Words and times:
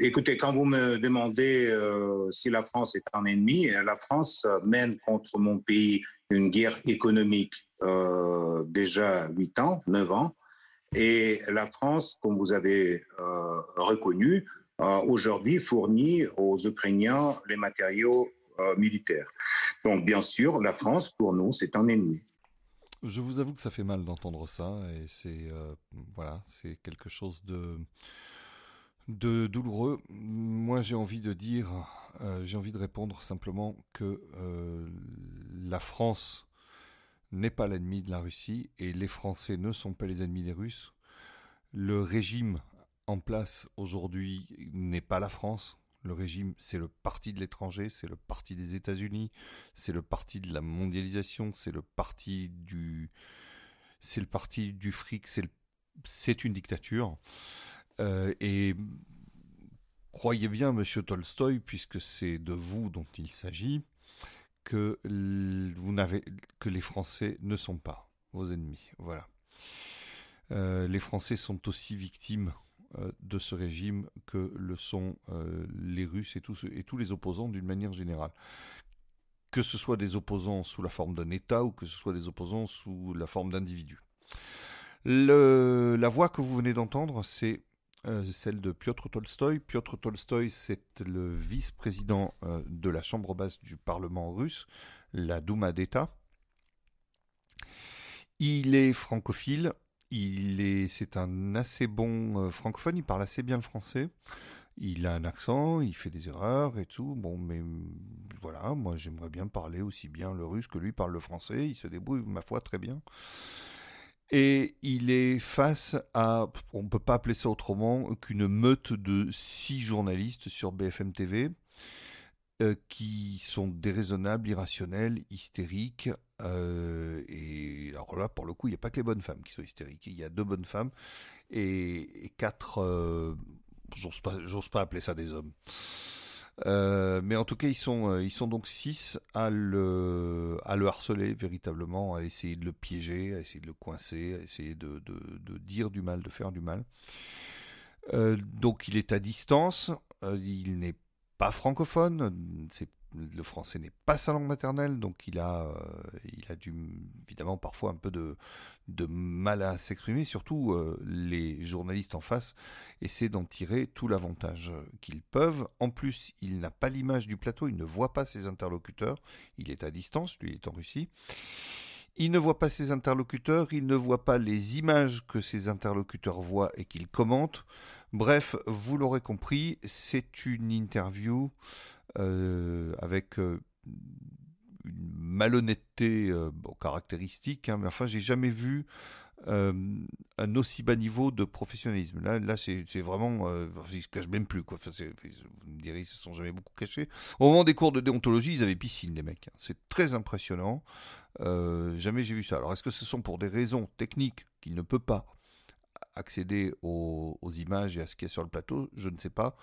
écoutez, 0.00 0.36
quand 0.36 0.52
vous 0.52 0.64
me 0.64 0.98
demandez 0.98 1.66
euh, 1.66 2.30
si 2.30 2.50
la 2.50 2.62
France 2.62 2.94
est 2.94 3.04
un 3.12 3.24
ennemi, 3.24 3.68
la 3.68 3.96
France 3.96 4.46
mène 4.64 4.98
contre 5.00 5.38
mon 5.38 5.58
pays 5.58 6.02
une 6.30 6.50
guerre 6.50 6.78
économique 6.86 7.68
euh, 7.82 8.64
déjà 8.66 9.28
8 9.28 9.58
ans, 9.60 9.82
9 9.86 10.12
ans. 10.12 10.36
Et 10.94 11.42
la 11.48 11.66
France, 11.66 12.16
comme 12.20 12.38
vous 12.38 12.52
avez 12.52 13.04
euh, 13.18 13.60
reconnu, 13.76 14.46
aujourd'hui 14.78 15.58
fournit 15.58 16.26
aux 16.36 16.58
Ukrainiens 16.58 17.40
les 17.48 17.56
matériaux 17.56 18.28
militaires. 18.76 19.28
Donc, 19.84 20.04
bien 20.04 20.22
sûr, 20.22 20.60
la 20.60 20.72
France, 20.74 21.10
pour 21.10 21.32
nous, 21.32 21.52
c'est 21.52 21.76
un 21.76 21.88
ennemi. 21.88 22.20
Je 23.02 23.20
vous 23.20 23.38
avoue 23.38 23.54
que 23.54 23.60
ça 23.60 23.70
fait 23.70 23.84
mal 23.84 24.04
d'entendre 24.04 24.46
ça, 24.48 24.78
et 24.94 25.06
c'est 25.08 25.48
voilà, 26.14 26.42
c'est 26.48 26.76
quelque 26.82 27.08
chose 27.08 27.42
de 27.44 27.78
de 29.08 29.46
douloureux. 29.46 30.00
Moi, 30.08 30.82
j'ai 30.82 30.94
envie 30.94 31.20
de 31.20 31.32
dire, 31.32 31.70
euh, 32.20 32.44
j'ai 32.44 32.56
envie 32.56 32.72
de 32.72 32.78
répondre 32.78 33.22
simplement 33.22 33.76
que 33.92 34.22
euh, 34.34 34.88
la 35.52 35.80
France 35.80 36.46
n'est 37.32 37.50
pas 37.50 37.66
l'ennemi 37.66 38.02
de 38.02 38.10
la 38.10 38.20
Russie 38.20 38.70
et 38.78 38.92
les 38.92 39.08
Français 39.08 39.56
ne 39.56 39.72
sont 39.72 39.94
pas 39.94 40.06
les 40.06 40.22
ennemis 40.22 40.42
des 40.42 40.52
Russes. 40.52 40.92
Le 41.72 42.02
régime 42.02 42.60
en 43.06 43.18
place 43.18 43.68
aujourd'hui 43.76 44.46
n'est 44.72 45.00
pas 45.00 45.20
la 45.20 45.28
France. 45.28 45.78
Le 46.02 46.12
régime, 46.12 46.54
c'est 46.58 46.78
le 46.78 46.88
parti 46.88 47.32
de 47.32 47.40
l'étranger, 47.40 47.88
c'est 47.88 48.08
le 48.08 48.16
parti 48.16 48.54
des 48.54 48.76
États-Unis, 48.76 49.30
c'est 49.74 49.92
le 49.92 50.02
parti 50.02 50.40
de 50.40 50.52
la 50.52 50.60
mondialisation, 50.60 51.52
c'est 51.52 51.72
le 51.72 51.82
parti 51.82 52.48
du, 52.48 53.08
c'est 53.98 54.20
le 54.20 54.26
parti 54.26 54.72
du 54.72 54.92
fric, 54.92 55.26
c'est, 55.26 55.42
c'est 56.04 56.44
une 56.44 56.52
dictature. 56.52 57.18
Euh, 58.00 58.34
et 58.40 58.74
croyez 60.12 60.48
bien, 60.48 60.72
monsieur 60.72 61.02
Tolstoï, 61.02 61.60
puisque 61.60 62.00
c'est 62.00 62.38
de 62.38 62.52
vous 62.52 62.90
dont 62.90 63.06
il 63.18 63.30
s'agit, 63.30 63.82
que, 64.64 64.98
vous 65.04 65.94
que 66.58 66.68
les 66.68 66.80
Français 66.80 67.38
ne 67.40 67.56
sont 67.56 67.78
pas 67.78 68.10
vos 68.32 68.50
ennemis. 68.50 68.90
Voilà. 68.98 69.28
Euh, 70.52 70.88
les 70.88 70.98
Français 70.98 71.36
sont 71.36 71.68
aussi 71.68 71.96
victimes 71.96 72.52
euh, 72.98 73.10
de 73.20 73.38
ce 73.38 73.54
régime 73.54 74.08
que 74.26 74.52
le 74.56 74.76
sont 74.76 75.16
les 75.74 76.04
Russes 76.04 76.36
et 76.36 76.40
tous 76.40 76.96
les 76.96 77.12
opposants 77.12 77.48
d'une 77.48 77.64
manière 77.64 77.92
générale. 77.92 78.32
Que 79.52 79.62
ce 79.62 79.78
soit 79.78 79.96
des 79.96 80.16
opposants 80.16 80.64
sous 80.64 80.82
la 80.82 80.90
forme 80.90 81.14
d'un 81.14 81.30
État 81.30 81.64
ou 81.64 81.70
que 81.70 81.86
ce 81.86 81.96
soit 81.96 82.12
des 82.12 82.28
opposants 82.28 82.66
sous 82.66 83.14
la 83.14 83.26
forme 83.26 83.52
d'individus. 83.52 84.00
la 85.04 86.08
voix 86.08 86.28
que 86.28 86.40
vous 86.40 86.56
venez 86.56 86.74
d'entendre, 86.74 87.24
c'est 87.24 87.62
euh, 88.06 88.24
celle 88.32 88.60
de 88.60 88.72
Piotr 88.72 89.08
Tolstoï. 89.10 89.58
Piotr 89.60 89.98
Tolstoï, 89.98 90.50
c'est 90.50 91.00
le 91.00 91.34
vice-président 91.34 92.34
euh, 92.42 92.62
de 92.66 92.90
la 92.90 93.02
Chambre 93.02 93.34
basse 93.34 93.60
du 93.62 93.76
Parlement 93.76 94.32
russe, 94.32 94.66
la 95.12 95.40
Douma 95.40 95.72
d'État. 95.72 96.14
Il 98.38 98.74
est 98.74 98.92
francophile, 98.92 99.72
il 100.10 100.60
est, 100.60 100.88
c'est 100.88 101.16
un 101.16 101.54
assez 101.54 101.86
bon 101.86 102.46
euh, 102.46 102.50
francophone, 102.50 102.96
il 102.96 103.04
parle 103.04 103.22
assez 103.22 103.42
bien 103.42 103.56
le 103.56 103.62
français. 103.62 104.08
Il 104.78 105.06
a 105.06 105.14
un 105.14 105.24
accent, 105.24 105.80
il 105.80 105.94
fait 105.94 106.10
des 106.10 106.28
erreurs 106.28 106.78
et 106.78 106.86
tout. 106.86 107.14
Bon, 107.14 107.38
mais 107.38 107.62
voilà, 108.42 108.74
moi 108.74 108.96
j'aimerais 108.96 109.30
bien 109.30 109.46
parler 109.46 109.80
aussi 109.80 110.08
bien 110.08 110.34
le 110.34 110.44
russe 110.44 110.66
que 110.66 110.78
lui 110.78 110.92
parle 110.92 111.12
le 111.12 111.20
français. 111.20 111.68
Il 111.68 111.76
se 111.76 111.88
débrouille, 111.88 112.22
ma 112.26 112.42
foi, 112.42 112.60
très 112.60 112.78
bien. 112.78 113.00
Et 114.30 114.76
il 114.82 115.10
est 115.10 115.38
face 115.38 115.96
à, 116.12 116.48
on 116.72 116.82
ne 116.82 116.88
peut 116.88 116.98
pas 116.98 117.14
appeler 117.14 117.34
ça 117.34 117.48
autrement 117.48 118.14
qu'une 118.16 118.48
meute 118.48 118.92
de 118.92 119.30
six 119.30 119.80
journalistes 119.80 120.48
sur 120.48 120.72
BFM 120.72 121.12
TV 121.12 121.50
euh, 122.62 122.74
qui 122.88 123.38
sont 123.38 123.68
déraisonnables, 123.68 124.48
irrationnels, 124.48 125.22
hystériques. 125.30 126.10
Euh, 126.40 127.22
et 127.28 127.90
alors 127.90 128.16
là, 128.16 128.28
pour 128.28 128.46
le 128.46 128.54
coup, 128.54 128.66
il 128.66 128.70
n'y 128.70 128.76
a 128.76 128.78
pas 128.78 128.90
que 128.90 128.96
les 128.96 129.02
bonnes 129.04 129.20
femmes 129.20 129.42
qui 129.44 129.52
sont 129.52 129.62
hystériques. 129.62 130.06
Il 130.06 130.14
y 130.14 130.24
a 130.24 130.28
deux 130.28 130.44
bonnes 130.44 130.64
femmes 130.64 130.90
et, 131.50 132.32
quatre, 132.36 132.82
euh, 132.82 133.36
j'ose 133.94 134.20
pas, 134.20 134.38
pas 134.72 134.80
appeler 134.80 135.00
ça 135.00 135.14
des 135.14 135.32
hommes. 135.32 135.52
Euh, 136.64 137.20
mais 137.22 137.36
en 137.36 137.44
tout 137.44 137.56
cas, 137.56 137.68
ils 137.68 137.74
sont, 137.74 138.08
euh, 138.08 138.24
ils 138.24 138.30
sont 138.30 138.46
donc 138.46 138.66
six 138.66 139.18
à 139.34 139.50
le, 139.50 140.58
harceler 140.64 141.34
véritablement, 141.34 142.14
à 142.14 142.22
essayer 142.22 142.56
de 142.56 142.64
le 142.64 142.72
piéger, 142.72 143.34
à 143.34 143.40
essayer 143.40 143.60
de 143.60 143.66
le 143.66 143.74
coincer, 143.74 144.34
à 144.34 144.42
essayer 144.42 144.74
de, 144.74 145.02
dire 145.58 145.90
du 145.90 146.00
mal, 146.00 146.22
de 146.22 146.30
faire 146.30 146.52
du 146.52 146.60
mal. 146.60 146.84
Euh, 148.14 148.36
donc 148.54 148.88
il 148.88 148.96
est 148.96 149.12
à 149.12 149.18
distance, 149.18 149.90
il 150.22 150.78
n'est 150.78 150.94
pas 151.38 151.50
francophone, 151.50 152.68
c'est 152.70 152.88
le 153.34 153.42
français 153.42 153.78
n'est 153.78 153.92
pas 154.04 154.18
sa 154.18 154.32
langue 154.32 154.46
maternelle, 154.46 154.98
donc 154.98 155.26
il 155.26 155.38
a, 155.38 155.64
euh, 155.64 156.54
dû 156.56 156.74
évidemment 157.26 157.56
parfois 157.56 157.90
un 157.90 157.94
peu 157.94 158.10
de, 158.10 158.36
mal 159.08 159.62
à 159.62 159.78
s'exprimer. 159.78 160.24
Surtout, 160.24 160.72
euh, 160.72 160.98
les 161.04 161.64
journalistes 161.64 162.14
en 162.14 162.20
face 162.20 162.54
essaient 163.00 163.28
d'en 163.28 163.44
tirer 163.44 163.86
tout 163.86 164.08
l'avantage 164.08 164.72
qu'ils 165.00 165.22
peuvent. 165.22 165.66
En 165.80 165.90
plus, 165.90 166.32
il 166.40 166.60
n'a 166.60 166.70
pas 166.70 166.88
l'image 166.88 167.26
du 167.26 167.36
plateau, 167.36 167.68
il 167.68 167.76
ne 167.76 167.84
voit 167.84 168.12
pas 168.12 168.26
ses 168.26 168.46
interlocuteurs. 168.46 169.20
Il 169.58 169.70
est 169.70 169.82
à 169.84 169.90
distance, 169.90 170.38
lui 170.40 170.50
il 170.50 170.54
est 170.56 170.68
en 170.68 170.72
Russie. 170.72 171.08
Il 172.18 172.30
ne 172.30 172.38
voit 172.38 172.58
pas 172.58 172.70
ses 172.70 172.92
interlocuteurs, 172.92 173.72
il 173.72 173.86
ne 173.86 173.94
voit 173.94 174.24
pas 174.24 174.38
les 174.38 174.78
images 174.78 175.26
que 175.26 175.42
ses 175.42 175.68
interlocuteurs 175.68 176.40
voient 176.40 176.72
et 176.76 176.86
qu'ils 176.86 177.08
commentent. 177.08 177.66
Bref, 178.14 178.56
vous 178.66 178.96
l'aurez 178.96 179.20
compris, 179.20 179.78
c'est 179.84 180.46
une 180.46 180.70
interview 180.70 181.50
avec 182.14 183.38
euh, 183.38 183.60
une 184.84 185.12
malhonnêteté 185.14 186.28
euh, 186.30 186.50
caractéristique, 186.80 187.68
hein, 187.68 187.78
mais 187.78 187.88
enfin, 187.88 188.06
j'ai 188.06 188.20
jamais 188.20 188.50
vu 188.50 188.86
un 189.48 190.56
aussi 190.56 190.82
bas 190.82 190.96
niveau 190.96 191.30
de 191.30 191.44
professionnalisme. 191.44 192.20
Là, 192.20 192.38
là 192.38 192.56
c'est 192.56 193.00
vraiment. 193.02 193.48
Euh, 193.48 193.68
ils 193.92 194.02
se 194.02 194.08
cachent 194.08 194.28
même 194.28 194.46
plus. 194.46 194.64
Quoi. 194.64 194.78
vous 194.82 195.72
me 195.72 195.80
direz, 195.80 196.00
ils 196.00 196.06
se 196.06 196.16
sont 196.16 196.32
jamais 196.32 196.52
beaucoup 196.52 196.72
cachés. 196.74 197.08
Au 197.38 197.48
moment 197.48 197.62
des 197.62 197.74
cours 197.74 197.92
de 197.92 198.00
déontologie, 198.00 198.54
ils 198.54 198.62
avaient 198.62 198.74
piscine, 198.74 199.14
les 199.14 199.22
mecs. 199.22 199.48
Hein. 199.48 199.56
C'est 199.58 199.76
très 199.88 200.14
impressionnant. 200.14 200.82
jamais 201.38 202.24
j'ai 202.24 202.34
vu 202.34 202.42
ça. 202.42 202.56
Alors, 202.56 202.72
est-ce 202.72 202.82
que 202.82 202.90
ce 202.90 203.04
sont 203.04 203.20
pour 203.20 203.38
des 203.38 203.48
raisons 203.48 203.88
techniques 203.98 204.46
qu'il 204.60 204.74
ne 204.74 204.82
peut 204.82 204.98
pas 204.98 205.26
accéder 206.16 206.72
aux 206.82 207.52
images 207.56 207.98
et 207.98 208.00
à 208.00 208.06
ce 208.06 208.16
qu'il 208.16 208.26
y 208.26 208.30
a 208.30 208.32
sur 208.32 208.42
le 208.42 208.48
plateau? 208.48 208.88
Je 208.96 209.10
ne 209.10 209.18
sais 209.18 209.30
pas. 209.30 209.56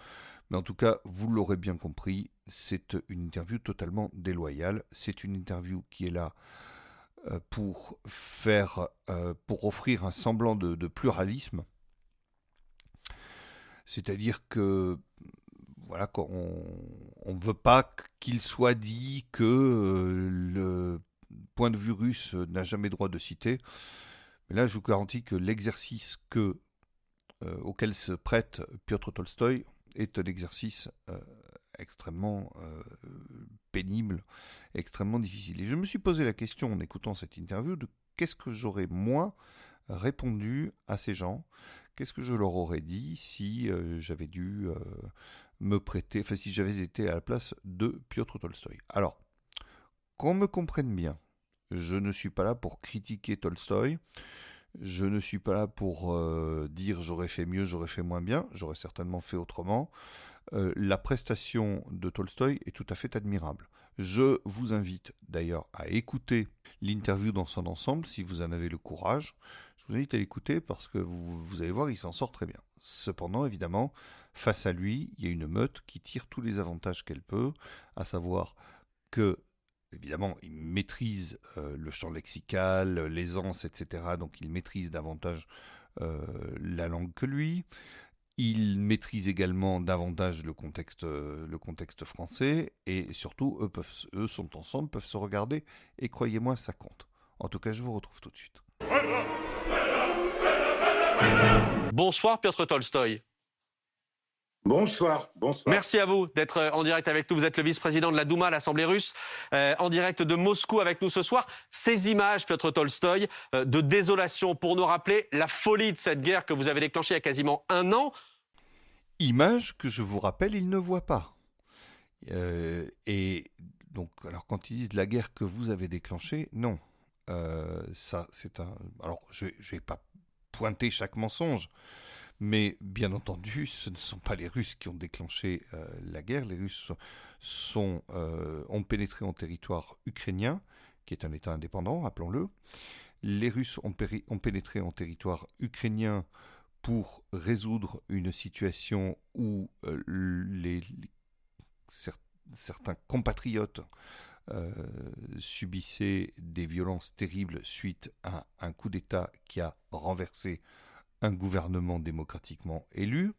Mais 0.49 0.57
en 0.57 0.63
tout 0.63 0.75
cas, 0.75 0.99
vous 1.05 1.29
l'aurez 1.29 1.57
bien 1.57 1.77
compris, 1.77 2.29
c'est 2.47 2.95
une 3.09 3.23
interview 3.23 3.57
totalement 3.57 4.09
déloyale. 4.13 4.83
C'est 4.91 5.23
une 5.23 5.35
interview 5.35 5.83
qui 5.89 6.05
est 6.07 6.11
là 6.11 6.33
euh, 7.31 7.39
pour 7.49 7.97
faire, 8.05 8.89
euh, 9.09 9.33
pour 9.47 9.63
offrir 9.63 10.03
un 10.03 10.11
semblant 10.11 10.55
de, 10.55 10.87
pluralisme. 10.87 11.63
C'est-à-dire 13.85 14.45
que 14.49 14.99
voilà, 15.87 16.09
on 16.17 17.33
ne 17.33 17.39
veut 17.39 17.53
pas 17.53 17.95
qu'il 18.19 18.41
soit 18.41 18.73
dit 18.73 19.25
que 19.31 19.43
euh, 19.43 20.29
le 20.29 21.01
point 21.55 21.69
de 21.69 21.77
vue 21.77 21.91
russe 21.91 22.33
n'a 22.33 22.63
jamais 22.63 22.89
droit 22.89 23.09
de 23.09 23.17
citer. 23.17 23.59
Mais 24.49 24.57
là, 24.57 24.67
je 24.67 24.73
vous 24.73 24.81
garantis 24.81 25.23
que 25.23 25.35
l'exercice 25.35 26.17
que, 26.29 26.59
auquel 27.61 27.93
se 27.93 28.13
prête 28.13 28.61
Piotr 28.85 29.11
Tolstoï, 29.11 29.65
est 29.95 30.17
un 30.19 30.23
exercice 30.23 30.89
euh, 31.09 31.19
extrêmement 31.79 32.51
euh, 32.57 32.83
pénible, 33.71 34.23
extrêmement 34.73 35.19
difficile. 35.19 35.61
Et 35.61 35.65
je 35.65 35.75
me 35.75 35.85
suis 35.85 35.99
posé 35.99 36.23
la 36.23 36.33
question 36.33 36.71
en 36.71 36.79
écoutant 36.79 37.13
cette 37.13 37.37
interview 37.37 37.75
de 37.75 37.87
qu'est-ce 38.17 38.35
que 38.35 38.51
j'aurais 38.51 38.87
moi 38.87 39.35
répondu 39.89 40.71
à 40.87 40.97
ces 40.97 41.13
gens, 41.13 41.45
qu'est-ce 41.95 42.13
que 42.13 42.23
je 42.23 42.33
leur 42.33 42.55
aurais 42.55 42.81
dit 42.81 43.17
si 43.17 43.69
euh, 43.69 43.99
j'avais 43.99 44.27
dû 44.27 44.67
me 45.59 45.79
prêter, 45.79 46.21
enfin 46.21 46.35
si 46.35 46.51
j'avais 46.51 46.77
été 46.77 47.09
à 47.09 47.15
la 47.15 47.21
place 47.21 47.53
de 47.63 48.01
Piotr 48.09 48.39
Tolstoï? 48.39 48.77
Alors, 48.89 49.19
qu'on 50.17 50.33
me 50.33 50.47
comprenne 50.47 50.95
bien, 50.95 51.17
je 51.71 51.95
ne 51.95 52.11
suis 52.11 52.29
pas 52.29 52.43
là 52.43 52.55
pour 52.55 52.81
critiquer 52.81 53.37
Tolstoï. 53.37 53.97
Je 54.81 55.05
ne 55.05 55.19
suis 55.19 55.39
pas 55.39 55.53
là 55.53 55.67
pour 55.67 56.13
euh, 56.13 56.67
dire 56.71 57.01
j'aurais 57.01 57.27
fait 57.27 57.45
mieux, 57.45 57.65
j'aurais 57.65 57.87
fait 57.87 58.01
moins 58.01 58.21
bien, 58.21 58.47
j'aurais 58.53 58.75
certainement 58.75 59.21
fait 59.21 59.37
autrement. 59.37 59.91
Euh, 60.53 60.73
la 60.75 60.97
prestation 60.97 61.83
de 61.91 62.09
Tolstoï 62.09 62.59
est 62.65 62.75
tout 62.75 62.85
à 62.89 62.95
fait 62.95 63.15
admirable. 63.15 63.69
Je 63.97 64.39
vous 64.45 64.73
invite 64.73 65.13
d'ailleurs 65.29 65.67
à 65.73 65.87
écouter 65.87 66.47
l'interview 66.81 67.31
dans 67.31 67.45
son 67.45 67.67
ensemble 67.67 68.05
si 68.05 68.23
vous 68.23 68.41
en 68.41 68.51
avez 68.51 68.67
le 68.67 68.77
courage. 68.77 69.35
Je 69.77 69.83
vous 69.87 69.95
invite 69.95 70.13
à 70.15 70.17
l'écouter 70.17 70.59
parce 70.59 70.87
que 70.87 70.97
vous, 70.97 71.43
vous 71.43 71.61
allez 71.61 71.71
voir, 71.71 71.91
il 71.91 71.97
s'en 71.97 72.11
sort 72.11 72.31
très 72.31 72.47
bien. 72.47 72.59
Cependant, 72.79 73.45
évidemment, 73.45 73.93
face 74.33 74.65
à 74.65 74.73
lui, 74.73 75.11
il 75.17 75.25
y 75.25 75.27
a 75.27 75.31
une 75.31 75.47
meute 75.47 75.81
qui 75.85 75.99
tire 75.99 76.27
tous 76.27 76.41
les 76.41 76.57
avantages 76.59 77.05
qu'elle 77.05 77.21
peut, 77.21 77.51
à 77.95 78.03
savoir 78.03 78.55
que 79.11 79.37
évidemment, 79.93 80.35
il 80.41 80.55
maîtrise 80.61 81.39
euh, 81.57 81.75
le 81.77 81.91
champ 81.91 82.09
lexical, 82.09 83.07
l'aisance, 83.07 83.65
etc. 83.65 84.03
Donc 84.19 84.39
il 84.41 84.49
maîtrise 84.49 84.91
davantage 84.91 85.47
euh, 86.01 86.21
la 86.59 86.87
langue 86.87 87.13
que 87.13 87.25
lui. 87.25 87.63
Ils 88.37 88.79
maîtrisent 88.79 89.27
également 89.27 89.79
davantage 89.79 90.43
le 90.43 90.53
contexte, 90.53 91.05
contexte 91.61 92.03
français 92.03 92.73
et 92.87 93.13
surtout, 93.13 93.59
eux, 93.61 93.71
eux 94.15 94.27
sont 94.27 94.57
ensemble, 94.57 94.89
peuvent 94.89 95.05
se 95.05 95.17
regarder 95.17 95.63
et 95.99 96.09
croyez-moi, 96.09 96.57
ça 96.57 96.73
compte. 96.73 97.07
En 97.39 97.47
tout 97.47 97.59
cas, 97.59 97.71
je 97.73 97.83
vous 97.83 97.93
retrouve 97.93 98.19
tout 98.21 98.31
de 98.31 98.37
suite. 98.37 98.63
Bonsoir 101.93 102.41
Piotr 102.41 102.65
Tolstoï. 102.65 103.21
Bonsoir, 104.65 105.29
bonsoir. 105.35 105.69
Merci 105.69 105.99
à 105.99 106.05
vous 106.05 106.27
d'être 106.27 106.57
euh, 106.57 106.71
en 106.71 106.83
direct 106.83 107.09
avec 107.09 107.29
nous. 107.29 107.35
Vous 107.35 107.43
êtes 107.43 107.57
le 107.57 107.63
vice-président 107.63 108.13
de 108.13 108.17
la 108.17 108.23
Douma, 108.23 108.49
l'Assemblée 108.49 108.85
russe, 108.85 109.13
euh, 109.53 109.75
en 109.77 109.89
direct 109.89 110.21
de 110.21 110.35
Moscou 110.35 110.79
avec 110.79 111.01
nous 111.01 111.09
ce 111.09 111.21
soir. 111.21 111.47
Ces 111.69 112.09
images, 112.09 112.45
Piotr 112.45 112.71
Tolstoï, 112.71 113.27
euh, 113.55 113.65
de 113.65 113.81
désolation 113.81 114.55
pour 114.55 114.77
nous 114.77 114.85
rappeler 114.85 115.27
la 115.33 115.47
folie 115.47 115.91
de 115.91 115.97
cette 115.97 116.21
guerre 116.21 116.45
que 116.45 116.53
vous 116.53 116.69
avez 116.69 116.79
déclenchée 116.79 117.13
il 117.13 117.17
y 117.17 117.17
a 117.17 117.21
quasiment 117.21 117.65
un 117.67 117.91
an. 117.91 118.13
Images 119.19 119.75
que 119.77 119.89
je 119.89 120.01
vous 120.01 120.21
rappelle, 120.21 120.55
il 120.55 120.69
ne 120.69 120.77
voit 120.77 121.05
pas. 121.05 121.35
et 122.25 123.51
donc, 123.91 124.09
alors 124.25 124.45
quand 124.47 124.69
ils 124.69 124.77
disent 124.77 124.93
la 124.93 125.05
guerre 125.05 125.33
que 125.33 125.43
vous 125.43 125.71
avez 125.71 125.89
déclenchée, 125.89 126.47
non. 126.53 126.79
ça, 127.93 128.27
c'est 128.31 128.61
un. 128.61 128.73
Alors, 129.03 129.21
je 129.29 129.45
ne 129.45 129.51
vais 129.71 129.81
pas 129.81 130.01
pointer 130.51 130.89
chaque 130.89 131.17
mensonge. 131.17 131.69
Mais 132.45 132.75
bien 132.81 133.13
entendu, 133.13 133.65
ce 133.67 133.89
ne 133.89 133.95
sont 133.95 134.19
pas 134.19 134.35
les 134.35 134.49
Russes 134.49 134.75
qui 134.75 134.89
ont 134.89 134.93
déclenché 134.93 135.63
euh, 135.73 135.87
la 136.01 136.21
guerre. 136.21 136.43
Les 136.43 136.57
Russes 136.57 136.91
euh, 137.77 138.65
ont 138.67 138.83
pénétré 138.83 139.23
en 139.23 139.31
territoire 139.31 139.95
ukrainien, 140.05 140.61
qui 141.05 141.13
est 141.13 141.23
un 141.23 141.31
État 141.31 141.53
indépendant, 141.53 142.01
rappelons-le. 142.01 142.49
Les 143.21 143.47
Russes 143.47 143.79
ont, 143.83 143.93
pénétré 143.93 144.81
en 144.81 144.91
territoire 144.91 145.47
ukrainien 145.61 146.25
pour 146.81 147.23
résoudre 147.31 148.03
une 148.09 148.33
situation 148.33 149.17
où 149.35 149.71
euh, 149.85 150.03
certains 152.51 152.95
compatriotes 153.07 153.79
subissaient 155.39 156.33
des 156.37 156.65
violences 156.65 157.15
terribles 157.15 157.61
suite 157.63 158.11
à 158.23 158.45
un 158.59 158.73
coup 158.73 158.89
d'État 158.89 159.31
qui 159.45 159.61
a 159.61 159.77
renversé 159.91 160.61
un 161.23 161.31
gouvernement 161.31 161.99
démocratiquement 161.99 162.85
élu. 162.91 163.33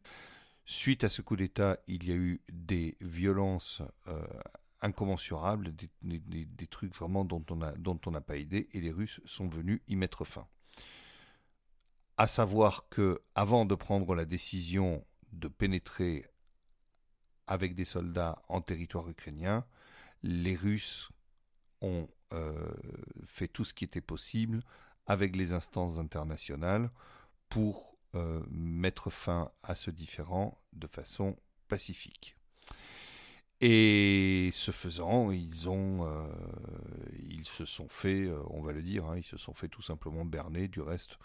Suite 0.65 1.03
à 1.03 1.09
ce 1.09 1.21
coup 1.21 1.35
d'État, 1.35 1.77
il 1.87 2.07
y 2.07 2.11
a 2.11 2.15
eu 2.15 2.41
des 2.51 2.97
violences 2.99 3.81
euh, 4.07 4.25
incommensurables, 4.81 5.73
des, 5.75 6.67
trucs 6.67 6.95
vraiment 6.95 7.23
dont 7.23 7.45
on 7.49 8.11
n'a 8.11 8.21
pas 8.21 8.37
idée, 8.37 8.67
et 8.73 8.81
les 8.81 8.91
Russes 8.91 9.21
sont 9.25 9.47
venus 9.47 9.81
y 9.87 9.95
mettre 9.95 10.25
fin. 10.25 10.47
À 12.17 12.27
savoir 12.27 12.89
que, 12.89 13.21
avant 13.35 13.65
de 13.65 13.75
prendre 13.75 14.15
la 14.15 14.25
décision 14.25 15.05
de 15.33 15.47
pénétrer 15.47 16.25
avec 17.45 17.75
des 17.75 17.85
soldats 17.85 18.41
en 18.47 18.61
territoire 18.61 19.07
ukrainien, 19.07 19.65
les 20.23 20.55
Russes 20.55 21.11
ont 21.81 22.07
euh, 22.33 22.73
fait 23.25 23.47
tout 23.47 23.65
ce 23.65 23.73
qui 23.73 23.85
était 23.85 24.01
possible 24.01 24.63
avec 25.05 25.35
les 25.35 25.53
instances 25.53 25.99
internationales 25.99 26.89
pour 27.49 27.95
euh, 28.15 28.41
mettre 28.49 29.09
fin 29.09 29.51
à 29.61 29.75
ce 29.75 29.91
différend 29.91 30.61
de 30.71 30.87
façon 30.87 31.35
pacifique. 31.67 32.37
Et 33.59 34.51
ce 34.53 34.71
faisant, 34.71 35.31
ils 35.31 35.67
ont, 35.67 36.05
euh, 36.05 36.27
ils 37.29 37.45
se 37.45 37.65
sont 37.65 37.89
fait, 37.89 38.25
euh, 38.25 38.41
on 38.51 38.61
va 38.61 38.71
le 38.71 38.81
dire, 38.81 39.05
hein, 39.05 39.17
ils 39.17 39.25
se 39.25 39.37
sont 39.37 39.53
fait 39.53 39.67
tout 39.67 39.81
simplement 39.81 40.23
berner. 40.23 40.67
Du 40.67 40.81
reste, 40.81 41.17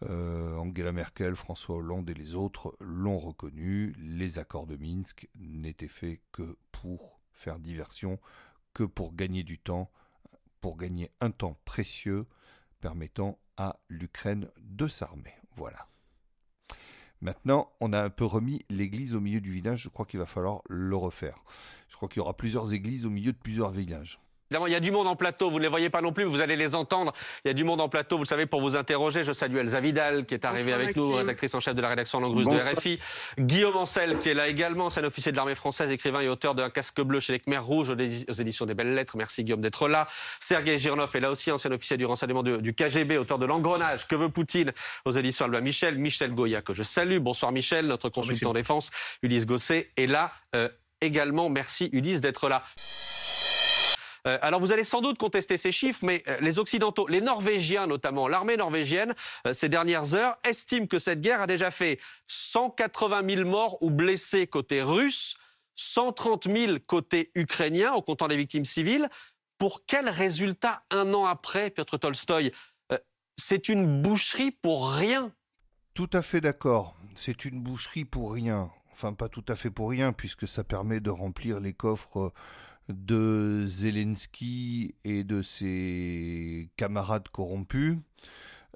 Angela 0.00 0.92
Merkel, 0.92 1.34
François 1.34 1.76
Hollande 1.76 2.08
et 2.08 2.14
les 2.14 2.34
autres 2.34 2.76
l'ont 2.80 3.18
reconnu. 3.18 3.94
Les 3.98 4.38
accords 4.38 4.66
de 4.66 4.76
Minsk 4.76 5.28
n'étaient 5.36 5.88
faits 5.88 6.20
que 6.32 6.56
pour 6.70 7.20
faire 7.32 7.58
diversion, 7.58 8.18
que 8.74 8.84
pour 8.84 9.14
gagner 9.14 9.42
du 9.42 9.58
temps, 9.58 9.90
pour 10.60 10.76
gagner 10.76 11.10
un 11.20 11.30
temps 11.30 11.58
précieux 11.64 12.26
permettant 12.80 13.38
à 13.58 13.78
l'Ukraine 13.90 14.48
de 14.62 14.88
s'armer. 14.88 15.34
Voilà. 15.56 15.86
Maintenant, 17.20 17.72
on 17.80 17.92
a 17.92 18.00
un 18.00 18.10
peu 18.10 18.24
remis 18.24 18.64
l'église 18.70 19.14
au 19.14 19.20
milieu 19.20 19.40
du 19.40 19.52
village. 19.52 19.82
Je 19.82 19.88
crois 19.88 20.06
qu'il 20.06 20.20
va 20.20 20.26
falloir 20.26 20.62
le 20.68 20.96
refaire. 20.96 21.42
Je 21.88 21.96
crois 21.96 22.08
qu'il 22.08 22.18
y 22.18 22.20
aura 22.20 22.36
plusieurs 22.36 22.72
églises 22.72 23.04
au 23.04 23.10
milieu 23.10 23.32
de 23.32 23.38
plusieurs 23.38 23.72
villages 23.72 24.20
il 24.50 24.72
y 24.72 24.74
a 24.74 24.80
du 24.80 24.90
monde 24.90 25.06
en 25.06 25.16
plateau, 25.16 25.50
vous 25.50 25.58
ne 25.58 25.62
les 25.62 25.68
voyez 25.68 25.90
pas 25.90 26.00
non 26.00 26.12
plus, 26.12 26.24
vous 26.24 26.40
allez 26.40 26.56
les 26.56 26.74
entendre. 26.74 27.12
Il 27.44 27.48
y 27.48 27.50
a 27.50 27.54
du 27.54 27.64
monde 27.64 27.80
en 27.80 27.88
plateau, 27.88 28.16
vous 28.16 28.22
le 28.22 28.28
savez, 28.28 28.46
pour 28.46 28.60
vous 28.60 28.76
interroger. 28.76 29.24
Je 29.24 29.32
salue 29.32 29.56
Elsa 29.56 29.80
Vidal, 29.80 30.24
qui 30.26 30.34
est 30.34 30.44
arrivée 30.44 30.72
avec 30.72 30.96
nous, 30.96 31.12
rédactrice 31.12 31.54
en 31.54 31.60
chef 31.60 31.74
de 31.74 31.82
la 31.82 31.88
rédaction 31.88 32.20
langue 32.20 32.36
russe 32.36 32.48
de 32.48 32.76
RFI. 32.76 32.98
Guillaume 33.38 33.76
Ancel, 33.76 34.18
qui 34.18 34.30
est 34.30 34.34
là 34.34 34.48
également, 34.48 34.86
ancien 34.86 35.04
officier 35.04 35.32
de 35.32 35.36
l'armée 35.36 35.54
française, 35.54 35.90
écrivain 35.90 36.20
et 36.20 36.28
auteur 36.28 36.54
d'un 36.54 36.70
casque 36.70 37.00
bleu 37.00 37.20
chez 37.20 37.34
les 37.34 37.40
Khmer 37.40 37.58
Rouges 37.58 37.90
aux 37.90 38.32
éditions 38.32 38.66
des 38.66 38.74
Belles 38.74 38.94
Lettres. 38.94 39.16
Merci 39.16 39.44
Guillaume 39.44 39.60
d'être 39.60 39.88
là. 39.88 40.06
Sergei 40.40 40.78
Girnov 40.78 41.14
est 41.14 41.20
là 41.20 41.30
aussi, 41.30 41.50
ancien 41.50 41.70
officier 41.70 41.96
du 41.96 42.06
renseignement 42.06 42.42
du 42.42 42.74
KGB, 42.74 43.18
auteur 43.18 43.38
de 43.38 43.46
L'engrenage, 43.46 44.06
que 44.06 44.14
veut 44.14 44.28
Poutine? 44.28 44.72
Aux 45.04 45.12
éditions 45.12 45.44
Albin 45.44 45.60
Michel. 45.60 45.98
Michel 45.98 46.34
Goya, 46.34 46.62
que 46.62 46.74
je 46.74 46.82
salue. 46.82 47.18
Bonsoir 47.18 47.52
Michel, 47.52 47.86
notre 47.86 48.08
consultant 48.08 48.50
en 48.50 48.54
défense. 48.54 48.90
Ulysse 49.22 49.46
Gosset 49.46 49.90
est 49.96 50.06
là 50.06 50.32
euh, 50.54 50.68
également. 51.00 51.48
Merci 51.50 51.90
Ulysse 51.92 52.20
d'être 52.20 52.48
là. 52.48 52.62
Euh, 54.28 54.38
alors 54.42 54.60
vous 54.60 54.72
allez 54.72 54.84
sans 54.84 55.00
doute 55.00 55.18
contester 55.18 55.56
ces 55.56 55.72
chiffres, 55.72 56.00
mais 56.04 56.22
euh, 56.28 56.36
les 56.40 56.58
Occidentaux, 56.58 57.06
les 57.08 57.20
Norvégiens 57.20 57.86
notamment, 57.86 58.28
l'armée 58.28 58.56
norvégienne, 58.56 59.14
euh, 59.46 59.52
ces 59.52 59.68
dernières 59.68 60.14
heures, 60.14 60.36
estiment 60.44 60.86
que 60.86 60.98
cette 60.98 61.20
guerre 61.20 61.40
a 61.40 61.46
déjà 61.46 61.70
fait 61.70 61.98
180 62.26 63.36
000 63.36 63.48
morts 63.48 63.82
ou 63.82 63.90
blessés 63.90 64.46
côté 64.46 64.82
russe, 64.82 65.36
130 65.76 66.44
000 66.50 66.72
côté 66.86 67.30
ukrainien, 67.34 67.92
en 67.92 68.02
comptant 68.02 68.26
les 68.26 68.36
victimes 68.36 68.64
civiles. 68.64 69.08
Pour 69.56 69.84
quel 69.86 70.08
résultat 70.08 70.82
un 70.90 71.14
an 71.14 71.24
après, 71.24 71.70
Piotr 71.70 71.98
Tolstoï 71.98 72.52
C'est 73.36 73.68
une 73.68 74.02
boucherie 74.02 74.50
pour 74.50 74.90
rien? 74.92 75.32
Tout 75.94 76.10
à 76.12 76.22
fait 76.22 76.40
d'accord. 76.40 76.96
C'est 77.14 77.44
une 77.44 77.60
boucherie 77.60 78.04
pour 78.04 78.32
rien. 78.32 78.70
Enfin, 78.92 79.12
pas 79.12 79.28
tout 79.28 79.44
à 79.48 79.56
fait 79.56 79.70
pour 79.70 79.90
rien, 79.90 80.12
puisque 80.12 80.46
ça 80.46 80.62
permet 80.62 81.00
de 81.00 81.10
remplir 81.10 81.58
les 81.60 81.72
coffres 81.72 82.32
de 82.88 83.64
Zelensky 83.66 84.94
et 85.04 85.24
de 85.24 85.42
ses 85.42 86.70
camarades 86.76 87.28
corrompus. 87.28 87.98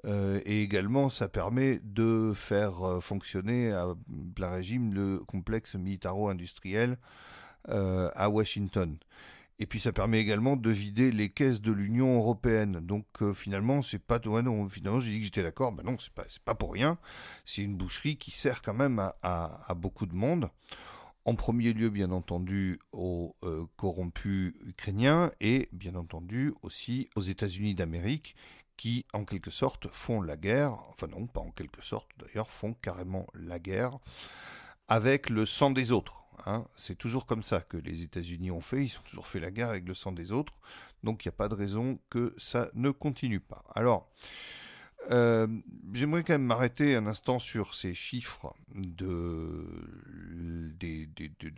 Euh, 0.05 0.41
et 0.45 0.61
également, 0.61 1.09
ça 1.09 1.29
permet 1.29 1.79
de 1.83 2.33
faire 2.35 2.85
euh, 2.85 2.99
fonctionner 2.99 3.71
à 3.71 3.87
plein 4.35 4.51
régime 4.51 4.93
le 4.93 5.19
complexe 5.19 5.75
militaro-industriel 5.75 6.97
euh, 7.69 8.09
à 8.15 8.29
Washington. 8.29 8.97
Et 9.59 9.65
puis 9.65 9.79
ça 9.79 9.93
permet 9.93 10.19
également 10.19 10.57
de 10.57 10.69
vider 10.71 11.11
les 11.11 11.29
caisses 11.29 11.61
de 11.61 11.71
l'Union 11.71 12.17
européenne. 12.17 12.79
Donc 12.81 13.05
finalement, 13.35 13.81
c'est 13.81 13.99
pas 13.99 14.19
non, 14.19 14.67
finalement 14.67 14.99
j'ai 14.99 15.11
dit 15.11 15.19
que 15.19 15.25
j'étais 15.25 15.43
d'accord. 15.43 15.71
Ben 15.71 15.83
non, 15.83 15.95
c'est 15.99 16.11
pas 16.11 16.25
pas 16.43 16.55
pour 16.55 16.73
rien. 16.73 16.97
C'est 17.45 17.61
une 17.61 17.77
boucherie 17.77 18.17
qui 18.17 18.31
sert 18.31 18.63
quand 18.63 18.73
même 18.73 18.99
à 19.21 19.73
beaucoup 19.75 20.07
de 20.07 20.15
monde 20.15 20.49
en 21.25 21.35
premier 21.35 21.73
lieu, 21.73 21.89
bien 21.89 22.11
entendu, 22.11 22.79
aux 22.91 23.35
euh, 23.43 23.65
corrompus 23.77 24.53
ukrainiens 24.65 25.31
et, 25.39 25.69
bien 25.71 25.95
entendu, 25.95 26.53
aussi 26.61 27.09
aux 27.15 27.21
États-Unis 27.21 27.75
d'Amérique 27.75 28.35
qui, 28.75 29.05
en 29.13 29.23
quelque 29.23 29.51
sorte, 29.51 29.87
font 29.87 30.21
la 30.21 30.35
guerre, 30.35 30.73
enfin 30.89 31.07
non, 31.07 31.27
pas 31.27 31.39
en 31.39 31.51
quelque 31.51 31.81
sorte 31.81 32.09
d'ailleurs, 32.19 32.49
font 32.49 32.73
carrément 32.73 33.27
la 33.33 33.59
guerre 33.59 33.99
avec 34.87 35.29
le 35.29 35.45
sang 35.45 35.71
des 35.71 35.91
autres. 35.91 36.25
Hein. 36.45 36.65
C'est 36.75 36.97
toujours 36.97 37.25
comme 37.25 37.43
ça 37.43 37.61
que 37.61 37.77
les 37.77 38.03
États-Unis 38.03 38.51
ont 38.51 38.61
fait, 38.61 38.85
ils 38.85 38.97
ont 38.97 39.03
toujours 39.03 39.27
fait 39.27 39.39
la 39.39 39.51
guerre 39.51 39.69
avec 39.69 39.87
le 39.87 39.93
sang 39.93 40.11
des 40.11 40.31
autres, 40.31 40.53
donc 41.03 41.23
il 41.23 41.27
n'y 41.27 41.33
a 41.33 41.37
pas 41.37 41.47
de 41.47 41.55
raison 41.55 41.99
que 42.09 42.33
ça 42.37 42.69
ne 42.73 42.89
continue 42.89 43.39
pas. 43.39 43.63
Alors, 43.75 44.09
euh, 45.11 45.47
j'aimerais 45.93 46.23
quand 46.23 46.33
même 46.33 46.45
m'arrêter 46.45 46.95
un 46.95 47.07
instant 47.07 47.39
sur 47.39 47.73
ces 47.73 47.93
chiffres 47.93 48.55
de, 48.73 49.65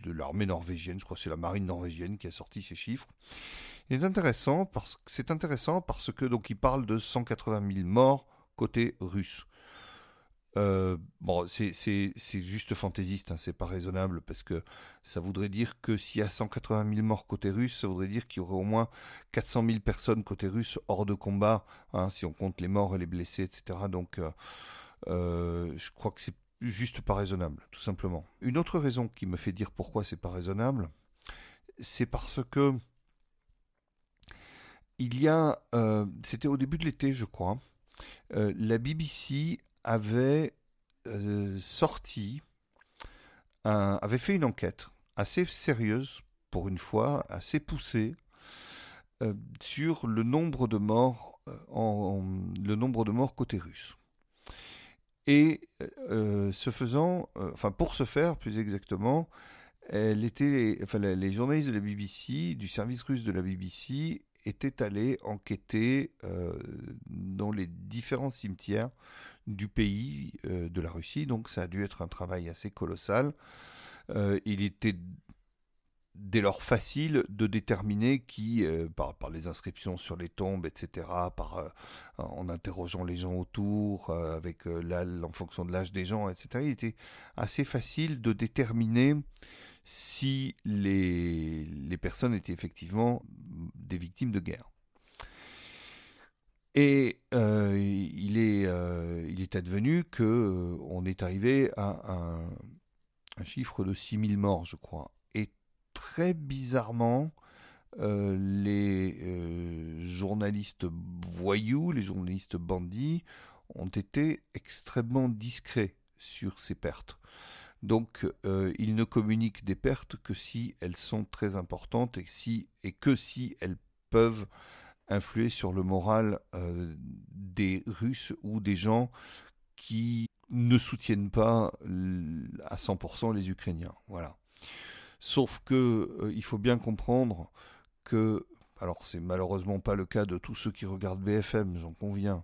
l'armée 0.05 0.45
norvégienne. 0.45 0.99
Je 0.99 1.05
crois 1.05 1.15
que 1.15 1.21
c'est 1.21 1.29
la 1.29 1.37
marine 1.37 1.65
norvégienne 1.65 2.17
qui 2.17 2.27
a 2.27 2.31
sorti 2.31 2.61
ces 2.61 2.75
chiffres. 2.75 3.07
Il 3.89 4.01
est 4.01 4.05
intéressant 4.05 4.65
parce 4.65 4.95
que 4.95 5.01
c'est 5.05 5.31
intéressant 5.31 5.81
parce 5.81 6.11
que 6.11 6.25
donc 6.25 6.53
parle 6.55 6.85
de 6.85 6.97
180 6.97 7.73
000 7.73 7.87
morts 7.87 8.25
côté 8.55 8.95
russe. 8.99 9.45
Euh, 10.57 10.97
bon, 11.19 11.45
c'est 11.47 11.73
juste 12.41 12.73
fantaisiste, 12.75 13.31
hein, 13.31 13.37
c'est 13.37 13.53
pas 13.53 13.65
raisonnable 13.65 14.21
parce 14.21 14.41
que 14.41 14.63
ça 15.03 15.19
voudrait 15.19 15.49
dire 15.49 15.79
que 15.81 15.97
s'il 15.97 16.21
y 16.21 16.23
a 16.23 16.29
180 16.29 16.93
000 16.95 17.05
morts 17.05 17.27
côté 17.27 17.49
russe, 17.49 17.81
ça 17.81 17.87
voudrait 17.87 18.07
dire 18.07 18.27
qu'il 18.27 18.41
y 18.41 18.45
aurait 18.45 18.55
au 18.55 18.63
moins 18.63 18.89
400 19.33 19.65
000 19.65 19.79
personnes 19.79 20.23
côté 20.23 20.47
russe 20.47 20.79
hors 20.87 21.05
de 21.05 21.13
combat, 21.13 21.65
hein, 21.93 22.09
si 22.09 22.25
on 22.25 22.31
compte 22.33 22.61
les 22.61 22.69
morts 22.69 22.95
et 22.95 22.97
les 22.97 23.05
blessés, 23.05 23.43
etc. 23.43 23.79
Donc, 23.89 24.19
euh, 24.19 24.31
euh, 25.07 25.73
je 25.77 25.91
crois 25.91 26.11
que 26.11 26.21
c'est 26.21 26.35
juste 26.61 27.01
pas 27.01 27.15
raisonnable, 27.15 27.63
tout 27.71 27.81
simplement. 27.81 28.25
Une 28.39 28.57
autre 28.57 28.79
raison 28.79 29.09
qui 29.09 29.25
me 29.25 29.37
fait 29.37 29.51
dire 29.51 29.71
pourquoi 29.71 30.05
c'est 30.05 30.15
pas 30.15 30.31
raisonnable, 30.31 30.89
c'est 31.79 32.05
parce 32.05 32.39
que 32.49 32.73
il 34.97 35.19
y 35.21 35.27
a, 35.27 35.61
c'était 36.23 36.47
au 36.47 36.55
début 36.55 36.77
de 36.77 36.85
l'été, 36.85 37.13
je 37.13 37.25
crois, 37.25 37.59
la 38.29 38.77
BBC 38.77 39.59
avait 39.85 40.53
euh, 41.07 41.57
sorti 41.59 42.41
avait 43.63 44.19
fait 44.19 44.35
une 44.35 44.43
enquête 44.43 44.89
assez 45.15 45.43
sérieuse, 45.45 46.21
pour 46.51 46.67
une 46.67 46.77
fois, 46.77 47.25
assez 47.29 47.59
poussée, 47.59 48.15
sur 49.59 50.05
le 50.05 50.21
nombre 50.21 50.67
de 50.67 50.77
morts, 50.77 51.41
en, 51.69 52.23
le 52.63 52.75
nombre 52.75 53.05
de 53.05 53.11
morts 53.11 53.33
côté 53.33 53.57
russe. 53.57 53.97
Et 55.25 55.61
ce 56.19 56.69
faisant, 56.69 57.27
enfin 57.35 57.71
pour 57.71 57.95
ce 57.95 58.05
faire 58.05 58.37
plus 58.37 58.59
exactement, 58.59 59.27
elle 59.89 60.23
était, 60.23 60.77
les 60.99 61.31
journalistes 61.31 61.69
de 61.69 61.73
la 61.73 61.79
BBC, 61.79 62.53
du 62.53 62.67
service 62.67 63.01
russe 63.01 63.23
de 63.23 63.31
la 63.31 63.41
BBC, 63.41 64.21
étaient 64.45 64.81
allés 64.81 65.17
enquêter 65.23 66.11
euh, 66.23 66.53
dans 67.07 67.51
les 67.51 67.67
différents 67.67 68.29
cimetières 68.29 68.89
du 69.47 69.67
pays 69.67 70.33
euh, 70.45 70.69
de 70.69 70.81
la 70.81 70.89
Russie. 70.89 71.25
Donc 71.25 71.49
ça 71.49 71.63
a 71.63 71.67
dû 71.67 71.83
être 71.83 72.01
un 72.01 72.07
travail 72.07 72.49
assez 72.49 72.71
colossal. 72.71 73.33
Euh, 74.09 74.39
il 74.45 74.61
était 74.61 74.95
dès 76.13 76.41
lors 76.41 76.61
facile 76.61 77.25
de 77.27 77.45
déterminer 77.45 78.19
qui, 78.19 78.65
par, 78.95 79.15
par, 79.15 79.29
les 79.29 79.47
inscriptions 79.47 79.97
sur 79.97 80.15
les 80.15 80.29
tombes, 80.29 80.65
etc., 80.65 81.07
par, 81.35 81.73
en 82.17 82.47
interrogeant 82.47 83.03
les 83.03 83.17
gens 83.17 83.33
autour, 83.33 84.11
avec 84.11 84.65
en 84.65 85.31
fonction 85.33 85.65
de 85.65 85.73
l'âge 85.73 85.91
des 85.91 86.05
gens, 86.05 86.29
etc., 86.29 86.63
il 86.63 86.69
était 86.69 86.95
assez 87.35 87.65
facile 87.65 88.21
de 88.21 88.31
déterminer 88.31 89.15
si 89.83 90.55
les, 90.63 91.65
les 91.65 91.97
personnes 91.97 92.33
étaient 92.33 92.53
effectivement 92.53 93.21
des 93.75 93.97
victimes 93.97 94.31
de 94.31 94.39
guerre. 94.39 94.71
Et 96.75 97.21
euh, 97.33 97.77
il, 97.77 98.37
est, 98.37 98.65
euh, 98.65 99.25
il 99.29 99.39
est 99.41 99.55
advenu 99.55 100.03
qu'on 100.03 100.23
euh, 100.23 100.77
on 100.81 101.05
est 101.05 101.23
arrivé 101.23 101.71
à 101.77 102.11
un, 102.11 102.49
un, 103.37 103.43
chiffre 103.45 103.85
de 103.85 103.93
6000 103.93 104.37
morts, 104.37 104.65
je 104.65 104.75
crois. 104.75 105.11
Et 105.33 105.51
très 105.93 106.33
bizarrement, 106.33 107.31
les 107.97 109.15
journalistes 110.01 110.85
voyous, 111.31 111.93
les 111.93 112.01
journalistes 112.01 112.57
bandits, 112.57 113.23
ont 113.73 113.87
été 113.87 114.43
extrêmement 114.53 115.29
discrets 115.29 115.95
sur 116.17 116.59
ces 116.59 116.75
pertes. 116.75 117.17
Donc, 117.83 118.27
ils 118.43 118.95
ne 118.95 119.05
communiquent 119.05 119.63
des 119.63 119.75
pertes 119.75 120.17
que 120.17 120.33
si 120.33 120.75
elles 120.81 120.97
sont 120.97 121.23
très 121.23 121.55
importantes 121.55 122.17
et, 122.17 122.25
si, 122.27 122.67
et 122.83 122.91
que 122.91 123.15
si 123.15 123.55
elles 123.61 123.77
peuvent 124.09 124.45
influer 125.07 125.49
sur 125.49 125.71
le 125.71 125.83
moral 125.83 126.39
euh, 126.53 126.95
des 126.99 127.83
Russes 127.87 128.33
ou 128.43 128.59
des 128.59 128.75
gens 128.75 129.11
qui 129.75 130.27
ne 130.49 130.77
soutiennent 130.77 131.29
pas 131.29 131.73
à 132.65 132.75
100% 132.75 133.33
les 133.33 133.49
Ukrainiens. 133.49 133.95
Voilà. 134.07 134.37
Sauf 135.19 135.61
que 135.65 136.17
euh, 136.21 136.33
il 136.33 136.43
faut 136.43 136.57
bien 136.57 136.77
comprendre 136.77 137.51
que, 138.03 138.45
alors 138.79 139.05
c'est 139.05 139.19
malheureusement 139.19 139.79
pas 139.79 139.95
le 139.95 140.05
cas 140.05 140.25
de 140.25 140.37
tous 140.37 140.55
ceux 140.55 140.71
qui 140.71 140.85
regardent 140.85 141.21
BFM, 141.21 141.77
j'en 141.77 141.93
conviens, 141.93 142.43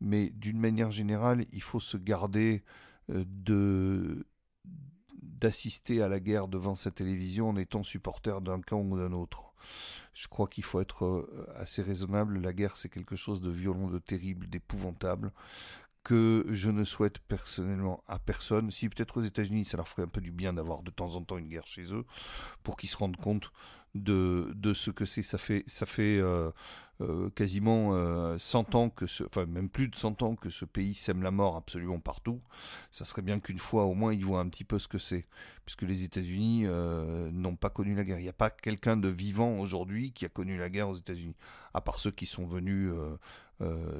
mais 0.00 0.30
d'une 0.30 0.58
manière 0.58 0.90
générale, 0.90 1.46
il 1.52 1.62
faut 1.62 1.80
se 1.80 1.96
garder 1.96 2.62
de 3.08 4.26
d'assister 5.38 6.02
à 6.02 6.08
la 6.08 6.20
guerre 6.20 6.48
devant 6.48 6.74
sa 6.74 6.90
télévision 6.90 7.50
en 7.50 7.56
étant 7.56 7.82
supporter 7.82 8.40
d'un 8.40 8.60
camp 8.60 8.80
ou 8.80 8.98
d'un 8.98 9.12
autre. 9.12 9.47
Je 10.14 10.28
crois 10.28 10.48
qu'il 10.48 10.64
faut 10.64 10.80
être 10.80 11.04
euh, 11.04 11.46
assez 11.56 11.82
raisonnable. 11.82 12.40
La 12.40 12.52
guerre, 12.52 12.76
c'est 12.76 12.88
quelque 12.88 13.16
chose 13.16 13.40
de 13.40 13.50
violent, 13.50 13.88
de 13.88 13.98
terrible, 13.98 14.48
d'épouvantable, 14.48 15.32
que 16.04 16.46
je 16.50 16.70
ne 16.70 16.84
souhaite 16.84 17.18
personnellement 17.20 18.02
à 18.08 18.18
personne. 18.18 18.70
Si 18.70 18.88
peut-être 18.88 19.18
aux 19.18 19.22
États-Unis, 19.22 19.64
ça 19.64 19.76
leur 19.76 19.88
ferait 19.88 20.02
un 20.02 20.08
peu 20.08 20.20
du 20.20 20.32
bien 20.32 20.52
d'avoir 20.52 20.82
de 20.82 20.90
temps 20.90 21.16
en 21.16 21.22
temps 21.22 21.38
une 21.38 21.48
guerre 21.48 21.66
chez 21.66 21.92
eux, 21.94 22.04
pour 22.62 22.76
qu'ils 22.76 22.88
se 22.88 22.96
rendent 22.96 23.16
compte 23.16 23.52
de, 23.94 24.52
de 24.54 24.74
ce 24.74 24.90
que 24.90 25.06
c'est. 25.06 25.22
Ça 25.22 25.38
fait, 25.38 25.64
ça 25.66 25.86
fait 25.86 26.18
euh, 26.18 26.50
euh, 27.00 27.30
quasiment 27.30 27.92
100 28.38 28.74
euh, 28.74 28.78
ans 28.78 28.90
que 28.90 29.06
ce, 29.06 29.22
enfin 29.22 29.46
même 29.46 29.68
plus 29.68 29.86
de 29.86 29.94
100 29.94 30.20
ans 30.22 30.34
que 30.34 30.50
ce 30.50 30.64
pays 30.64 30.96
sème 30.96 31.22
la 31.22 31.30
mort 31.30 31.54
absolument 31.54 32.00
partout. 32.00 32.40
Ça 32.90 33.04
serait 33.04 33.22
bien 33.22 33.38
qu'une 33.38 33.58
fois 33.58 33.84
au 33.84 33.94
moins 33.94 34.12
ils 34.12 34.24
voient 34.24 34.40
un 34.40 34.48
petit 34.48 34.64
peu 34.64 34.80
ce 34.80 34.88
que 34.88 34.98
c'est, 34.98 35.24
puisque 35.64 35.82
les 35.82 36.02
États-Unis 36.02 36.62
euh, 36.66 37.30
n'ont 37.30 37.54
pas 37.54 37.70
connu 37.70 37.94
la 37.94 38.02
guerre. 38.02 38.18
Il 38.18 38.24
n'y 38.24 38.28
a 38.28 38.32
pas 38.32 38.50
quelqu'un 38.50 38.96
de 38.96 39.08
vivant 39.08 39.60
aujourd'hui 39.60 40.10
qui 40.12 40.24
a 40.24 40.28
connu 40.28 40.58
la 40.58 40.68
guerre 40.70 40.88
aux 40.88 40.96
États-Unis, 40.96 41.36
à 41.72 41.80
part 41.80 42.00
ceux 42.00 42.10
qui 42.10 42.26
sont 42.26 42.46
venus 42.46 42.92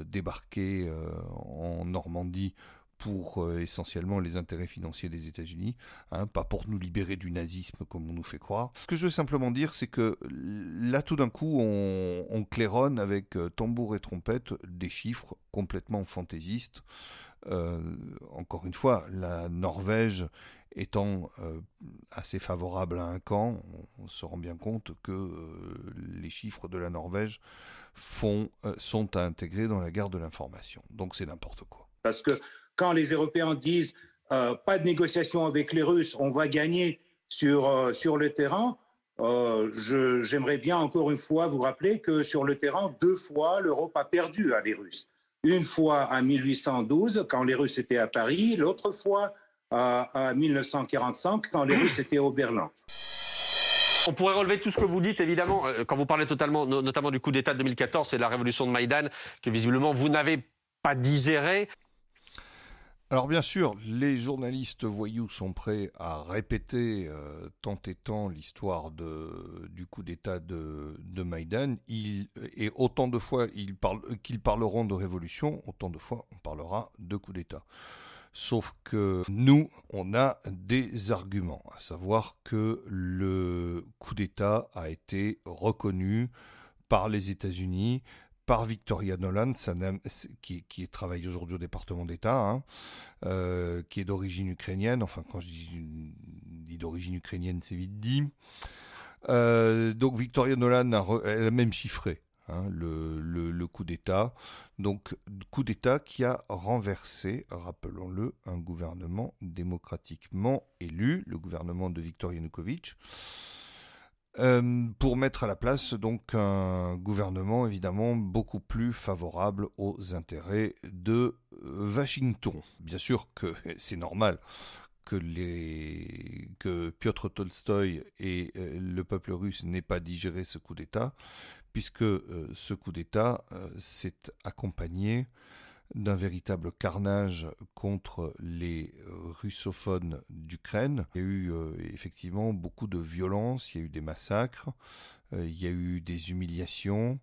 débarquer 0.07 0.89
en 1.31 1.85
Normandie 1.85 2.55
pour 2.99 3.45
euh, 3.45 3.61
essentiellement 3.61 4.19
les 4.19 4.37
intérêts 4.37 4.67
financiers 4.67 5.09
des 5.09 5.29
États-Unis, 5.29 5.77
hein, 6.11 6.27
pas 6.27 6.45
pour 6.45 6.69
nous 6.69 6.79
libérer 6.79 7.17
du 7.17 7.31
nazisme 7.31 7.85
comme 7.89 8.11
on 8.11 8.13
nous 8.13 8.25
fait 8.25 8.39
croire. 8.39 8.73
Ce 8.75 8.87
que 8.87 8.97
je 8.97 9.07
veux 9.07 9.11
simplement 9.11 9.51
dire, 9.51 9.75
c'est 9.75 9.87
que 9.87 10.19
là 10.31 11.01
tout 11.03 11.17
d'un 11.17 11.31
coup, 11.31 11.61
on, 11.61 12.45
claironne 12.51 12.99
avec 12.99 13.37
euh, 13.37 13.51
tambour 13.51 13.95
et 13.95 14.01
trompette 14.01 14.55
des 14.67 14.89
chiffres 14.89 15.37
complètement 15.53 16.05
fantaisistes. 16.05 16.83
Euh, 17.47 17.81
encore 18.33 18.67
une 18.67 18.75
fois, 18.75 19.07
la 19.11 19.49
Norvège 19.49 20.27
étant 20.73 21.31
assez 22.11 22.39
favorable 22.39 22.99
à 22.99 23.05
un 23.05 23.19
camp, 23.19 23.61
on, 23.99 24.07
se 24.07 24.25
rend 24.25 24.37
bien 24.37 24.57
compte 24.57 24.93
que 25.03 25.31
les 25.97 26.31
chiffres 26.31 26.69
de 26.69 26.79
la 26.79 26.91
Norvège 26.91 27.41
sont 27.95 28.51
à 29.17 29.21
intégrer 29.21 29.67
dans 29.67 29.81
la 29.81 29.91
guerre 29.91 30.11
de 30.11 30.19
l'information. 30.19 30.83
Donc 30.91 31.17
c'est 31.17 31.27
n'importe 31.27 31.65
quoi. 31.65 31.89
Parce 32.03 32.23
que 32.23 32.41
quand 32.79 32.93
les 32.93 33.11
Européens 33.13 33.55
disent 33.55 33.93
euh, 34.33 34.55
pas 34.55 34.79
de 34.79 34.85
négociation 34.85 35.45
avec 35.45 35.73
les 35.75 35.83
Russes, 35.83 36.17
on 36.19 36.31
va 36.31 36.49
gagner 36.49 37.01
sur, 37.29 37.69
euh, 37.69 37.93
sur 37.93 38.17
le 38.17 38.31
terrain, 38.31 38.79
euh, 39.21 39.71
j'aimerais 40.23 40.59
bien 40.59 40.79
encore 40.79 41.11
une 41.11 41.19
fois 41.19 41.49
vous 41.49 41.59
rappeler 41.59 42.01
que 42.01 42.23
sur 42.23 42.45
le 42.45 42.57
terrain, 42.57 42.95
deux 43.03 43.17
fois, 43.17 43.61
l'Europe 43.61 43.97
a 43.97 44.05
perdu 44.05 44.55
à 44.55 44.61
les 44.61 44.75
Russes. 44.75 45.09
Une 45.45 45.65
fois 45.65 46.09
en 46.13 46.23
1812, 46.23 47.27
quand 47.29 47.43
les 47.43 47.55
Russes 47.55 47.79
étaient 47.79 47.99
à 47.99 48.07
Paris, 48.07 48.57
l'autre 48.57 48.93
fois 48.93 49.35
en 49.71 50.35
1945, 50.35 51.51
quand 51.51 51.65
les 51.65 51.77
Russes 51.77 51.99
étaient 51.99 52.19
au 52.19 52.31
Berlin. 52.31 52.71
On 54.09 54.13
pourrait 54.15 54.35
relever 54.35 54.59
tout 54.59 54.71
ce 54.71 54.79
que 54.79 54.85
vous 54.85 55.01
dites, 55.01 55.21
évidemment, 55.21 55.65
quand 55.87 55.97
vous 55.97 56.07
parlez 56.07 56.27
totalement, 56.27 56.65
notamment 56.65 57.11
du 57.11 57.21
coup 57.21 57.31
d'État 57.31 57.53
de 57.53 57.59
2014 57.59 58.15
et 58.15 58.17
de 58.17 58.23
la 58.23 58.29
révolution 58.29 58.67
de 58.67 58.71
Maïdan, 58.71 59.09
que 59.43 59.51
visiblement 59.51 59.93
vous 59.93 60.09
n'avez 60.09 60.49
pas 60.83 60.95
digéré. 60.95 61.69
Alors 63.11 63.27
bien 63.27 63.41
sûr, 63.41 63.75
les 63.87 64.19
journalistes 64.19 64.85
voyous 64.85 65.31
sont 65.31 65.55
prêts 65.55 65.91
à 65.99 66.23
répéter 66.25 67.09
euh, 67.09 67.49
tant 67.63 67.81
et 67.87 67.95
tant 67.95 68.29
l'histoire 68.29 68.91
du 68.91 69.87
coup 69.87 70.03
d'État 70.03 70.39
de, 70.41 70.95
de 70.99 71.23
Maïdan. 71.23 71.77
et 71.89 72.71
autant 72.75 73.09
de 73.09 73.19
fois 73.19 73.49
qu'ils 73.49 74.41
parleront 74.41 74.85
de 74.85 74.93
révolution, 74.93 75.63
autant 75.67 75.89
de 75.89 75.97
fois 75.97 76.27
on 76.35 76.37
parlera 76.37 76.93
de 76.99 77.17
coup 77.17 77.33
d'État. 77.33 77.65
Sauf 78.35 78.75
que 78.85 79.23
nous, 79.29 79.71
on 79.89 80.13
a 80.13 80.39
des 80.47 81.11
arguments, 81.11 81.65
à 81.75 81.81
savoir 81.81 82.37
que 82.45 82.85
le 82.87 83.87
coup 83.99 84.15
d'État 84.15 84.69
a 84.75 84.91
été 84.91 85.41
reconnu 85.47 86.31
par 86.91 87.09
les 87.09 87.31
États-Unis, 87.31 88.03
par 88.49 88.65
Victoria 88.65 89.19
Nolan, 89.19 89.53
qui, 90.41 90.89
travaille 90.89 91.29
aujourd'hui 91.29 91.57
au 91.57 91.59
département 91.59 92.07
d'État, 92.07 92.41
hein, 92.41 92.63
euh, 93.27 93.83
qui 93.91 94.01
est 94.01 94.07
d'origine 94.07 94.49
ukrainienne. 94.49 95.03
Enfin, 95.03 95.23
quand 95.31 95.39
je 95.39 95.49
dis, 95.49 96.79
d'origine 96.79 97.15
ukrainienne, 97.15 97.61
c'est 97.63 97.75
vite 97.75 98.01
dit. 98.01 98.25
Euh, 99.29 99.93
donc 99.93 100.17
Victoria 100.17 100.57
Nolan 100.57 100.93
a 100.93 101.51
même 101.51 101.75
chiffré 101.75 102.23
hein, 102.49 102.67
le, 102.71 103.21
le, 103.21 103.67
coup 103.67 103.85
d'État. 103.85 104.33
Donc 104.79 105.15
coup 105.51 105.63
d'État 105.63 105.99
qui 105.99 106.25
a 106.25 106.43
renversé, 106.49 107.45
rappelons-le, 107.51 108.35
un 108.47 108.57
gouvernement 108.57 109.35
démocratiquement 109.43 110.63
élu, 110.81 111.23
le 111.27 111.37
gouvernement 111.37 111.91
de 111.91 112.01
Viktor 112.01 112.33
Yanukovych. 112.33 112.97
Euh, 114.39 114.87
pour 115.01 115.17
mettre 115.17 115.45
à 115.45 115.47
la 115.49 115.57
place 115.57 115.95
donc 115.95 116.35
un 116.35 116.97
gouvernement 116.97 117.67
évidemment 117.67 118.15
beaucoup 118.15 118.61
plus 118.61 118.93
favorable 118.93 119.67
aux 119.79 120.15
intérêts 120.15 120.75
de 120.85 121.37
euh, 121.65 121.95
Washington. 121.97 122.61
Bien 122.79 122.99
sûr 122.99 123.29
que 123.35 123.53
c'est 123.79 123.97
normal 123.97 124.39
que, 125.05 125.17
les, 125.17 126.51
que 126.59 126.91
Piotr 126.91 127.31
Tolstoï 127.31 128.05
et 128.19 128.53
euh, 128.57 128.79
le 128.79 129.03
peuple 129.03 129.33
russe 129.33 129.65
n'aient 129.65 129.83
pas 129.83 129.99
digéré 129.99 130.45
ce 130.45 130.59
coup 130.59 130.75
d'État, 130.75 131.15
puisque 131.73 132.05
ce 132.05 132.75
coup 132.75 132.93
d'État 132.93 133.45
s'est 133.77 134.21
accompagné 134.45 135.27
d'un 135.95 136.15
véritable 136.15 136.73
carnage 136.73 137.49
contre 137.75 138.35
les 138.39 138.95
euh, 139.07 139.33
russophones 139.41 140.21
d'Ukraine. 140.29 141.07
Il 141.15 141.21
y 141.21 141.25
a 141.25 141.27
eu 141.27 141.53
euh, 141.53 141.73
effectivement 141.93 142.53
beaucoup 142.53 142.87
de 142.87 142.99
violence, 142.99 143.75
il 143.75 143.79
y 143.79 143.81
a 143.83 143.85
eu 143.87 143.89
des 143.89 144.01
massacres, 144.01 144.71
euh, 145.33 145.47
il 145.47 145.61
y 145.61 145.67
a 145.67 145.71
eu 145.71 146.01
des 146.01 146.31
humiliations. 146.31 147.19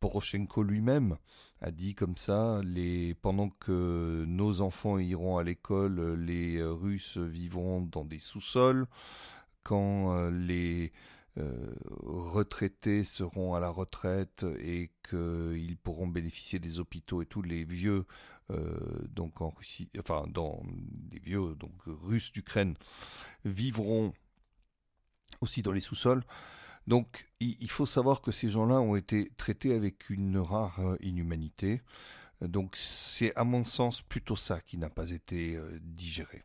Poroshenko 0.00 0.64
lui-même 0.64 1.16
a 1.60 1.70
dit 1.70 1.94
comme 1.94 2.16
ça, 2.16 2.60
les, 2.64 3.14
pendant 3.14 3.50
que 3.50 4.24
nos 4.26 4.62
enfants 4.62 4.98
iront 4.98 5.38
à 5.38 5.44
l'école, 5.44 6.14
les 6.14 6.60
Russes 6.60 7.18
vivront 7.18 7.82
dans 7.82 8.04
des 8.04 8.18
sous-sols. 8.18 8.88
Quand 9.62 10.28
les 10.30 10.92
retraités 12.02 13.04
seront 13.04 13.54
à 13.54 13.60
la 13.60 13.68
retraite 13.70 14.44
et 14.60 14.90
qu'ils 15.08 15.76
pourront 15.76 16.06
bénéficier 16.06 16.58
des 16.58 16.80
hôpitaux 16.80 17.22
et 17.22 17.26
tous 17.26 17.42
les 17.42 17.64
vieux 17.64 18.06
donc 19.10 19.42
en 19.42 19.50
Russie, 19.50 19.90
enfin 19.98 20.26
dans 20.28 20.62
les 21.12 21.18
vieux 21.18 21.54
donc 21.54 21.74
russes 21.86 22.32
d'Ukraine 22.32 22.74
vivront 23.44 24.12
aussi 25.40 25.62
dans 25.62 25.72
les 25.72 25.80
sous-sols. 25.80 26.24
Donc 26.86 27.26
il, 27.40 27.70
faut 27.70 27.84
savoir 27.84 28.22
que 28.22 28.32
ces 28.32 28.48
gens-là 28.48 28.80
ont 28.80 28.96
été 28.96 29.30
traités 29.36 29.74
avec 29.74 30.08
une 30.08 30.38
rare 30.38 30.80
euh, 30.80 30.96
inhumanité. 31.00 31.82
Donc 32.40 32.76
c'est 32.76 33.36
à 33.36 33.44
mon 33.44 33.64
sens 33.66 34.00
plutôt 34.00 34.36
ça 34.36 34.62
qui 34.62 34.78
n'a 34.78 34.88
pas 34.88 35.10
été 35.10 35.56
euh, 35.56 35.78
digéré. 35.82 36.44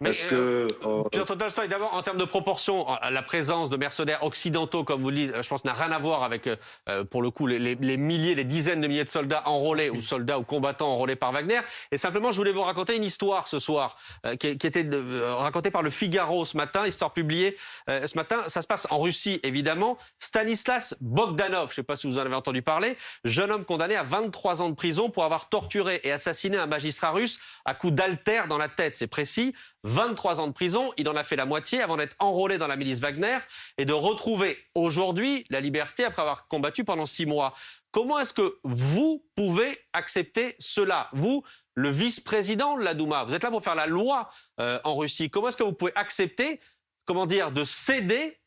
Mais 0.00 0.12
que 0.12 0.34
euh, 0.34 0.68
euh 0.84 1.66
d'abord 1.68 1.94
en 1.94 2.02
termes 2.02 2.18
de 2.18 2.24
proportion, 2.24 2.86
la 3.08 3.22
présence 3.22 3.70
de 3.70 3.76
mercenaires 3.76 4.24
occidentaux, 4.24 4.82
comme 4.82 5.00
vous 5.00 5.10
le 5.10 5.16
dites, 5.16 5.32
je 5.40 5.48
pense 5.48 5.64
n'a 5.64 5.72
rien 5.72 5.92
à 5.92 6.00
voir 6.00 6.24
avec, 6.24 6.48
euh, 6.88 7.04
pour 7.04 7.22
le 7.22 7.30
coup, 7.30 7.46
les, 7.46 7.58
les, 7.58 7.96
milliers, 7.96 8.34
les 8.34 8.44
dizaines 8.44 8.80
de 8.80 8.88
milliers 8.88 9.04
de 9.04 9.10
soldats 9.10 9.46
enrôlés 9.46 9.90
ou 9.90 10.02
soldats 10.02 10.40
ou 10.40 10.42
combattants 10.42 10.92
enrôlés 10.92 11.14
par 11.14 11.30
Wagner. 11.30 11.60
Et 11.92 11.98
simplement, 11.98 12.32
je 12.32 12.36
voulais 12.38 12.50
vous 12.50 12.62
raconter 12.62 12.96
une 12.96 13.04
histoire 13.04 13.46
ce 13.46 13.60
soir 13.60 13.96
euh, 14.26 14.34
qui, 14.34 14.58
qui, 14.58 14.66
était 14.66 14.84
racontée 15.38 15.70
par 15.70 15.82
le 15.82 15.90
Figaro 15.90 16.44
ce 16.44 16.56
matin, 16.56 16.86
histoire 16.86 17.12
publiée 17.12 17.56
ce 17.86 18.16
matin. 18.16 18.38
Ça 18.48 18.62
se 18.62 18.66
passe 18.66 18.88
en 18.90 18.98
Russie, 18.98 19.38
évidemment. 19.44 19.96
Stanislas 20.18 20.96
Bogdanov, 21.00 21.68
je 21.68 21.72
ne 21.72 21.74
sais 21.76 21.82
pas 21.84 21.96
si 21.96 22.08
vous 22.08 22.18
en 22.18 22.22
avez 22.22 22.34
entendu 22.34 22.62
parler, 22.62 22.96
jeune 23.24 23.52
homme 23.52 23.64
condamné 23.64 23.94
à 23.94 24.02
23 24.02 24.62
ans 24.62 24.70
de 24.70 24.74
prison 24.74 25.10
pour 25.10 25.24
avoir 25.24 25.48
torturé 25.48 26.00
et 26.02 26.10
assassiné 26.10 26.56
un 26.56 26.66
magistrat 26.66 27.12
russe 27.12 27.38
à 27.64 27.74
coups 27.74 27.92
d'altère 27.92 28.48
dans 28.48 28.58
la 28.58 28.68
tête. 28.68 28.96
C'est 28.96 29.06
précis. 29.06 29.54
23 29.84 30.40
ans 30.40 30.46
de 30.48 30.52
prison, 30.52 30.92
il 30.96 31.08
en 31.08 31.16
a 31.16 31.22
fait 31.22 31.36
la 31.36 31.46
moitié 31.46 31.80
avant 31.80 31.96
d'être 31.96 32.16
enrôlé 32.18 32.58
dans 32.58 32.66
la 32.66 32.76
milice 32.76 33.00
Wagner 33.00 33.38
et 33.78 33.84
de 33.84 33.92
retrouver 33.92 34.58
aujourd'hui 34.74 35.44
la 35.50 35.60
liberté 35.60 36.04
après 36.04 36.22
avoir 36.22 36.48
combattu 36.48 36.84
pendant 36.84 37.06
six 37.06 37.26
mois. 37.26 37.54
Comment 37.92 38.18
est-ce 38.18 38.32
que 38.34 38.58
vous 38.64 39.24
pouvez 39.36 39.78
accepter 39.92 40.56
cela? 40.58 41.08
Vous, 41.12 41.44
le 41.74 41.90
vice-président 41.90 42.76
de 42.76 42.82
la 42.82 42.94
Douma, 42.94 43.24
vous 43.24 43.34
êtes 43.34 43.44
là 43.44 43.50
pour 43.50 43.62
faire 43.62 43.74
la 43.74 43.86
loi 43.86 44.30
euh, 44.60 44.80
en 44.84 44.96
Russie. 44.96 45.30
Comment 45.30 45.48
est-ce 45.48 45.56
que 45.56 45.62
vous 45.62 45.72
pouvez 45.72 45.92
accepter, 45.94 46.60
comment 47.04 47.26
dire, 47.26 47.52
de 47.52 47.62
céder 47.62 48.38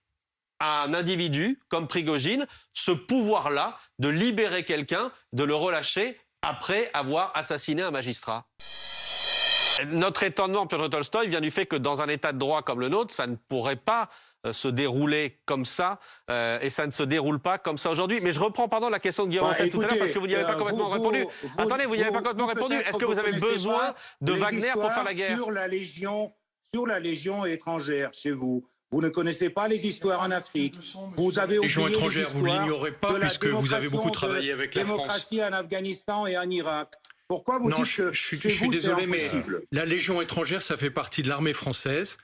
à 0.60 0.84
un 0.84 0.94
individu 0.94 1.60
comme 1.70 1.88
Prigogine 1.88 2.48
ce 2.74 2.91
pouvoir-là 2.91 3.77
de 4.00 4.10
libérer 4.10 4.65
quelqu'un, 4.65 5.12
de 5.34 5.44
le 5.44 5.56
relâcher 5.56 6.20
après 6.41 6.89
avoir 6.94 7.32
assassiné 7.36 7.84
un 7.84 7.91
magistrat? 7.91 8.48
Notre 9.86 10.24
étonnement, 10.24 10.67
Piotr 10.67 10.89
Tolstoï, 10.89 11.29
vient 11.29 11.42
du 11.42 11.51
fait 11.51 11.66
que 11.66 11.75
dans 11.75 12.01
un 12.01 12.07
état 12.07 12.33
de 12.33 12.37
droit 12.37 12.61
comme 12.61 12.79
le 12.79 12.90
nôtre, 12.90 13.13
ça 13.13 13.27
ne 13.27 13.35
pourrait 13.35 13.75
pas 13.75 14.09
euh, 14.46 14.53
se 14.53 14.68
dérouler 14.68 15.40
comme 15.46 15.66
ça, 15.66 16.00
euh, 16.29 16.59
et 16.61 16.70
ça 16.70 16.85
ne 16.85 16.92
se 16.92 17.03
déroule 17.03 17.40
pas 17.40 17.57
comme 17.57 17.77
ça 17.77 17.90
aujourd'hui. 17.90 18.20
Mais 18.22 18.33
je 18.33 18.40
reprends, 18.40 18.68
pardon, 18.68 18.90
la 18.90 19.00
question 19.00 19.25
de 19.25 19.29
Guillaume 19.29 19.48
bah, 19.48 19.70
tout 19.70 19.81
à 19.81 19.87
l'heure, 19.87 19.98
parce 19.98 20.11
que 20.11 20.20
vous 20.20 20.27
n'y 20.27 20.35
avez 20.35 20.44
pas 20.44 20.53
euh, 20.53 20.57
complètement 20.57 20.90
répondu. 20.90 21.25
Attendez, 21.57 21.85
vous 21.85 21.96
n'y 21.96 22.01
avez 22.01 22.11
pas 22.11 22.20
complètement 22.20 22.48
répondu. 22.48 22.75
Est-ce 22.75 22.98
que 22.98 23.05
vous 23.05 23.20
avez 23.20 23.33
besoin 23.33 23.94
de 24.22 24.33
Wagner 24.33 24.72
pour 24.74 24.92
faire 24.92 25.03
la 25.03 25.13
guerre 25.13 25.37
sur 25.37 25.51
la 25.51 25.68
Légion, 25.68 26.33
sur 26.74 26.85
la 26.85 27.00
Légion 27.00 27.46
étrangère 27.46 28.09
chez 28.13 28.31
vous 28.31 28.66
vous 28.90 29.01
ne 29.01 29.09
connaissez 29.09 29.50
pas 29.50 29.68
les 29.68 29.85
histoires 29.85 30.22
en 30.22 30.31
Afrique. 30.31 30.75
Vous 31.18 31.40
avez 31.40 31.57
oublié 31.57 31.68
Légion 31.68 31.87
étrangère, 31.90 32.29
vous 32.29 32.46
l'ignorez 32.46 32.94
pas 32.94 33.20
puisque 33.20 33.46
vous 33.48 33.74
avez 33.74 33.90
beaucoup 33.90 34.11
travaillé 34.11 34.53
avec 34.53 34.75
la 34.75 34.85
France. 34.85 34.98
Démocratie 34.98 35.44
en 35.44 35.51
Afghanistan 35.51 36.25
et 36.25 36.37
en 36.37 36.50
Irak. 36.50 36.94
Pourquoi 37.27 37.59
vous 37.59 37.72
dites 37.72 37.85
je, 37.85 38.03
que 38.03 38.13
je, 38.13 38.37
je 38.37 38.48
suis 38.50 38.70
désolé, 38.70 39.05
mais 39.05 39.29
la 39.72 39.85
Légion 39.85 40.22
étrangère, 40.22 40.61
ça 40.61 40.77
fait 40.77 40.92
partie 40.92 41.24
de 41.24 41.29
l'armée 41.29 41.53
française. 41.53 42.18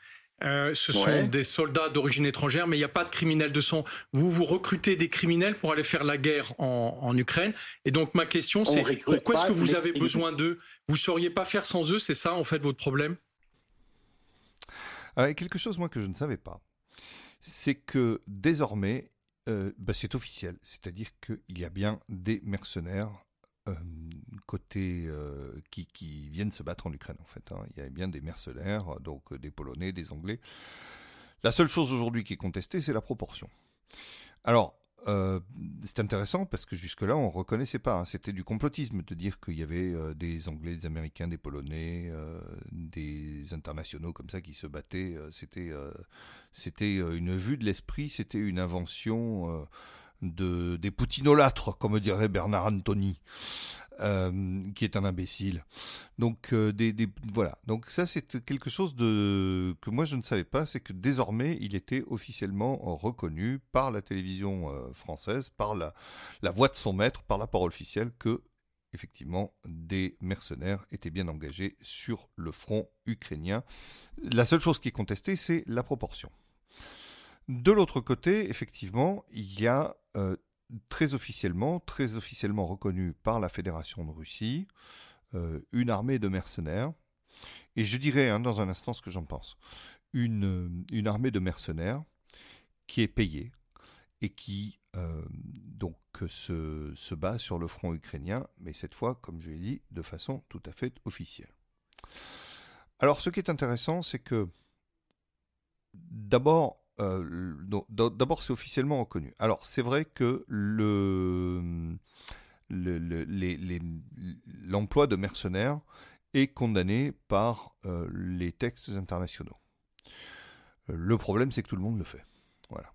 Euh, 0.44 0.74
ce 0.74 0.92
sont 0.92 1.26
des 1.26 1.44
soldats 1.44 1.90
d'origine 1.90 2.26
étrangère, 2.26 2.68
mais 2.68 2.76
il 2.76 2.80
n'y 2.80 2.86
a 2.86 2.90
pas 2.90 3.06
de 3.06 3.10
criminels 3.10 3.54
de 3.54 3.62
son. 3.62 3.86
Vous, 4.12 4.30
vous 4.30 4.44
recrutez 4.44 4.96
des 4.96 5.08
criminels 5.08 5.56
pour 5.56 5.72
aller 5.72 5.84
faire 5.84 6.04
la 6.04 6.18
guerre 6.18 6.54
en, 6.60 7.00
en 7.02 7.18
Ukraine. 7.18 7.54
Et 7.86 7.92
donc, 7.92 8.14
ma 8.14 8.26
question, 8.26 8.66
c'est 8.66 8.84
pourquoi 9.04 9.36
est-ce 9.36 9.46
que 9.46 9.52
vous 9.54 9.76
avez 9.76 9.94
besoin 9.94 10.32
d'eux? 10.34 10.60
Vous 10.88 10.96
ne 10.96 11.00
sauriez 11.00 11.30
pas 11.30 11.46
faire 11.46 11.64
sans 11.66 11.92
eux 11.92 12.00
C'est 12.00 12.16
ça, 12.16 12.34
en 12.34 12.44
fait, 12.44 12.60
votre 12.60 12.78
problème? 12.78 13.16
Euh, 15.18 15.34
Quelque 15.34 15.60
chose, 15.60 15.78
moi, 15.78 15.88
que 15.88 16.02
je 16.02 16.08
ne 16.08 16.16
savais 16.16 16.38
pas, 16.38 16.60
c'est 17.42 17.76
que 17.76 18.22
désormais, 18.28 19.12
euh, 19.48 19.72
bah, 19.78 19.94
c'est 19.94 20.16
officiel. 20.16 20.58
C'est-à-dire 20.62 21.10
qu'il 21.26 21.58
y 21.58 21.64
a 21.64 21.70
bien 21.70 22.00
des 22.10 22.42
mercenaires 22.44 23.12
euh, 23.70 23.76
côté 24.46 25.06
euh, 25.08 25.54
qui, 25.72 25.86
qui, 25.86 26.28
viennent 26.28 26.52
se 26.52 26.64
battre 26.64 26.86
en 26.86 26.92
Ukraine 26.92 27.16
en 27.22 27.26
fait. 27.26 27.52
Hein. 27.52 27.66
Il 27.72 27.82
y 27.82 27.86
a 27.86 27.90
bien 27.90 28.10
des 28.10 28.20
mercenaires, 28.20 29.00
donc 29.00 29.32
euh, 29.32 29.40
des 29.40 29.52
Polonais, 29.52 29.94
des 29.94 30.12
Anglais. 30.12 30.42
La 31.44 31.52
seule 31.54 31.70
chose 31.70 31.94
aujourd'hui 31.94 32.26
qui 32.26 32.34
est 32.34 32.38
contestée, 32.38 32.82
c'est 32.82 32.92
la 32.92 33.02
proportion. 33.02 33.50
Alors, 34.44 34.76
c'est 35.82 36.00
intéressant 36.00 36.46
parce 36.46 36.66
que 36.66 36.78
jusque-là, 36.78 37.18
on 37.18 37.28
ne 37.28 37.32
reconnaissait 37.32 37.80
pas. 37.80 38.00
Hein. 38.00 38.06
C'était 38.06 38.32
du 38.32 38.46
complotisme 38.46 39.02
de 39.02 39.16
dire 39.16 39.40
qu'il 39.42 39.58
y 39.58 39.64
avait 39.64 39.94
des 40.16 40.48
Anglais, 40.48 40.78
des 40.78 40.86
Américains, 40.86 41.28
des 41.28 41.38
Polonais, 41.38 42.10
des 42.72 43.54
internationaux 43.54 44.14
comme 44.14 44.30
ça 44.30 44.40
qui 44.40 44.54
se 44.54 44.66
battaient. 44.66 45.18
c'était, 45.32 45.74
c'était 46.54 46.96
une 46.96 47.36
vue 47.36 47.58
de 47.58 47.66
l'esprit, 47.66 48.10
c'était 48.10 48.38
une 48.38 48.60
invention 48.60 49.68
de, 50.24 50.78
des 50.78 50.92
poutinolâtres, 50.92 51.78
comme 51.78 52.00
dirait 52.00 52.30
Bernard 52.30 52.68
Antoni, 52.68 53.20
euh, 54.00 54.62
qui 54.76 54.86
est 54.86 54.96
un 54.96 55.06
imbécile. 55.06 55.64
Donc, 56.18 56.54
euh, 56.54 56.72
des, 56.72 56.96
voilà. 57.32 57.58
Donc 57.66 57.90
ça, 57.90 58.08
c'est 58.08 58.44
quelque 58.44 58.70
chose 58.70 58.96
de, 58.96 59.76
que 59.82 59.90
moi 59.90 60.06
je 60.06 60.16
ne 60.16 60.24
savais 60.24 60.44
pas, 60.44 60.66
c'est 60.66 60.80
que 60.80 60.94
désormais, 60.94 61.58
il 61.62 61.76
était 61.76 62.04
officiellement 62.08 62.78
reconnu 62.96 63.60
par 63.72 63.92
la 63.92 64.02
télévision 64.02 64.70
euh, 64.70 64.92
française, 64.94 65.50
par 65.50 65.76
la 65.76 65.94
voix 66.52 66.70
de 66.70 66.76
son 66.76 66.94
maître, 66.94 67.24
par 67.24 67.38
la 67.38 67.48
parole 67.48 67.70
officielle, 67.70 68.12
que 68.18 68.42
effectivement, 68.94 69.54
des 69.66 70.18
mercenaires 70.22 70.86
étaient 70.92 71.10
bien 71.10 71.28
engagés 71.28 71.76
sur 71.82 72.30
le 72.36 72.52
front 72.52 72.88
ukrainien. 73.06 73.64
La 74.18 74.46
seule 74.46 74.60
chose 74.60 74.80
qui 74.80 74.90
est 74.90 74.92
contestée, 74.92 75.36
c'est 75.36 75.64
la 75.68 75.84
proportion. 75.84 76.32
De 77.50 77.72
l'autre 77.72 78.00
côté, 78.00 78.50
effectivement, 78.50 79.26
il 79.32 79.60
y 79.60 79.68
a 79.68 79.96
euh, 80.16 80.38
très 80.90 81.14
officiellement, 81.14 81.80
très 81.82 82.16
officiellement 82.16 82.66
reconnu 82.66 83.14
par 83.14 83.40
la 83.40 83.50
Fédération 83.50 84.06
de 84.06 84.12
Russie, 84.12 84.68
euh, 85.34 85.60
une 85.72 85.90
armée 85.90 86.20
de 86.20 86.30
mercenaires. 86.30 86.94
Et 87.76 87.84
je 87.84 87.98
dirais 87.98 88.30
hein, 88.30 88.40
dans 88.40 88.62
un 88.62 88.70
instant 88.70 88.94
ce 88.94 89.02
que 89.02 89.12
j'en 89.12 89.26
pense. 89.26 89.58
Une, 90.14 90.86
euh, 90.94 91.06
armée 91.06 91.32
de 91.32 91.40
mercenaires 91.40 92.04
qui 92.88 93.02
est 93.02 93.08
payée 93.08 93.52
et 94.22 94.30
qui 94.30 94.80
donc 94.94 95.98
se 96.28 97.16
bat 97.16 97.40
sur 97.40 97.58
le 97.58 97.68
front 97.68 97.96
ukrainien, 97.96 98.46
mais 98.60 98.74
cette 98.74 98.94
fois, 98.94 99.16
comme 99.16 99.42
je 99.42 99.50
l'ai 99.50 99.58
dit, 99.58 99.82
de 99.90 100.04
façon 100.04 100.44
tout 100.50 100.62
à 100.68 100.72
fait 100.72 100.94
officielle. 101.06 101.52
Alors 103.00 103.20
ce 103.20 103.32
qui 103.32 103.40
est 103.40 103.50
intéressant, 103.50 104.04
c'est 104.04 104.20
que 104.20 104.48
d'abord, 105.94 106.83
euh, 107.00 107.56
d'abord, 107.90 108.42
c'est 108.42 108.54
officiellement 108.54 109.00
reconnu. 109.00 109.34
Alors, 109.40 109.66
c'est 109.66 109.82
vrai 109.82 110.06
que 110.06 110.46
le, 110.48 111.98
l'emploi 114.66 115.08
de 115.08 115.16
mercenaires 115.16 115.80
est 116.34 116.48
condamné 116.48 117.12
par 117.28 117.76
euh, 117.86 118.10
les 118.14 118.52
textes 118.52 118.90
internationaux. 118.90 119.58
Le 120.88 121.18
problème, 121.18 121.52
c'est 121.52 121.64
que 121.64 121.70
tout 121.70 121.76
le 121.76 121.82
monde 121.82 121.98
le 121.98 122.04
fait. 122.04 122.26
Voilà. 122.70 122.94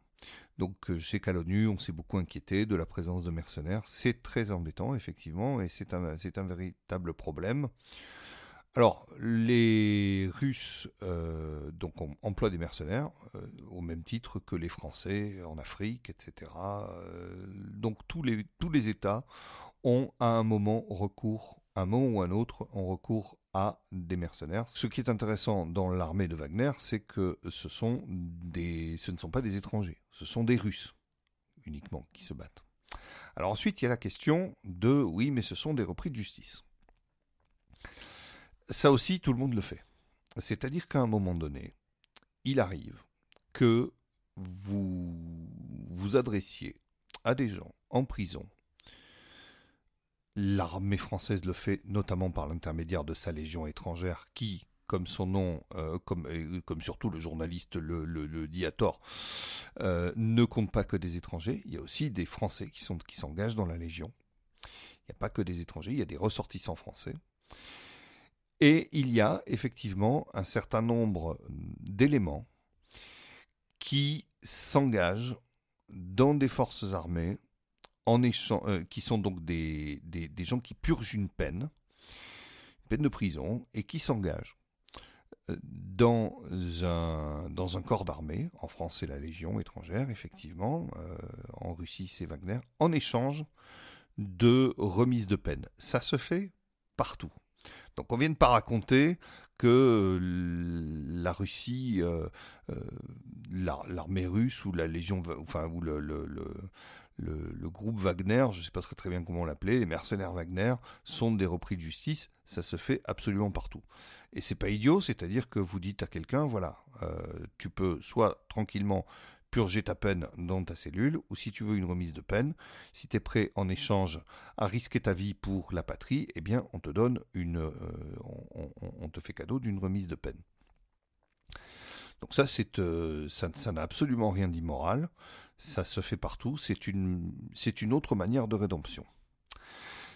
Donc, 0.58 0.76
je 0.88 1.08
sais 1.08 1.20
qu'à 1.20 1.32
l'ONU, 1.32 1.68
on 1.68 1.78
s'est 1.78 1.92
beaucoup 1.92 2.18
inquiété 2.18 2.66
de 2.66 2.74
la 2.74 2.84
présence 2.84 3.24
de 3.24 3.30
mercenaires. 3.30 3.82
C'est 3.84 4.22
très 4.22 4.50
embêtant, 4.50 4.94
effectivement, 4.94 5.60
et 5.60 5.68
c'est 5.68 5.94
un 5.94 6.46
véritable 6.46 7.14
problème. 7.14 7.68
Alors, 8.74 9.06
les 9.18 10.30
Russes 10.32 10.88
euh, 11.02 11.70
donc 11.72 11.94
emploient 12.22 12.50
des 12.50 12.58
mercenaires 12.58 13.10
euh, 13.34 13.46
au 13.70 13.80
même 13.80 14.04
titre 14.04 14.38
que 14.38 14.54
les 14.54 14.68
Français 14.68 15.42
en 15.42 15.58
Afrique, 15.58 16.10
etc. 16.10 16.52
Euh, 16.56 17.44
donc 17.74 17.98
tous 18.06 18.22
les 18.22 18.46
tous 18.58 18.70
les 18.70 18.88
États 18.88 19.24
ont 19.82 20.12
à 20.20 20.26
un 20.26 20.44
moment 20.44 20.84
recours, 20.90 21.60
un 21.74 21.86
moment 21.86 22.18
ou 22.18 22.22
un 22.22 22.30
autre, 22.30 22.68
ont 22.72 22.86
recours 22.86 23.36
à 23.52 23.80
des 23.90 24.16
mercenaires. 24.16 24.68
Ce 24.68 24.86
qui 24.86 25.00
est 25.00 25.08
intéressant 25.08 25.66
dans 25.66 25.90
l'armée 25.90 26.28
de 26.28 26.36
Wagner, 26.36 26.72
c'est 26.78 27.00
que 27.00 27.38
ce 27.48 27.68
sont 27.68 28.04
des, 28.06 28.96
ce 28.98 29.10
ne 29.10 29.16
sont 29.16 29.30
pas 29.30 29.42
des 29.42 29.56
étrangers, 29.56 30.00
ce 30.12 30.24
sont 30.24 30.44
des 30.44 30.56
Russes 30.56 30.94
uniquement 31.66 32.06
qui 32.12 32.22
se 32.22 32.34
battent. 32.34 32.64
Alors 33.34 33.50
ensuite, 33.50 33.80
il 33.80 33.84
y 33.84 33.86
a 33.86 33.90
la 33.90 33.96
question 33.96 34.54
de 34.64 35.02
oui, 35.02 35.30
mais 35.30 35.42
ce 35.42 35.54
sont 35.54 35.74
des 35.74 35.82
repris 35.82 36.10
de 36.10 36.16
justice 36.16 36.64
ça 38.70 38.92
aussi, 38.92 39.20
tout 39.20 39.32
le 39.32 39.38
monde 39.38 39.54
le 39.54 39.60
fait. 39.60 39.84
C'est-à-dire 40.36 40.88
qu'à 40.88 41.00
un 41.00 41.06
moment 41.06 41.34
donné, 41.34 41.74
il 42.44 42.60
arrive 42.60 43.02
que 43.52 43.92
vous 44.36 45.16
vous 45.90 46.16
adressiez 46.16 46.76
à 47.24 47.34
des 47.34 47.48
gens 47.48 47.74
en 47.90 48.04
prison 48.04 48.46
l'armée 50.38 50.98
française 50.98 51.44
le 51.44 51.52
fait 51.52 51.80
notamment 51.84 52.30
par 52.30 52.46
l'intermédiaire 52.46 53.02
de 53.02 53.12
sa 53.12 53.32
légion 53.32 53.66
étrangère 53.66 54.26
qui, 54.34 54.66
comme 54.86 55.08
son 55.08 55.26
nom, 55.26 55.64
euh, 55.74 55.98
comme, 56.04 56.28
comme 56.64 56.80
surtout 56.80 57.10
le 57.10 57.18
journaliste 57.18 57.74
le, 57.74 58.46
dit 58.46 58.64
à 58.64 58.70
tort, 58.70 59.00
euh, 59.80 60.12
ne 60.14 60.44
compte 60.44 60.70
pas 60.70 60.84
que 60.84 60.96
des 60.96 61.16
étrangers. 61.16 61.60
Il 61.64 61.74
y 61.74 61.76
a 61.76 61.80
aussi 61.80 62.12
des 62.12 62.24
Français 62.24 62.70
qui 62.70 63.16
s'engagent 63.16 63.56
dans 63.56 63.66
la 63.66 63.76
Légion. 63.76 64.12
Il 64.62 65.10
n'y 65.10 65.16
a 65.16 65.18
pas 65.18 65.28
que 65.28 65.42
des 65.42 65.60
étrangers, 65.60 65.90
il 65.92 65.98
y 65.98 66.02
a 66.02 66.06
des 66.06 66.16
ressortissants 66.16 66.76
français. 66.76 67.14
Et 68.60 68.88
il 68.92 69.10
y 69.10 69.20
a 69.20 69.42
effectivement 69.46 70.26
un 70.34 70.44
certain 70.44 70.82
nombre 70.82 71.38
d'éléments 71.48 72.46
qui 73.78 74.26
s'engagent 74.42 75.36
dans 75.88 76.34
des 76.34 76.48
forces 76.48 76.92
armées 76.92 77.38
en 78.06 78.22
échange, 78.22 78.62
euh, 78.66 78.84
qui 78.84 79.00
sont 79.00 79.18
donc 79.18 79.44
des, 79.44 80.00
des, 80.04 80.44
gens 80.44 80.60
qui 80.60 80.74
purgent 80.74 81.14
une 81.14 81.28
peine, 81.28 81.70
une 82.82 82.88
peine 82.88 83.02
de 83.02 83.08
prison, 83.08 83.66
et 83.74 83.82
qui 83.82 83.98
s'engagent 83.98 84.56
euh, 85.50 85.56
dans 85.62 86.40
un, 86.82 87.48
dans 87.50 87.76
un 87.76 87.82
corps 87.82 88.04
d'armée, 88.04 88.50
en 88.60 88.68
France 88.68 88.98
c'est 89.00 89.06
la 89.06 89.18
Légion 89.18 89.60
étrangère, 89.60 90.10
effectivement, 90.10 90.88
euh, 90.96 91.16
en 91.52 91.74
Russie 91.74 92.08
c'est 92.08 92.26
Wagner, 92.26 92.60
en 92.78 92.92
échange 92.92 93.44
de 94.16 94.74
remise 94.78 95.26
de 95.26 95.36
peine. 95.36 95.66
Ça 95.76 96.00
se 96.00 96.16
fait 96.16 96.52
partout. 96.96 97.32
Donc 97.98 98.12
on 98.12 98.16
vient 98.16 98.30
de 98.30 98.36
pas 98.36 98.46
raconter 98.46 99.18
que 99.58 100.20
la 101.20 101.32
Russie, 101.32 102.00
l'armée 103.50 104.26
russe 104.28 104.64
ou 104.64 104.70
la 104.70 104.86
Légion, 104.86 105.20
enfin 105.40 105.66
ou 105.66 105.80
le, 105.80 105.98
groupe 107.64 107.98
Wagner, 107.98 108.46
je 108.52 108.60
ne 108.60 108.62
sais 108.62 108.70
pas 108.70 108.82
très, 108.82 108.94
très 108.94 109.10
bien 109.10 109.24
comment 109.24 109.44
l'appeler, 109.44 109.80
les 109.80 109.86
mercenaires 109.86 110.32
Wagner, 110.32 110.76
sont 111.02 111.32
des 111.32 111.44
repris 111.44 111.76
de 111.76 111.80
justice. 111.80 112.30
Ça 112.46 112.62
se 112.62 112.76
fait 112.76 113.00
absolument 113.04 113.50
partout. 113.50 113.82
Et 114.32 114.40
c'est 114.40 114.54
pas 114.54 114.68
idiot, 114.68 115.00
c'est-à-dire 115.00 115.48
que 115.48 115.58
vous 115.58 115.80
dites 115.80 116.04
à 116.04 116.06
quelqu'un, 116.06 116.44
voilà, 116.44 116.76
euh, 117.02 117.18
tu 117.58 117.68
peux 117.68 117.98
soit 118.00 118.44
tranquillement 118.48 119.06
purger 119.50 119.82
ta 119.82 119.94
peine 119.94 120.26
dans 120.36 120.62
ta 120.64 120.76
cellule, 120.76 121.18
ou 121.30 121.36
si 121.36 121.50
tu 121.50 121.64
veux 121.64 121.76
une 121.76 121.84
remise 121.84 122.12
de 122.12 122.20
peine, 122.20 122.54
si 122.92 123.08
tu 123.08 123.16
es 123.16 123.20
prêt 123.20 123.50
en 123.54 123.68
échange 123.68 124.20
à 124.56 124.66
risquer 124.66 125.00
ta 125.00 125.12
vie 125.12 125.34
pour 125.34 125.72
la 125.72 125.82
patrie, 125.82 126.28
eh 126.34 126.40
bien 126.40 126.66
on 126.72 126.80
te 126.80 126.90
donne 126.90 127.20
une, 127.34 127.58
euh, 127.58 127.70
on, 129.00 129.08
te 129.08 129.20
fait 129.20 129.32
cadeau 129.32 129.58
d'une 129.58 129.78
remise 129.78 130.08
de 130.08 130.16
peine. 130.16 130.40
Donc 132.20 132.34
ça, 132.34 132.46
euh, 132.78 133.28
ça 133.28 133.72
n'a 133.72 133.82
absolument 133.82 134.30
rien 134.30 134.48
d'immoral 134.48 135.08
ça 135.58 135.84
se 135.84 136.00
fait 136.00 136.16
partout, 136.16 136.56
c'est 136.56 136.86
une 136.86 137.92
autre 137.92 138.14
manière 138.14 138.48
de 138.48 138.54
rédemption. 138.54 139.04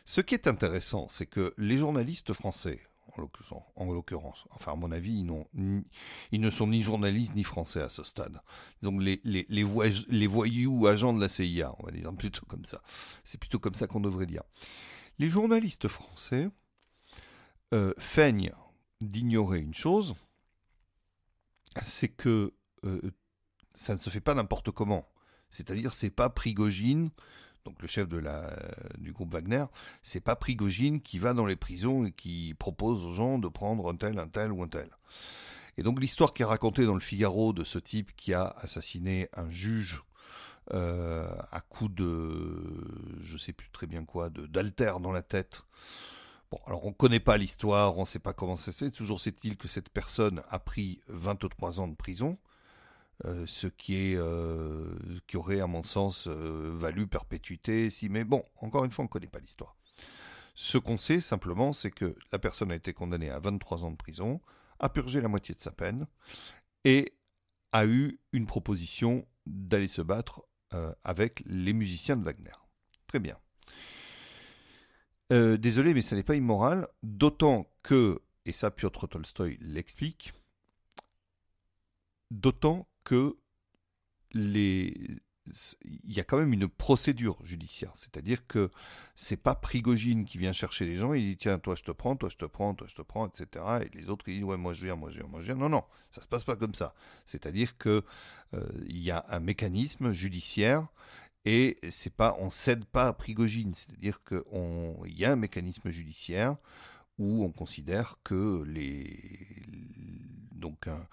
Ce 0.05 0.21
qui 0.21 0.35
est 0.35 0.47
intéressant, 0.47 1.09
c'est 1.09 1.27
que 1.27 1.53
les 1.59 1.77
journalistes 1.77 2.33
français, 2.33 2.81
en 3.77 3.93
l'occurrence, 3.93 4.47
enfin 4.51 4.73
à 4.73 4.77
mon 4.77 4.91
avis, 4.93 5.21
ils, 5.21 5.83
ils, 6.33 6.41
ne 6.41 6.51
sont 6.51 6.67
ni 6.67 6.83
journalistes 6.83 7.35
ni 7.35 7.45
français 7.45 7.81
à 7.81 7.89
ce 7.89 8.03
stade. 8.03 8.41
Donc 8.83 9.03
les, 9.03 9.21
les, 9.25 9.47
les, 9.49 9.67
les 10.09 10.27
voyous 10.27 10.87
agents 10.87 11.13
de 11.13 11.21
la 11.21 11.29
CIA, 11.29 11.75
on 11.79 11.87
va 11.87 11.93
dire 11.93 12.13
plutôt 12.15 12.47
comme 12.47 12.65
ça. 12.65 12.83
C'est 13.25 13.39
plutôt 13.39 13.59
comme 13.59 13.75
ça 13.75 13.87
qu'on 13.87 14.01
devrait 14.01 14.27
dire. 14.27 14.43
Les 15.19 15.29
journalistes 15.29 15.89
français 15.89 16.51
euh, 17.73 17.95
feignent 17.99 18.53
d'ignorer 19.01 19.61
une 19.61 19.75
chose, 19.75 20.15
c'est 21.83 22.09
que 22.09 22.55
euh, 22.85 23.13
ça 23.75 23.95
ne 23.95 23.99
se 23.99 24.11
fait 24.11 24.21
pas 24.21 24.35
n'importe 24.35 24.71
comment. 24.71 25.09
C'est-à-dire, 25.51 25.93
c'est 25.93 26.11
pas 26.11 26.31
Prigogine, 26.31 27.11
donc 27.65 27.81
le 27.81 27.89
chef 27.89 28.09
du 28.09 29.13
groupe 29.13 29.33
Wagner, 29.33 29.65
c'est 30.03 30.21
pas 30.21 30.37
Prigogine 30.37 31.01
qui 31.01 31.19
va 31.19 31.35
dans 31.35 31.47
les 31.47 31.57
prisons 31.57 32.05
et 32.05 32.13
qui 32.13 32.55
propose 32.59 33.07
aux 33.07 33.15
gens 33.15 33.39
de 33.39 33.49
prendre 33.49 33.91
un 33.91 33.97
tel, 33.97 34.19
un 34.19 34.29
tel 34.29 34.53
ou 34.53 34.63
un 34.63 34.69
tel. 34.69 34.89
Et 35.77 35.83
donc 35.83 36.01
l'histoire 36.01 36.35
qui 36.35 36.43
est 36.43 36.47
racontée 36.47 36.85
dans 36.85 36.95
le 36.95 37.01
Figaro 37.01 37.53
de 37.53 37.65
ce 37.65 37.79
type 37.79 38.15
qui 38.17 38.35
a 38.35 38.55
assassiné 38.59 39.29
un 39.35 39.49
juge 39.51 40.03
euh, 40.73 41.29
à 41.51 41.61
coup 41.61 41.89
de, 41.89 43.21
je 43.21 43.37
sais 43.37 43.53
plus 43.53 43.69
très 43.71 43.87
bien 43.87 44.05
quoi, 44.05 44.31
de 44.31 44.47
d'alter 44.47 44.95
dans 45.01 45.13
la 45.13 45.23
tête. 45.23 45.63
Bon, 46.51 46.59
alors 46.67 46.85
on 46.85 46.93
connaît 46.93 47.21
pas 47.21 47.37
l'histoire, 47.37 47.97
on 47.97 48.05
sait 48.05 48.19
pas 48.19 48.33
comment 48.33 48.57
ça 48.57 48.73
se 48.73 48.77
fait. 48.77 48.91
Toujours 48.91 49.21
sait-il 49.21 49.57
que 49.57 49.69
cette 49.69 49.89
personne 49.89 50.43
a 50.51 50.59
pris 50.59 51.01
23 51.09 51.81
ans 51.81 51.89
de 51.89 51.97
prison. 51.97 52.39
Euh, 53.25 53.47
ce 53.47 53.69
qui 53.69 53.95
est 53.95 54.17
euh, 54.17 54.97
qui 55.29 55.37
aurait 55.37 55.61
à 55.61 55.69
mon 55.69 55.85
sens 55.85 56.27
euh, 56.27 56.73
valu 56.75 57.07
perpétuité 57.07 57.89
si 57.89 58.09
mais 58.09 58.25
bon 58.25 58.45
encore 58.57 58.85
une 58.85 58.91
fois 58.91 59.05
on 59.05 59.07
ne 59.07 59.11
connaît 59.11 59.29
pas 59.29 59.39
l'histoire. 59.39 59.77
Ce 60.55 60.77
qu'on 60.77 60.99
sait 60.99 61.21
simplement 61.21 61.73
c'est 61.73 61.93
que 61.93 62.17
la 62.33 62.41
personne 62.41 62.73
a 62.73 62.75
été 62.75 62.93
condamnée 62.93 63.31
à 63.31 63.39
23 63.39 63.85
ans 63.85 63.93
de 63.93 63.97
prison 63.97 64.41
a 64.81 64.89
purgé 64.89 65.21
la 65.21 65.29
moitié 65.29 65.55
de 65.55 65.61
sa 65.61 65.71
peine 65.71 66.09
et 66.85 67.15
a 67.71 67.87
eu 67.87 68.19
une 68.33 68.47
proposition 68.47 69.25
d'aller 69.47 69.89
se 69.89 70.03
battre 70.03 70.43
avec 71.05 71.43
les 71.45 71.75
musiciens 71.75 72.17
de 72.17 72.25
Wagner. 72.25 72.51
Très 73.07 73.19
bien. 73.19 73.39
Désolé 75.31 75.95
mais 75.95 76.03
ça 76.03 76.17
n'est 76.17 76.23
pas 76.25 76.35
immoral 76.35 76.89
d'autant 77.05 77.71
que 77.85 78.21
et 78.47 78.53
ça 78.53 78.73
Piotr 78.73 79.07
Tolstoï 79.07 79.59
l'explique 79.61 80.33
d'autant 82.33 82.89
que 83.05 83.37
les 84.33 84.95
il 86.05 86.13
y 86.13 86.21
a 86.21 86.25
quand 86.25 86.39
même 86.39 86.53
une 86.53 86.69
procédure 86.69 87.45
judiciaire, 87.45 87.93
c'est-à-dire 87.97 88.47
que 88.47 88.71
c'est 89.17 89.37
pas 89.37 89.57
Prigogine 89.57 90.25
qui 90.25 90.39
vient 90.39 90.53
chercher 90.53 90.87
les 90.87 90.97
gens, 90.97 91.15
il 91.15 91.25
dit 91.25 91.37
tiens 91.37 91.59
toi 91.59 91.75
je 91.75 91.83
te 91.83 91.91
prends, 91.91 92.15
toi 92.15 92.29
je 92.31 92.37
te 92.37 92.45
prends, 92.45 92.75
toi 92.75 92.87
je 92.89 92.95
te 92.95 93.03
prends, 93.03 93.27
etc. 93.27 93.65
Et 93.83 93.97
les 93.97 94.09
autres 94.09 94.29
ils 94.29 94.37
disent 94.37 94.45
ouais 94.45 94.57
moi 94.57 94.73
je 94.73 94.85
viens, 94.85 94.95
moi 94.95 95.11
je 95.11 95.19
viens, 95.19 95.27
moi 95.27 95.41
je 95.41 95.47
viens. 95.47 95.57
Non 95.57 95.69
non, 95.69 95.85
ça 96.11 96.23
se 96.23 96.29
passe 96.29 96.45
pas 96.45 96.57
comme 96.57 96.75
ça. 96.75 96.95
C'est-à-dire 97.27 97.77
que 97.77 98.05
euh, 98.55 98.69
y 98.87 99.11
a 99.11 99.25
un 99.29 99.41
mécanisme 99.41 100.13
judiciaire 100.13 100.87
et 101.45 101.79
c'est 101.91 102.15
pas 102.15 102.37
on 102.39 102.49
cède 102.49 102.85
pas 102.85 103.09
à 103.09 103.13
Prigogine, 103.13 103.75
c'est-à-dire 103.75 104.23
que 104.23 104.45
il 105.07 105.19
y 105.19 105.25
a 105.25 105.33
un 105.33 105.37
mécanisme 105.37 105.91
judiciaire 105.91 106.57
où 107.19 107.45
on 107.45 107.51
considère 107.51 108.19
que 108.23 108.63
les 108.65 109.19
donc 110.53 110.87
un, 110.87 111.05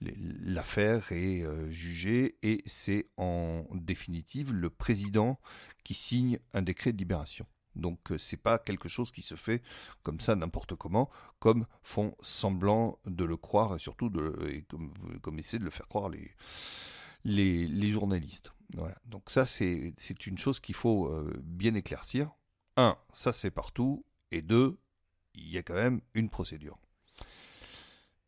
l'affaire 0.00 1.10
est 1.12 1.42
euh, 1.42 1.68
jugée 1.68 2.36
et 2.42 2.62
c'est 2.66 3.08
en 3.16 3.64
définitive 3.72 4.52
le 4.52 4.70
président 4.70 5.38
qui 5.84 5.94
signe 5.94 6.38
un 6.52 6.62
décret 6.62 6.92
de 6.92 6.98
libération. 6.98 7.46
Donc 7.74 8.10
euh, 8.10 8.18
c'est 8.18 8.36
pas 8.36 8.58
quelque 8.58 8.88
chose 8.88 9.10
qui 9.10 9.22
se 9.22 9.34
fait 9.34 9.62
comme 10.02 10.20
ça 10.20 10.34
n'importe 10.34 10.74
comment, 10.74 11.10
comme 11.38 11.66
font 11.82 12.14
semblant 12.20 12.98
de 13.06 13.24
le 13.24 13.36
croire 13.36 13.76
et 13.76 13.78
surtout 13.78 14.10
comme, 14.68 14.92
comme 15.22 15.38
essaient 15.38 15.58
de 15.58 15.64
le 15.64 15.70
faire 15.70 15.88
croire 15.88 16.10
les, 17.24 17.90
journalistes. 17.90 18.52
Donc 19.04 19.30
ça 19.30 19.46
c'est 19.46 20.26
une 20.26 20.38
chose 20.38 20.60
qu'il 20.60 20.74
faut 20.74 21.06
euh, 21.06 21.32
bien 21.42 21.74
éclaircir. 21.74 22.30
Un, 22.78 22.98
ça 23.14 23.32
se 23.32 23.40
fait 23.40 23.50
partout, 23.50 24.04
et 24.32 24.42
deux, 24.42 24.78
il 25.34 25.48
y 25.48 25.56
a 25.56 25.62
quand 25.62 25.74
même 25.74 26.02
une 26.12 26.28
procédure. 26.28 26.78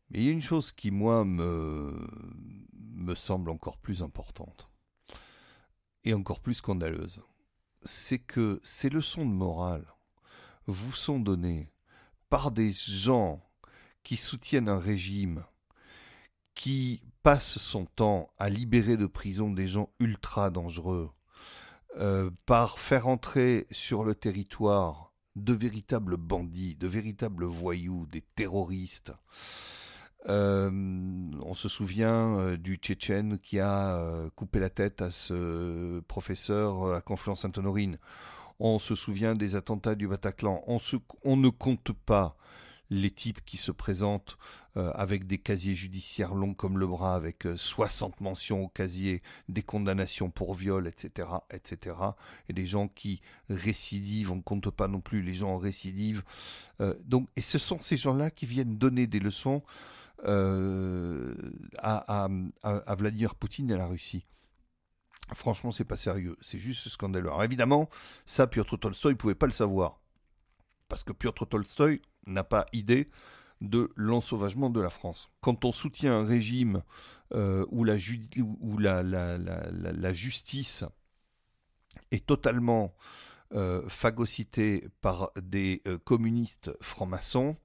Mais 0.09 0.19
il 0.19 0.25
y 0.25 0.29
a 0.29 0.31
une 0.31 0.41
chose 0.41 0.71
qui, 0.71 0.91
moi, 0.91 1.23
me, 1.25 2.07
me 2.95 3.15
semble 3.15 3.49
encore 3.49 3.77
plus 3.77 4.01
importante 4.03 4.69
et 6.03 6.13
encore 6.13 6.39
plus 6.39 6.55
scandaleuse. 6.55 7.21
C'est 7.83 8.19
que 8.19 8.59
ces 8.63 8.89
leçons 8.89 9.25
de 9.25 9.31
morale 9.31 9.85
vous 10.67 10.93
sont 10.93 11.19
données 11.19 11.71
par 12.29 12.51
des 12.51 12.73
gens 12.73 13.41
qui 14.03 14.17
soutiennent 14.17 14.69
un 14.69 14.79
régime 14.79 15.43
qui 16.55 17.01
passe 17.23 17.57
son 17.57 17.85
temps 17.85 18.33
à 18.37 18.49
libérer 18.49 18.97
de 18.97 19.05
prison 19.05 19.49
des 19.49 19.67
gens 19.67 19.89
ultra 19.99 20.49
dangereux, 20.49 21.11
euh, 21.97 22.29
par 22.45 22.79
faire 22.79 23.07
entrer 23.07 23.65
sur 23.71 24.03
le 24.03 24.13
territoire 24.13 25.13
de 25.35 25.53
véritables 25.53 26.17
bandits, 26.17 26.75
de 26.75 26.87
véritables 26.87 27.45
voyous, 27.45 28.05
des 28.07 28.21
terroristes, 28.35 29.13
euh, 30.29 30.69
on 31.43 31.53
se 31.55 31.67
souvient 31.67 32.37
euh, 32.37 32.57
du 32.57 32.75
Tchétchène 32.75 33.39
qui 33.39 33.59
a 33.59 33.97
euh, 33.97 34.29
coupé 34.35 34.59
la 34.59 34.69
tête 34.69 35.01
à 35.01 35.09
ce 35.09 36.01
professeur 36.01 36.93
à 36.93 37.01
Confluence-Sainte-Honorine. 37.01 37.97
On 38.59 38.77
se 38.77 38.93
souvient 38.93 39.35
des 39.35 39.55
attentats 39.55 39.95
du 39.95 40.07
Bataclan. 40.07 40.63
On, 40.67 41.35
ne 41.37 41.49
compte 41.49 41.93
pas 41.93 42.35
les 42.89 43.09
types 43.09 43.43
qui 43.45 43.57
se 43.57 43.71
présentent 43.71 44.37
avec 44.75 45.27
des 45.27 45.37
casiers 45.37 45.73
judiciaires 45.73 46.33
longs 46.33 46.53
comme 46.53 46.77
le 46.77 46.87
bras, 46.87 47.15
avec 47.15 47.47
60 47.55 48.21
mentions 48.21 48.63
au 48.63 48.67
casier, 48.67 49.21
des 49.49 49.61
condamnations 49.61 50.29
pour 50.29 50.55
viol, 50.55 50.87
etc., 50.87 51.27
etc., 51.51 51.95
et 52.47 52.53
des 52.53 52.65
gens 52.65 52.87
qui 52.87 53.21
récidivent, 53.49 54.31
on 54.31 54.37
ne 54.37 54.41
compte 54.41 54.69
pas 54.69 54.87
non 54.87 55.01
plus 55.01 55.21
les 55.21 55.33
gens 55.33 55.51
en 55.51 55.57
récidive. 55.57 56.23
donc, 57.05 57.29
et 57.35 57.41
ce 57.41 57.59
sont 57.59 57.79
ces 57.79 57.97
gens-là 57.97 58.29
qui 58.29 58.45
viennent 58.45 58.77
donner 58.77 59.07
des 59.07 59.19
leçons 59.19 59.63
euh, 60.25 61.33
à, 61.77 62.27
Vladimir 62.95 63.35
Poutine 63.35 63.71
et 63.71 63.73
à 63.73 63.77
la 63.77 63.87
Russie. 63.87 64.25
Franchement, 65.33 65.71
c'est 65.71 65.85
pas 65.85 65.97
sérieux. 65.97 66.35
C'est 66.41 66.59
juste 66.59 66.87
scandaleux. 66.89 67.29
Alors 67.29 67.43
évidemment, 67.43 67.89
ça, 68.25 68.47
Piotr 68.47 68.79
Tolstoï 68.79 69.13
ne 69.13 69.17
pouvait 69.17 69.35
pas 69.35 69.45
le 69.45 69.51
savoir. 69.51 70.01
Parce 70.87 71.03
que 71.03 71.13
Piotr 71.13 71.47
Tolstoï 71.47 72.01
n'a 72.25 72.43
pas 72.43 72.65
idée 72.73 73.09
de 73.61 73.91
l'ensauvagement 73.95 74.69
de 74.69 74.79
la 74.79 74.89
France. 74.89 75.29
Quand 75.41 75.65
on 75.65 75.71
soutient 75.71 76.13
un 76.13 76.25
régime 76.25 76.83
euh, 77.35 77.65
où, 77.69 77.83
la, 77.83 77.97
justice 80.13 80.83
est 82.11 82.25
totalement 82.25 82.95
euh, 83.53 83.87
phagocytée 83.87 84.87
par 85.01 85.31
des 85.39 85.81
euh, 85.87 85.97
communistes 85.99 86.71
francs-maçons, 86.81 87.55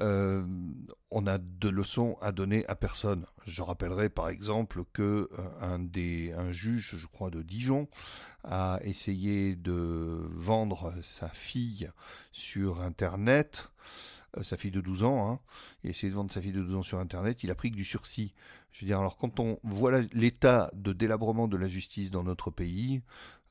on 0.00 1.26
a 1.26 1.38
de 1.38 1.68
leçons 1.68 2.16
à 2.20 2.32
donner 2.32 2.66
à 2.66 2.76
personne. 2.76 3.26
Je 3.46 3.62
rappellerai 3.62 4.08
par 4.10 4.28
exemple 4.28 4.84
que 4.92 5.30
un, 5.60 5.78
des, 5.78 6.32
un 6.32 6.52
juge, 6.52 6.96
je 6.98 7.06
crois, 7.06 7.30
de 7.30 7.42
Dijon, 7.42 7.88
a 8.44 8.78
essayé 8.82 9.56
de 9.56 10.28
vendre 10.32 10.94
sa 11.02 11.28
fille 11.28 11.90
sur 12.32 12.80
Internet 12.80 13.70
euh, 14.38 14.42
sa 14.42 14.56
fille 14.56 14.70
de 14.70 14.80
12 14.80 15.04
ans, 15.04 15.30
hein, 15.30 15.40
il 15.82 15.88
a 15.88 15.90
essayé 15.90 16.10
de 16.10 16.16
vendre 16.16 16.32
sa 16.32 16.40
fille 16.40 16.52
de 16.52 16.62
12 16.62 16.76
ans 16.76 16.82
sur 16.82 16.98
Internet, 16.98 17.42
il 17.42 17.50
a 17.50 17.54
pris 17.54 17.70
que 17.70 17.76
du 17.76 17.84
sursis. 17.84 18.34
Je 18.72 18.80
veux 18.80 18.86
dire, 18.86 18.98
alors 18.98 19.16
quand 19.16 19.40
on 19.40 19.58
voit 19.62 20.00
l'état 20.12 20.70
de 20.74 20.92
délabrement 20.92 21.48
de 21.48 21.56
la 21.56 21.68
justice 21.68 22.10
dans 22.10 22.22
notre 22.22 22.50
pays, 22.50 23.02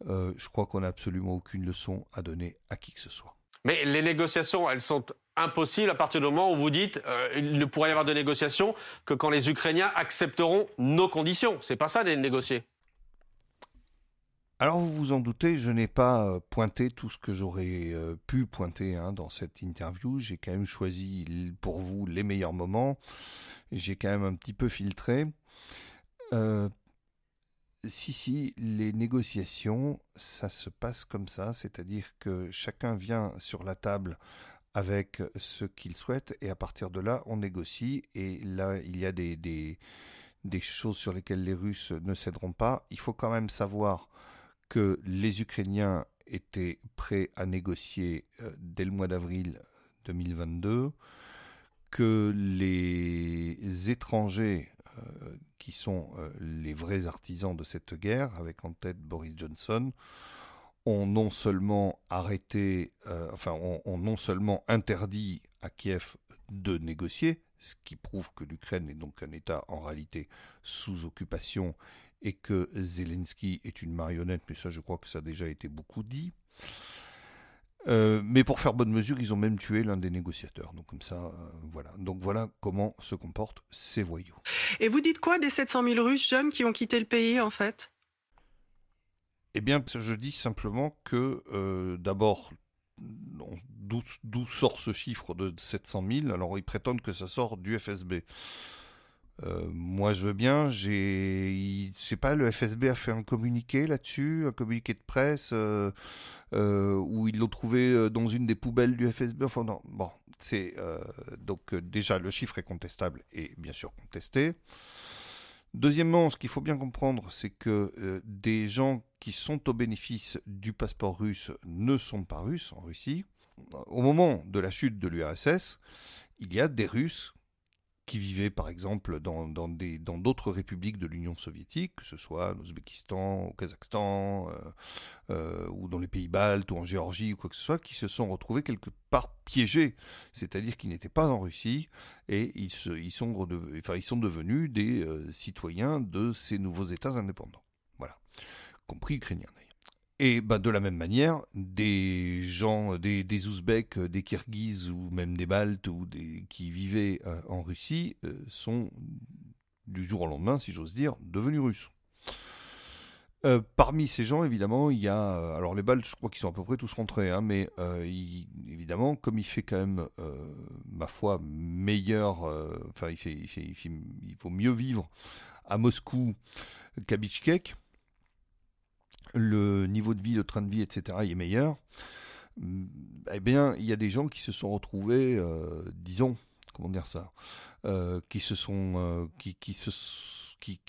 euh, 0.07 0.33
je 0.37 0.49
crois 0.49 0.65
qu'on 0.65 0.81
n'a 0.81 0.87
absolument 0.87 1.33
aucune 1.33 1.65
leçon 1.65 2.05
à 2.13 2.21
donner 2.21 2.57
à 2.69 2.75
qui 2.75 2.93
que 2.93 3.01
ce 3.01 3.09
soit. 3.09 3.35
Mais 3.65 3.83
les 3.83 4.01
négociations, 4.01 4.69
elles 4.69 4.79
sont 4.79 5.05
impossibles 5.35 5.89
à 5.89 5.95
partir 5.95 6.21
du 6.21 6.27
moment 6.27 6.53
où 6.53 6.55
vous 6.55 6.69
dites 6.69 7.01
euh, 7.05 7.27
il 7.35 7.59
ne 7.59 7.65
pourrait 7.65 7.89
y 7.89 7.91
avoir 7.91 8.05
de 8.05 8.13
négociations 8.13 8.73
que 9.05 9.13
quand 9.13 9.29
les 9.29 9.49
Ukrainiens 9.49 9.91
accepteront 9.95 10.67
nos 10.77 11.09
conditions. 11.09 11.57
C'est 11.59 11.75
pas 11.75 11.89
ça 11.89 12.05
de 12.05 12.11
négocier. 12.11 12.63
Alors 14.59 14.79
vous 14.79 14.93
vous 14.93 15.11
en 15.11 15.19
doutez, 15.19 15.57
je 15.57 15.69
n'ai 15.69 15.87
pas 15.87 16.25
euh, 16.25 16.39
pointé 16.49 16.89
tout 16.89 17.09
ce 17.09 17.17
que 17.17 17.33
j'aurais 17.33 17.91
euh, 17.91 18.15
pu 18.25 18.45
pointer 18.45 18.95
hein, 18.95 19.11
dans 19.11 19.27
cette 19.27 19.61
interview. 19.61 20.17
J'ai 20.19 20.37
quand 20.37 20.51
même 20.51 20.65
choisi 20.65 21.25
pour 21.59 21.79
vous 21.79 22.05
les 22.05 22.23
meilleurs 22.23 22.53
moments. 22.53 22.97
J'ai 23.73 23.97
quand 23.97 24.07
même 24.07 24.23
un 24.23 24.35
petit 24.35 24.53
peu 24.53 24.69
filtré. 24.69 25.25
Euh, 26.31 26.69
si, 27.87 28.13
si, 28.13 28.53
les 28.57 28.93
négociations, 28.93 29.99
ça 30.15 30.49
se 30.49 30.69
passe 30.69 31.05
comme 31.05 31.27
ça, 31.27 31.53
c'est-à-dire 31.53 32.13
que 32.19 32.49
chacun 32.51 32.95
vient 32.95 33.33
sur 33.37 33.63
la 33.63 33.75
table 33.75 34.17
avec 34.73 35.21
ce 35.37 35.65
qu'il 35.65 35.95
souhaite 35.95 36.37
et 36.41 36.49
à 36.49 36.55
partir 36.55 36.89
de 36.89 36.99
là, 36.99 37.23
on 37.25 37.37
négocie 37.37 38.03
et 38.13 38.39
là, 38.43 38.77
il 38.79 38.97
y 38.97 39.05
a 39.05 39.11
des, 39.13 39.37
des, 39.37 40.59
choses 40.59 40.97
sur 40.97 41.13
lesquelles 41.13 41.43
les 41.43 41.53
Russes 41.53 41.91
ne 41.91 42.13
céderont 42.13 42.51
pas. 42.51 42.85
Il 42.89 42.99
faut 42.99 43.13
quand 43.13 43.31
même 43.31 43.49
savoir 43.49 44.09
que 44.67 44.99
les 45.05 45.41
Ukrainiens 45.41 46.05
étaient 46.27 46.79
prêts 46.97 47.29
à 47.35 47.45
négocier 47.45 48.25
euh, 48.41 48.51
dès 48.57 48.83
le 48.83 48.91
mois 48.91 49.07
d'avril 49.07 49.61
2022, 50.05 50.91
que 51.89 52.33
les 52.35 53.89
étrangers 53.89 54.69
euh, 54.97 55.37
qui 55.65 55.71
sont 55.71 56.11
euh, 56.19 56.29
les 56.39 56.75
vrais 56.75 57.07
artisans 57.07 57.57
de 57.57 57.63
cette 57.63 57.95
guerre, 57.95 58.35
avec 58.35 58.63
en 58.65 58.73
tête 58.73 58.99
Boris 58.99 59.33
Johnson, 59.35 59.91
ont 60.85 61.07
non 61.07 61.31
seulement 61.31 61.97
arrêté, 62.11 62.93
enfin, 63.33 63.53
ont, 63.53 63.97
non 63.97 64.15
seulement 64.15 64.63
interdit 64.67 65.41
à 65.63 65.71
Kiev 65.71 66.17
de 66.51 66.77
négocier, 66.77 67.41
ce 67.57 67.73
qui 67.83 67.95
prouve 67.95 68.29
que 68.35 68.43
l'Ukraine 68.43 68.87
est 68.91 68.93
donc 68.93 69.23
un 69.23 69.31
État 69.31 69.65
en 69.67 69.79
réalité 69.79 70.29
sous 70.61 71.03
occupation 71.03 71.73
et 72.21 72.33
que 72.33 72.69
Zelensky 72.75 73.59
est 73.63 73.81
une 73.81 73.95
marionnette, 73.95 74.43
mais 74.47 74.53
ça 74.53 74.69
je 74.69 74.81
crois 74.81 74.99
que 74.99 75.09
ça 75.09 75.17
a 75.17 75.21
déjà 75.21 75.47
été 75.47 75.67
beaucoup 75.67 76.03
dit. 76.03 76.31
Euh, 77.87 78.21
mais 78.23 78.43
pour 78.43 78.59
faire 78.59 78.73
bonne 78.73 78.91
mesure, 78.91 79.19
ils 79.19 79.33
ont 79.33 79.37
même 79.37 79.57
tué 79.59 79.83
l'un 79.83 79.97
des 79.97 80.09
négociateurs. 80.09 80.73
Donc 80.73 80.87
comme 80.87 81.01
ça, 81.01 81.15
euh, 81.15 81.31
voilà. 81.71 81.93
Donc 81.97 82.19
voilà 82.21 82.49
comment 82.59 82.95
se 82.99 83.15
comportent 83.15 83.63
ces 83.69 84.03
voyous. 84.03 84.35
Et 84.79 84.87
vous 84.87 85.01
dites 85.01 85.19
quoi 85.19 85.37
des 85.39 85.49
700 85.49 85.83
000 85.83 86.03
Russes 86.03 86.27
jeunes 86.27 86.49
qui 86.49 86.65
ont 86.65 86.73
quitté 86.73 86.99
le 86.99 87.05
pays 87.05 87.39
en 87.39 87.49
fait? 87.49 87.91
Eh 89.53 89.61
bien, 89.61 89.81
je 89.87 90.13
dis 90.13 90.31
simplement 90.31 90.97
que 91.05 91.43
euh, 91.53 91.97
d'abord, 91.97 92.51
d'où 92.97 94.47
sort 94.47 94.79
ce 94.79 94.91
chiffre 94.91 95.33
de 95.33 95.53
700 95.57 96.03
000 96.23 96.33
Alors 96.33 96.57
ils 96.57 96.63
prétendent 96.63 97.01
que 97.01 97.13
ça 97.13 97.27
sort 97.27 97.55
du 97.57 97.79
FSB. 97.79 98.15
Euh, 99.43 99.67
moi, 99.71 100.13
je 100.13 100.21
veux 100.21 100.33
bien. 100.33 100.69
J'ai, 100.69 101.91
pas 102.19 102.35
le 102.35 102.49
FSB 102.49 102.85
a 102.85 102.95
fait 102.95 103.11
un 103.11 103.23
communiqué 103.23 103.87
là-dessus, 103.87 104.45
un 104.47 104.51
communiqué 104.51 104.93
de 104.93 105.01
presse 105.05 105.49
euh, 105.53 105.91
euh, 106.53 106.95
où 106.95 107.27
ils 107.27 107.37
l'ont 107.37 107.47
trouvé 107.47 108.09
dans 108.09 108.27
une 108.27 108.45
des 108.45 108.55
poubelles 108.55 108.95
du 108.95 109.11
FSB. 109.11 109.43
Enfin 109.43 109.63
non, 109.63 109.81
bon, 109.85 110.09
c'est 110.39 110.75
donc 111.39 111.75
déjà 111.75 112.19
le 112.19 112.29
chiffre 112.29 112.57
est 112.59 112.63
contestable 112.63 113.23
et 113.33 113.53
bien 113.57 113.73
sûr 113.73 113.93
contesté. 113.93 114.53
Deuxièmement, 115.73 116.29
ce 116.29 116.37
qu'il 116.37 116.49
faut 116.49 116.61
bien 116.61 116.77
comprendre, 116.77 117.29
c'est 117.29 117.49
que 117.49 118.21
des 118.23 118.69
gens 118.69 119.03
qui 119.19 119.33
sont 119.33 119.69
au 119.69 119.73
bénéfice 119.73 120.39
du 120.45 120.71
passeport 120.71 121.19
russe 121.19 121.51
ne 121.65 121.97
sont 121.97 122.23
pas 122.23 122.39
russes 122.39 122.71
en 122.71 122.79
Russie. 122.79 123.25
Au 123.87 124.01
moment 124.01 124.41
de 124.45 124.59
la 124.59 124.69
chute 124.69 124.99
de 124.99 125.07
l'URSS, 125.07 125.79
il 126.39 126.53
y 126.53 126.61
a 126.61 126.67
des 126.67 126.85
Russes 126.85 127.34
qui 128.05 128.19
vivaient 128.19 128.49
par 128.49 128.69
exemple 128.69 129.19
dans, 129.19 129.47
dans, 129.47 129.67
des, 129.67 129.97
dans 129.97 130.17
d'autres 130.17 130.51
républiques 130.51 130.97
de 130.97 131.07
l'Union 131.07 131.35
soviétique, 131.35 131.95
que 131.95 132.05
ce 132.05 132.17
soit 132.17 132.53
en 132.53 132.59
Ouzbékistan, 132.59 133.45
au 133.45 133.53
Kazakhstan, 133.53 134.49
euh, 134.49 134.53
euh, 135.31 135.67
ou 135.71 135.87
dans 135.87 135.99
les 135.99 136.07
pays 136.07 136.27
baltes, 136.27 136.71
ou 136.71 136.77
en 136.77 136.85
Géorgie, 136.85 137.33
ou 137.33 137.37
quoi 137.37 137.49
que 137.49 137.55
ce 137.55 137.63
soit, 137.63 137.79
qui 137.79 137.95
se 137.95 138.07
sont 138.07 138.29
retrouvés 138.29 138.63
quelque 138.63 138.91
part 139.09 139.33
piégés, 139.45 139.95
c'est-à-dire 140.31 140.77
qu'ils 140.77 140.89
n'étaient 140.89 141.09
pas 141.09 141.27
en 141.27 141.39
Russie, 141.39 141.89
et 142.29 142.51
ils, 142.55 142.71
se, 142.71 142.91
ils, 142.91 143.11
sont, 143.11 143.35
enfin, 143.79 143.95
ils 143.95 144.03
sont 144.03 144.17
devenus 144.17 144.71
des 144.71 145.01
euh, 145.01 145.31
citoyens 145.31 145.99
de 145.99 146.31
ces 146.33 146.59
nouveaux 146.59 146.85
États 146.85 147.17
indépendants. 147.17 147.63
Voilà. 147.97 148.17
Compris 148.87 149.15
ukrainiens 149.15 149.49
et 150.19 150.41
bah, 150.41 150.59
de 150.59 150.69
la 150.69 150.79
même 150.79 150.95
manière, 150.95 151.41
des 151.53 152.43
gens, 152.43 152.97
des, 152.97 153.23
des 153.23 153.47
Ouzbeks, 153.47 153.99
des 153.99 154.23
Kirghizes 154.23 154.89
ou 154.89 155.09
même 155.09 155.35
des 155.35 155.45
Baltes 155.45 155.89
qui 156.49 156.71
vivaient 156.71 157.19
euh, 157.25 157.41
en 157.49 157.61
Russie 157.61 158.15
euh, 158.23 158.33
sont 158.47 158.89
du 159.87 160.05
jour 160.05 160.21
au 160.21 160.27
lendemain, 160.27 160.57
si 160.57 160.71
j'ose 160.71 160.93
dire, 160.93 161.15
devenus 161.19 161.59
russes. 161.59 161.89
Euh, 163.43 163.61
parmi 163.75 164.07
ces 164.07 164.23
gens, 164.23 164.43
évidemment, 164.43 164.89
il 164.89 164.99
y 164.99 165.07
a. 165.07 165.55
alors, 165.55 165.75
les 165.75 165.83
Baltes, 165.83 166.05
je 166.05 166.15
crois 166.15 166.29
qu'ils 166.29 166.39
sont 166.39 166.49
à 166.49 166.53
peu 166.53 166.63
près 166.63 166.77
tous 166.77 166.93
rentrés, 166.93 167.29
hein, 167.29 167.41
mais 167.41 167.69
évidemment, 168.67 169.15
comme 169.15 169.37
il 169.37 169.43
fait 169.43 169.61
quand 169.61 169.77
même, 169.77 170.07
ma 170.91 171.05
foi, 171.05 171.39
meilleur. 171.43 172.43
Enfin, 172.89 173.11
il, 173.11 173.17
fait, 173.17 173.33
il, 173.33 173.47
fait, 173.47 173.61
il, 173.61 173.75
il, 174.27 174.35
faut 174.35 174.49
mieux 174.49 174.71
vivre 174.71 175.09
à 175.65 175.77
Moscou 175.77 176.33
qu'à 177.05 177.17
Bichkek 177.17 177.75
le 179.33 179.87
niveau 179.87 180.13
de 180.13 180.21
vie, 180.21 180.33
le 180.33 180.43
train 180.43 180.61
de 180.61 180.69
vie, 180.69 180.81
etc. 180.81 181.17
est 181.21 181.35
meilleur, 181.35 181.77
mm, 182.57 182.85
eh 183.33 183.39
bien, 183.39 183.75
il 183.77 183.85
y 183.85 183.93
a 183.93 183.95
des 183.95 184.09
gens 184.09 184.27
qui 184.27 184.41
se 184.41 184.51
sont 184.51 184.71
retrouvés, 184.71 185.35
euh, 185.35 185.83
disons, 185.93 186.37
comment 186.73 186.89
dire 186.89 187.07
ça, 187.07 187.31
euh, 187.85 188.21
qui 188.29 188.39
se 188.39 188.55
sont, 188.55 188.93
euh, 188.97 189.27
qui, 189.37 189.75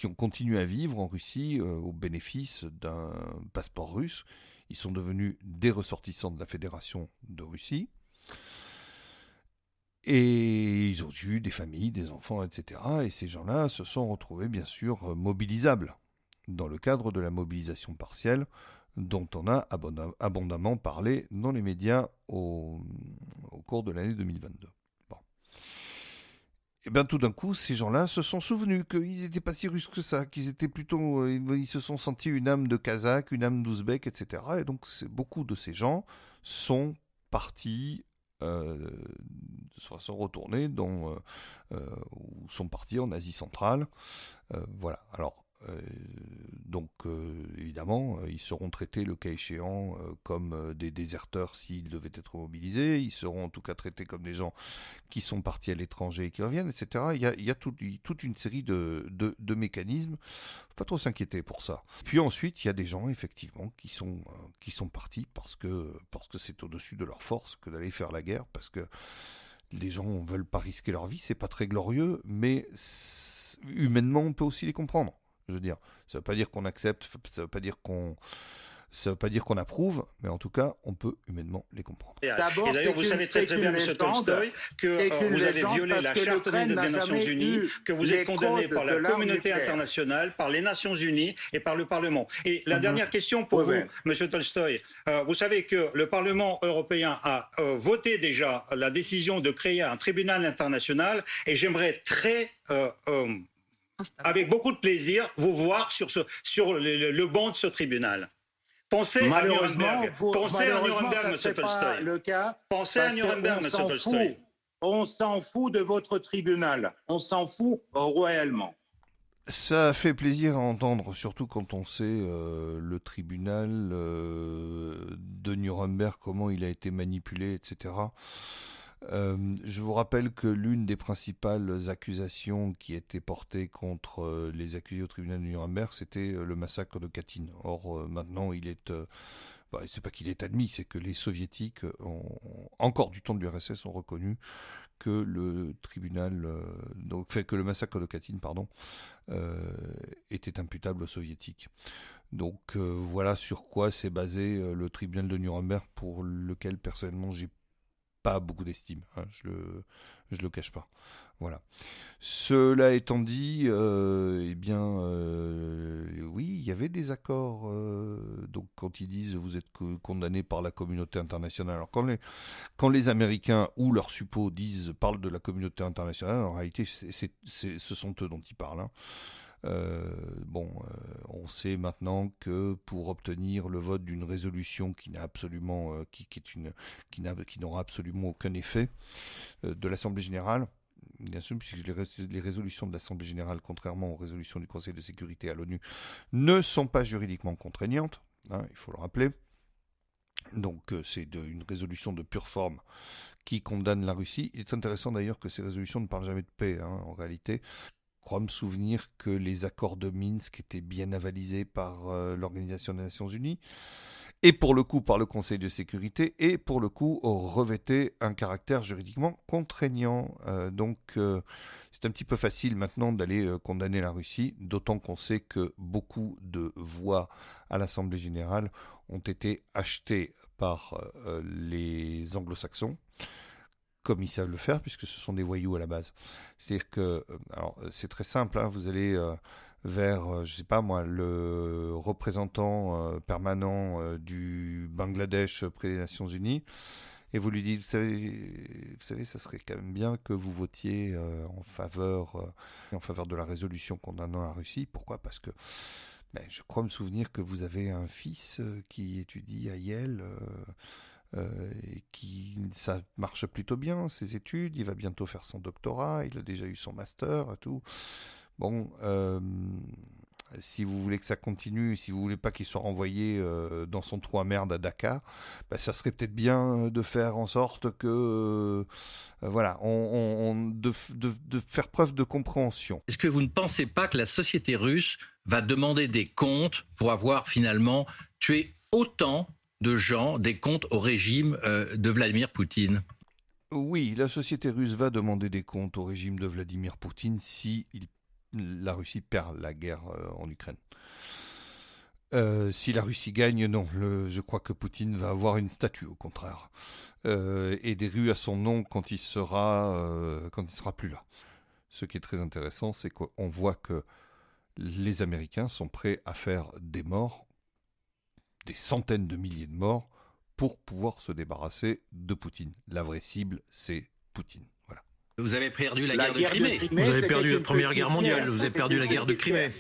ont 0.05 0.15
continué 0.15 0.59
à 0.59 0.65
vivre 0.65 0.99
en 0.99 1.07
Russie 1.07 1.61
au 1.61 1.93
bénéfice 1.93 2.65
d'un 2.65 3.13
passeport 3.53 3.93
russe. 3.93 4.25
Ils 4.71 4.77
sont 4.77 4.91
devenus 4.91 5.37
des 5.45 5.71
ressortissants 5.71 6.31
de 6.31 6.41
la 6.41 6.47
Fédération 6.47 7.09
de 7.29 7.43
Russie. 7.43 7.89
Et 10.05 10.89
ils 10.89 11.05
ont 11.05 11.11
eu 11.25 11.41
des 11.41 11.51
familles, 11.51 11.91
des 11.91 12.11
enfants, 12.11 12.43
etc. 12.43 12.81
Et 13.05 13.11
ces 13.11 13.29
gens-là 13.29 13.69
se 13.69 13.85
sont 13.85 14.09
retrouvés, 14.09 14.49
bien 14.49 14.65
sûr, 14.65 15.15
mobilisables 15.17 15.97
dans 16.49 16.69
le 16.69 16.79
cadre 16.79 17.13
de 17.13 17.21
la 17.21 17.31
mobilisation 17.31 17.95
partielle 17.95 18.47
dont 18.97 19.29
on 19.35 19.47
a 19.47 19.69
abondamment 20.21 20.77
parlé 20.77 21.27
dans 21.31 21.53
les 21.53 21.63
médias 21.63 22.09
au, 22.29 22.81
cours 23.67 23.83
de 23.83 23.93
l'année 23.93 24.15
2022. 24.15 24.69
Bon. 25.11 25.17
Et 26.87 26.91
bien 26.91 27.05
tout 27.05 27.19
d'un 27.19 27.33
coup, 27.33 27.53
ces 27.53 27.75
gens-là 27.75 28.07
se 28.07 28.23
sont 28.23 28.41
souvenus 28.41 28.85
qu'ils 28.89 29.23
n'étaient 29.23 29.41
pas 29.41 29.53
si 29.53 29.69
russes 29.69 29.89
que 29.89 30.01
ça, 30.01 30.25
qu'ils 30.25 30.49
étaient 30.49 30.69
plutôt, 30.69 31.21
euh, 31.25 31.57
ils 31.57 31.67
se 31.67 31.81
sont 31.81 31.99
sentis 31.99 32.31
une 32.31 32.49
âme 32.49 32.69
de 32.69 32.77
Kazakh, 32.77 33.33
une 33.33 33.45
âme 33.45 33.63
d'Ouzbek, 33.63 34.07
etc. 34.07 34.43
Et 34.61 34.65
donc 34.65 34.87
beaucoup 35.11 35.45
de 35.45 35.55
ces 35.55 35.75
gens 35.75 36.07
sont 36.43 36.95
partis, 37.31 38.05
euh, 38.43 38.91
sont 39.77 40.17
retournés 40.17 40.69
dans, 40.69 41.11
euh, 41.11 41.17
euh, 41.73 41.97
ou 42.13 42.49
sont 42.49 42.69
partis 42.69 42.99
en 42.99 43.13
Asie 43.13 43.33
centrale. 43.33 43.87
voilà. 44.79 45.05
Alors 45.13 45.46
donc 46.67 46.91
évidemment, 47.57 48.19
ils 48.27 48.41
seront 48.41 48.71
traités 48.71 49.05
le 49.05 49.17
cas 49.17 49.31
échéant 49.31 49.97
comme 50.23 50.75
des 50.75 50.91
déserteurs 50.91 51.55
s'ils 51.55 51.89
devaient 51.89 52.13
être 52.15 52.37
mobilisés. 52.37 53.01
Ils 53.01 53.13
seront 53.13 53.45
en 53.45 53.49
tout 53.49 53.61
cas 53.61 53.75
traités 53.75 54.05
comme 54.05 54.23
des 54.23 54.35
gens 54.35 54.53
qui 55.11 55.21
sont 55.21 55.43
partis 55.43 55.71
à 55.71 55.75
l'étranger 55.75 56.27
et 56.27 56.31
qui 56.31 56.43
reviennent, 56.43 56.69
etc. 56.69 57.05
Il 57.15 57.23
y 57.45 57.51
a, 57.51 57.55
toute 57.55 58.23
une 58.23 58.37
série 58.37 58.63
de, 58.63 59.07
de, 59.11 59.35
de 59.39 59.55
mécanismes 59.55 60.17
pas 60.77 60.85
trop 60.85 60.99
s'inquiéter 60.99 61.43
pour 61.43 61.63
ça. 61.63 61.83
Puis 62.05 62.21
ensuite, 62.21 62.63
il 62.63 62.67
y 62.67 62.71
a 62.71 62.75
des 62.75 62.85
gens 62.85 63.09
effectivement 63.09 63.73
qui 63.79 63.89
sont 63.89 64.21
qui 64.61 64.71
sont 64.71 64.89
partis 64.89 65.27
parce 65.33 65.57
que 65.57 65.99
parce 66.11 66.29
que 66.29 66.39
c'est 66.39 66.63
au-dessus 66.63 66.97
de 66.97 67.05
leur 67.05 67.23
force 67.23 67.57
que 67.57 67.71
d'aller 67.71 67.91
faire 67.91 68.13
la 68.13 68.23
guerre 68.23 68.45
parce 68.53 68.69
que 68.69 68.87
les 69.73 69.91
gens 69.91 70.23
veulent 70.25 70.47
pas 70.47 70.59
risquer 70.59 70.93
leur 70.93 71.07
vie, 71.07 71.19
c'est 71.19 71.35
pas 71.35 71.49
très 71.49 71.67
glorieux, 71.67 72.21
mais 72.25 72.69
humainement, 73.69 74.21
on 74.21 74.33
peut 74.33 74.45
aussi 74.45 74.67
les 74.67 74.73
comprendre. 74.73 75.19
Je 75.49 75.55
veux 75.55 75.61
dire, 75.61 75.77
ça 76.07 76.19
veut 76.19 76.23
pas 76.23 76.35
dire 76.35 76.51
qu'on 76.51 76.65
accepte, 76.65 77.09
ça 77.31 77.43
veut 77.43 77.49
pas 77.49 77.61
dire 77.61 77.77
qu'on 77.83 78.17
ça 78.97 79.11
ne 79.11 79.13
veut 79.13 79.19
pas 79.19 79.29
dire 79.29 79.45
qu'on 79.45 79.59
approuve, 79.59 80.07
mais 80.23 80.29
en 80.29 80.39
tout 80.39 80.49
cas, 80.49 80.75
on 80.85 80.95
peut 80.95 81.17
humainement 81.29 81.67
les 81.75 81.83
comprendre. 81.83 82.15
Et 82.23 82.29
d'ailleurs, 82.29 82.95
vous 82.95 83.05
savez 83.05 83.27
très 83.27 83.45
très 83.45 83.59
bien, 83.59 83.75
M. 83.75 83.95
Tolstoy, 83.95 84.51
que 84.79 84.87
euh, 84.87 85.29
vous 85.29 85.43
avez 85.43 85.65
violé 85.75 86.01
la 86.01 86.15
Charte 86.15 86.49
des 86.49 86.75
Nations 86.75 87.15
Unies, 87.15 87.61
que 87.85 87.93
vous 87.93 88.11
êtes 88.11 88.27
condamné 88.27 88.69
par 88.69 88.85
la 88.85 89.01
communauté 89.01 89.53
internationale, 89.53 90.35
par 90.37 90.49
les 90.49 90.63
Nations 90.63 90.97
Unies 90.97 91.35
et 91.53 91.61
par 91.61 91.77
le 91.77 91.85
Parlement. 91.85 92.27
Et 92.45 92.63
la 92.65 92.77
mhm. 92.77 92.83
dernière 92.83 93.11
question 93.11 93.45
pour 93.45 93.63
vous, 93.65 93.73
M. 93.73 94.29
Tolstoy, 94.31 94.81
euh, 95.09 95.23
vous 95.25 95.35
savez 95.35 95.65
que 95.65 95.91
le 95.93 96.07
Parlement 96.07 96.59
européen 96.63 97.19
a 97.23 97.51
euh, 97.59 97.77
voté 97.77 98.17
déjà 98.17 98.65
la 98.75 98.91
décision 98.91 99.41
de 99.41 99.51
créer 99.51 99.83
un 99.83 99.97
tribunal 99.99 100.47
international, 100.47 101.23
et 101.47 101.55
j'aimerais 101.55 102.01
très 102.05 102.51
avec 104.19 104.49
beaucoup 104.49 104.73
de 104.73 104.79
plaisir, 104.79 105.29
vous 105.37 105.55
voir 105.57 105.93
sur, 105.93 106.11
ce, 106.11 106.21
sur 106.43 106.75
le 106.75 107.27
banc 107.27 107.51
de 107.51 107.57
ce 107.57 107.67
tribunal. 107.67 108.31
Pensez 108.89 109.33
à 109.33 109.43
Nuremberg. 109.45 110.13
Pensez 110.33 110.71
à 110.71 110.83
Nuremberg, 110.83 111.25
M. 111.25 111.55
Tolstoy. 111.55 112.03
Le 112.03 112.19
cas 112.19 112.59
Pensez 112.69 113.01
à 113.01 113.13
Nuremberg, 113.13 113.65
M. 113.65 113.71
Tolstoy. 113.71 114.39
On 114.81 115.05
s'en 115.05 115.41
fout 115.41 115.73
de 115.73 115.81
votre 115.81 116.19
tribunal. 116.19 116.95
On 117.09 117.19
s'en 117.19 117.47
fout 117.47 117.81
royalement. 117.93 118.75
Ça 119.49 119.93
fait 119.93 120.13
plaisir 120.13 120.57
à 120.57 120.59
entendre, 120.59 121.15
surtout 121.15 121.47
quand 121.47 121.73
on 121.73 121.85
sait 121.85 122.03
euh, 122.05 122.81
le 122.81 122.99
tribunal 122.99 123.91
euh, 123.93 124.97
de 125.19 125.55
Nuremberg, 125.55 126.15
comment 126.21 126.51
il 126.51 126.65
a 126.65 126.69
été 126.69 126.91
manipulé, 126.91 127.55
etc. 127.55 127.95
Euh, 129.05 129.57
je 129.65 129.83
vous 129.83 129.93
rappelle 129.93 130.33
que 130.33 130.49
l'une 130.49 130.87
des 130.87 130.97
principales 130.97 131.91
accusations 131.91 132.75
qui 132.75 132.95
étaient 132.95 133.21
portées 133.21 133.69
contre 133.69 134.23
euh, 134.23 134.53
les 134.55 134.75
accusés 134.75 135.03
au 135.03 135.07
tribunal 135.07 135.39
de 135.39 135.45
Nuremberg, 135.45 135.93
c'était 135.93 136.33
euh, 136.33 136.45
le 136.45 136.57
massacre 136.57 136.99
de 136.99 137.07
Katyn. 137.07 137.47
Or, 137.63 138.09
maintenant, 138.09 138.53
il 138.53 138.67
est... 138.69 138.93
Bah, 139.73 139.81
c'est 139.89 140.01
pas 140.01 140.11
qu'il 140.11 140.29
est 140.29 140.45
admis, 140.45 140.69
c'est 140.69 140.85
que 140.85 140.97
les 140.97 141.13
soviétiques, 141.13 141.81
ont, 141.99 142.39
encore 142.79 143.11
du 143.11 143.21
temps 143.21 143.35
de 143.35 143.41
l'URSS, 143.41 143.85
ont 143.85 143.91
reconnu 143.91 144.39
que 145.01 145.11
le 145.11 145.75
tribunal, 145.83 146.47
fait 147.29 147.45
que 147.45 147.57
le 147.57 147.65
massacre 147.65 147.99
de 147.99 148.07
Katyn, 148.07 148.39
pardon, 148.39 148.69
était 150.31 150.61
imputable 150.61 151.03
aux 151.03 151.09
soviétiques. 151.09 151.69
Donc 152.31 152.77
voilà 152.77 153.35
sur 153.35 153.69
quoi 153.69 153.91
s'est 153.91 154.09
basé 154.09 154.57
le 154.73 154.89
tribunal 154.89 155.27
de 155.27 155.37
Nuremberg, 155.37 155.83
pour 155.97 156.23
lequel 156.23 156.79
personnellement 156.79 157.33
j'ai 157.33 157.49
pas 158.27 158.41
beaucoup 158.41 158.65
d'estime, 158.65 159.03
hein, 159.17 159.25
je 159.31 159.49
le 159.49 159.85
je 160.33 160.43
le 160.43 160.51
cache 160.51 160.73
pas. 160.73 160.89
Voilà. 161.39 161.61
Cela 162.19 162.95
étant 162.95 163.21
dit, 163.21 163.65
euh, 163.67 164.49
eh 164.51 164.57
bien, 164.57 164.81
euh, 164.81 166.23
oui, 166.33 166.47
il 166.47 166.65
y 166.65 166.73
avait 166.73 166.89
des 166.89 167.13
accords. 167.13 167.69
Euh, 167.69 168.47
donc, 168.49 168.67
quand 168.75 169.01
ils 169.01 169.07
disent 169.07 169.37
vous 169.37 169.57
êtes 169.57 169.67
condamné 170.03 170.43
par 170.43 170.61
la 170.61 170.73
communauté 170.73 171.21
internationale, 171.21 171.77
alors 171.77 171.91
quand 171.91 172.05
les 172.05 172.19
quand 172.77 172.89
les 172.89 173.09
Américains 173.09 173.69
ou 173.77 173.93
leurs 173.93 174.11
suppôts 174.11 174.51
disent 174.51 174.93
parlent 174.99 175.21
de 175.21 175.29
la 175.29 175.39
communauté 175.39 175.85
internationale, 175.85 176.43
en 176.43 176.55
réalité, 176.55 176.85
c'est, 176.85 177.31
ce 177.45 177.95
sont 177.95 178.15
eux 178.23 178.29
dont 178.29 178.43
ils 178.51 178.57
parlent. 178.57 178.81
Hein. 178.81 178.91
Euh, 179.65 180.15
bon, 180.45 180.71
euh, 180.85 180.89
on 181.29 181.49
sait 181.49 181.77
maintenant 181.77 182.33
que 182.41 182.75
pour 182.87 183.09
obtenir 183.09 183.69
le 183.69 183.79
vote 183.79 184.05
d'une 184.05 184.25
résolution 184.25 184.93
qui 184.93 185.11
n'a 185.11 185.23
absolument, 185.23 185.95
euh, 185.95 186.05
qui, 186.11 186.27
qui 186.27 187.61
n'aura 187.61 187.81
absolument 187.81 188.29
aucun 188.29 188.55
effet 188.55 188.91
de 189.63 189.89
l'Assemblée 189.89 190.23
générale, 190.23 190.67
bien 191.19 191.41
sûr, 191.41 191.59
puisque 191.59 191.87
les, 191.87 192.41
résolutions 192.41 192.87
de 192.87 192.93
l'Assemblée 192.93 193.27
générale, 193.27 193.61
contrairement 193.61 194.13
aux 194.13 194.17
résolutions 194.17 194.61
du 194.61 194.67
Conseil 194.67 194.95
de 194.95 195.01
sécurité 195.01 195.51
à 195.51 195.55
l'ONU, 195.55 195.81
ne 196.33 196.61
sont 196.61 196.87
pas 196.87 197.05
juridiquement 197.05 197.57
contraignantes, 197.57 198.23
hein, 198.51 198.67
il 198.71 198.77
faut 198.77 198.93
le 198.93 198.99
rappeler. 198.99 199.31
Donc 200.53 200.95
c'est 201.03 201.35
une 201.35 201.65
résolution 201.69 202.13
de 202.13 202.23
pure 202.23 202.47
forme 202.47 202.81
qui 203.45 203.63
condamne 203.63 204.07
la 204.07 204.13
Russie. 204.13 204.51
Il 204.55 204.61
est 204.61 204.75
intéressant 204.75 205.11
d'ailleurs 205.11 205.41
que 205.41 205.49
ces 205.49 205.63
résolutions 205.63 205.99
ne 205.99 206.07
parlent 206.07 206.25
jamais 206.25 206.43
de 206.43 206.51
paix, 206.57 206.79
hein, 206.81 207.01
en 207.05 207.15
réalité 207.15 207.63
crois 208.27 208.41
me 208.41 208.49
souvenir 208.49 209.07
que 209.19 209.31
les 209.31 209.65
accords 209.65 209.97
de 209.97 210.11
Minsk 210.11 210.59
étaient 210.59 210.81
bien 210.81 211.13
avalisés 211.13 211.65
par 211.65 212.09
euh, 212.09 212.35
l'Organisation 212.35 212.93
des 212.93 213.05
Nations 213.05 213.29
Unies, 213.29 213.61
et 214.43 214.53
pour 214.53 214.75
le 214.75 214.83
coup 214.83 215.01
par 215.01 215.17
le 215.17 215.27
Conseil 215.27 215.61
de 215.61 215.69
sécurité, 215.69 216.35
et 216.41 216.59
pour 216.59 216.81
le 216.81 216.89
coup 216.89 217.21
revêtaient 217.23 218.17
un 218.21 218.35
caractère 218.35 218.83
juridiquement 218.83 219.39
contraignant. 219.47 220.35
Euh, 220.49 220.73
donc 220.73 220.99
euh, 221.17 221.41
c'est 221.93 222.05
un 222.05 222.11
petit 222.11 222.25
peu 222.25 222.35
facile 222.35 222.75
maintenant 222.75 223.13
d'aller 223.13 223.49
condamner 223.63 224.01
la 224.01 224.11
Russie, 224.11 224.57
d'autant 224.59 224.99
qu'on 224.99 225.15
sait 225.15 225.39
que 225.39 225.73
beaucoup 225.79 226.37
de 226.43 226.73
voix 226.75 227.29
à 227.71 227.79
l'Assemblée 227.79 228.19
générale 228.19 228.73
ont 229.09 229.21
été 229.21 229.63
achetées 229.73 230.35
par 230.57 231.01
les 231.45 232.37
anglo-saxons 232.37 232.97
comme 234.07 234.23
ils 234.23 234.29
savent 234.29 234.49
le 234.49 234.57
faire, 234.57 234.81
puisque 234.81 235.05
ce 235.05 235.19
sont 235.19 235.33
des 235.33 235.43
voyous 235.43 235.75
à 235.75 235.81
la 235.81 235.89
base. 235.89 236.13
C'est-à-dire 236.59 236.89
que, 236.91 237.01
euh, 237.29 237.39
alors 237.53 237.77
c'est 237.91 238.07
très 238.07 238.23
simple, 238.23 238.57
hein, 238.57 238.69
vous 238.69 238.87
allez 238.87 239.17
euh, 239.17 239.35
vers, 239.85 240.33
euh, 240.33 240.45
je 240.45 240.55
sais 240.55 240.63
pas 240.63 240.81
moi, 240.81 241.03
le 241.03 241.93
représentant 241.97 243.19
permanent 243.27 244.17
du 244.17 244.89
Bangladesh 244.93 245.65
près 245.67 245.89
des 245.89 245.97
Nations 245.97 246.29
Unies, 246.29 246.63
et 247.33 247.41
vous 247.41 247.51
lui 247.51 247.65
dites, 247.65 247.81
vous 247.81 247.87
savez, 247.87 248.95
vous 248.97 249.05
savez, 249.05 249.25
ça 249.25 249.41
serait 249.41 249.59
quand 249.59 249.75
même 249.75 249.93
bien 249.93 250.17
que 250.19 250.33
vous 250.33 250.53
votiez 250.53 251.19
en 251.59 251.65
faveur, 251.65 252.55
en 252.93 253.01
faveur 253.01 253.27
de 253.27 253.35
la 253.35 253.45
résolution 253.45 253.97
condamnant 253.97 254.43
la 254.43 254.53
Russie. 254.53 254.87
Pourquoi? 254.87 255.19
Parce 255.19 255.41
que 255.41 255.51
ben, 256.33 256.45
je 256.49 256.63
crois 256.63 256.85
me 256.85 256.89
souvenir 256.89 257.33
que 257.33 257.41
vous 257.41 257.63
avez 257.63 257.91
un 257.91 258.07
fils 258.07 258.61
qui 258.89 259.19
étudie 259.19 259.69
à 259.69 259.77
Yale. 259.77 260.23
Euh, 261.37 261.71
et 261.83 262.05
qui 262.13 262.57
ça 262.71 263.03
marche 263.17 263.47
plutôt 263.47 263.77
bien 263.77 264.09
ses 264.09 264.37
études. 264.37 264.77
Il 264.77 264.85
va 264.85 264.95
bientôt 264.95 265.27
faire 265.27 265.45
son 265.45 265.59
doctorat. 265.59 266.25
Il 266.25 266.39
a 266.39 266.43
déjà 266.43 266.67
eu 266.67 266.77
son 266.77 266.93
master 266.93 267.53
et 267.53 267.57
tout. 267.59 267.83
Bon, 268.59 268.91
euh, 269.03 269.41
si 270.61 270.85
vous 270.85 271.03
voulez 271.03 271.19
que 271.19 271.27
ça 271.27 271.37
continue, 271.37 271.97
si 271.97 272.11
vous 272.11 272.21
voulez 272.21 272.37
pas 272.37 272.51
qu'il 272.51 272.65
soit 272.65 272.81
renvoyé 272.81 273.39
euh, 273.39 273.85
dans 273.85 274.01
son 274.01 274.19
trou 274.19 274.39
à 274.39 274.45
merde 274.45 274.73
à 274.73 274.79
Dakar, 274.79 275.21
bah, 275.71 275.77
ça 275.77 275.93
serait 275.93 276.13
peut-être 276.13 276.35
bien 276.35 276.89
de 276.89 277.03
faire 277.03 277.37
en 277.37 277.47
sorte 277.47 277.91
que, 277.99 278.87
voilà, 279.43 279.79
on, 279.83 280.71
de, 280.73 280.93
de, 281.11 281.61
faire 281.67 281.89
preuve 281.89 282.15
de 282.15 282.23
compréhension. 282.23 283.03
Est-ce 283.09 283.19
que 283.19 283.29
vous 283.29 283.43
ne 283.43 283.49
pensez 283.49 283.85
pas 283.85 284.09
que 284.09 284.17
la 284.17 284.27
société 284.27 284.77
russe 284.77 285.19
va 285.45 285.61
demander 285.61 286.09
des 286.09 286.27
comptes 286.27 286.87
pour 286.97 287.13
avoir 287.13 287.49
finalement 287.49 288.07
tué 288.39 288.75
autant 288.93 289.49
de 289.81 289.97
gens 289.97 290.39
des 290.39 290.59
comptes 290.59 290.87
au 290.91 290.99
régime 290.99 291.59
euh, 291.65 291.97
de 291.97 292.11
Vladimir 292.11 292.51
Poutine 292.51 293.03
Oui, 293.71 294.15
la 294.17 294.29
société 294.29 294.71
russe 294.71 294.95
va 294.95 295.11
demander 295.11 295.49
des 295.49 295.63
comptes 295.63 295.97
au 295.97 296.05
régime 296.05 296.39
de 296.39 296.47
Vladimir 296.47 296.97
Poutine 296.97 297.39
si 297.39 297.87
la 298.53 298.95
Russie 298.95 299.21
perd 299.21 299.61
la 299.61 299.75
guerre 299.75 300.03
euh, 300.09 300.29
en 300.39 300.49
Ukraine. 300.51 300.77
Euh, 302.35 302.73
si 302.73 302.93
la 302.93 303.03
Russie 303.03 303.33
gagne, 303.33 303.67
non. 303.67 303.87
je 303.95 304.41
crois 304.41 304.61
que 304.61 304.73
Poutine 304.73 305.17
va 305.17 305.29
avoir 305.29 305.59
une 305.59 305.69
statue, 305.69 306.07
au 306.07 306.15
contraire, 306.15 306.71
et 307.25 307.97
des 307.97 308.09
rues 308.09 308.31
à 308.31 308.37
son 308.37 308.57
nom 308.57 308.85
quand 308.85 309.11
il 309.11 309.19
sera 309.19 310.49
quand 310.53 310.63
il 310.63 310.75
sera 310.75 310.93
plus 310.93 311.09
là. 311.09 311.25
Ce 311.89 312.05
qui 312.05 312.17
est 312.17 312.21
très 312.21 312.41
intéressant, 312.41 312.93
c'est 312.93 313.11
qu'on 313.11 313.49
voit 313.49 313.75
que 313.75 314.05
les 314.77 315.23
Américains 315.23 315.67
sont 315.67 315.89
prêts 315.89 316.21
à 316.25 316.35
faire 316.35 316.71
des 316.81 317.03
morts 317.03 317.46
des 318.67 318.75
centaines 318.75 319.27
de 319.27 319.37
milliers 319.37 319.67
de 319.67 319.75
morts 319.75 320.11
pour 320.57 320.79
pouvoir 320.79 321.21
se 321.21 321.33
débarrasser 321.33 322.03
de 322.13 322.35
Poutine. 322.35 322.73
La 322.89 323.03
vraie 323.03 323.21
cible, 323.21 323.63
c'est 323.71 324.11
Poutine. 324.33 324.67
Voilà. 324.87 325.03
Vous 325.39 325.55
avez 325.55 325.71
perdu 325.71 326.07
la, 326.07 326.17
guerre, 326.17 326.35
de, 326.35 326.43
Crimée. 326.43 326.79
Vous 326.91 326.99
avez 326.99 327.27
perdu 327.27 327.55
la 327.55 327.61
Première 327.61 327.95
Guerre 327.95 328.11
mondiale. 328.11 328.49
Vous 328.49 328.61
avez 328.61 328.71
perdu 328.71 328.99
la 328.99 329.07
guerre 329.07 329.27
de 329.27 329.35
Crimée. 329.35 329.71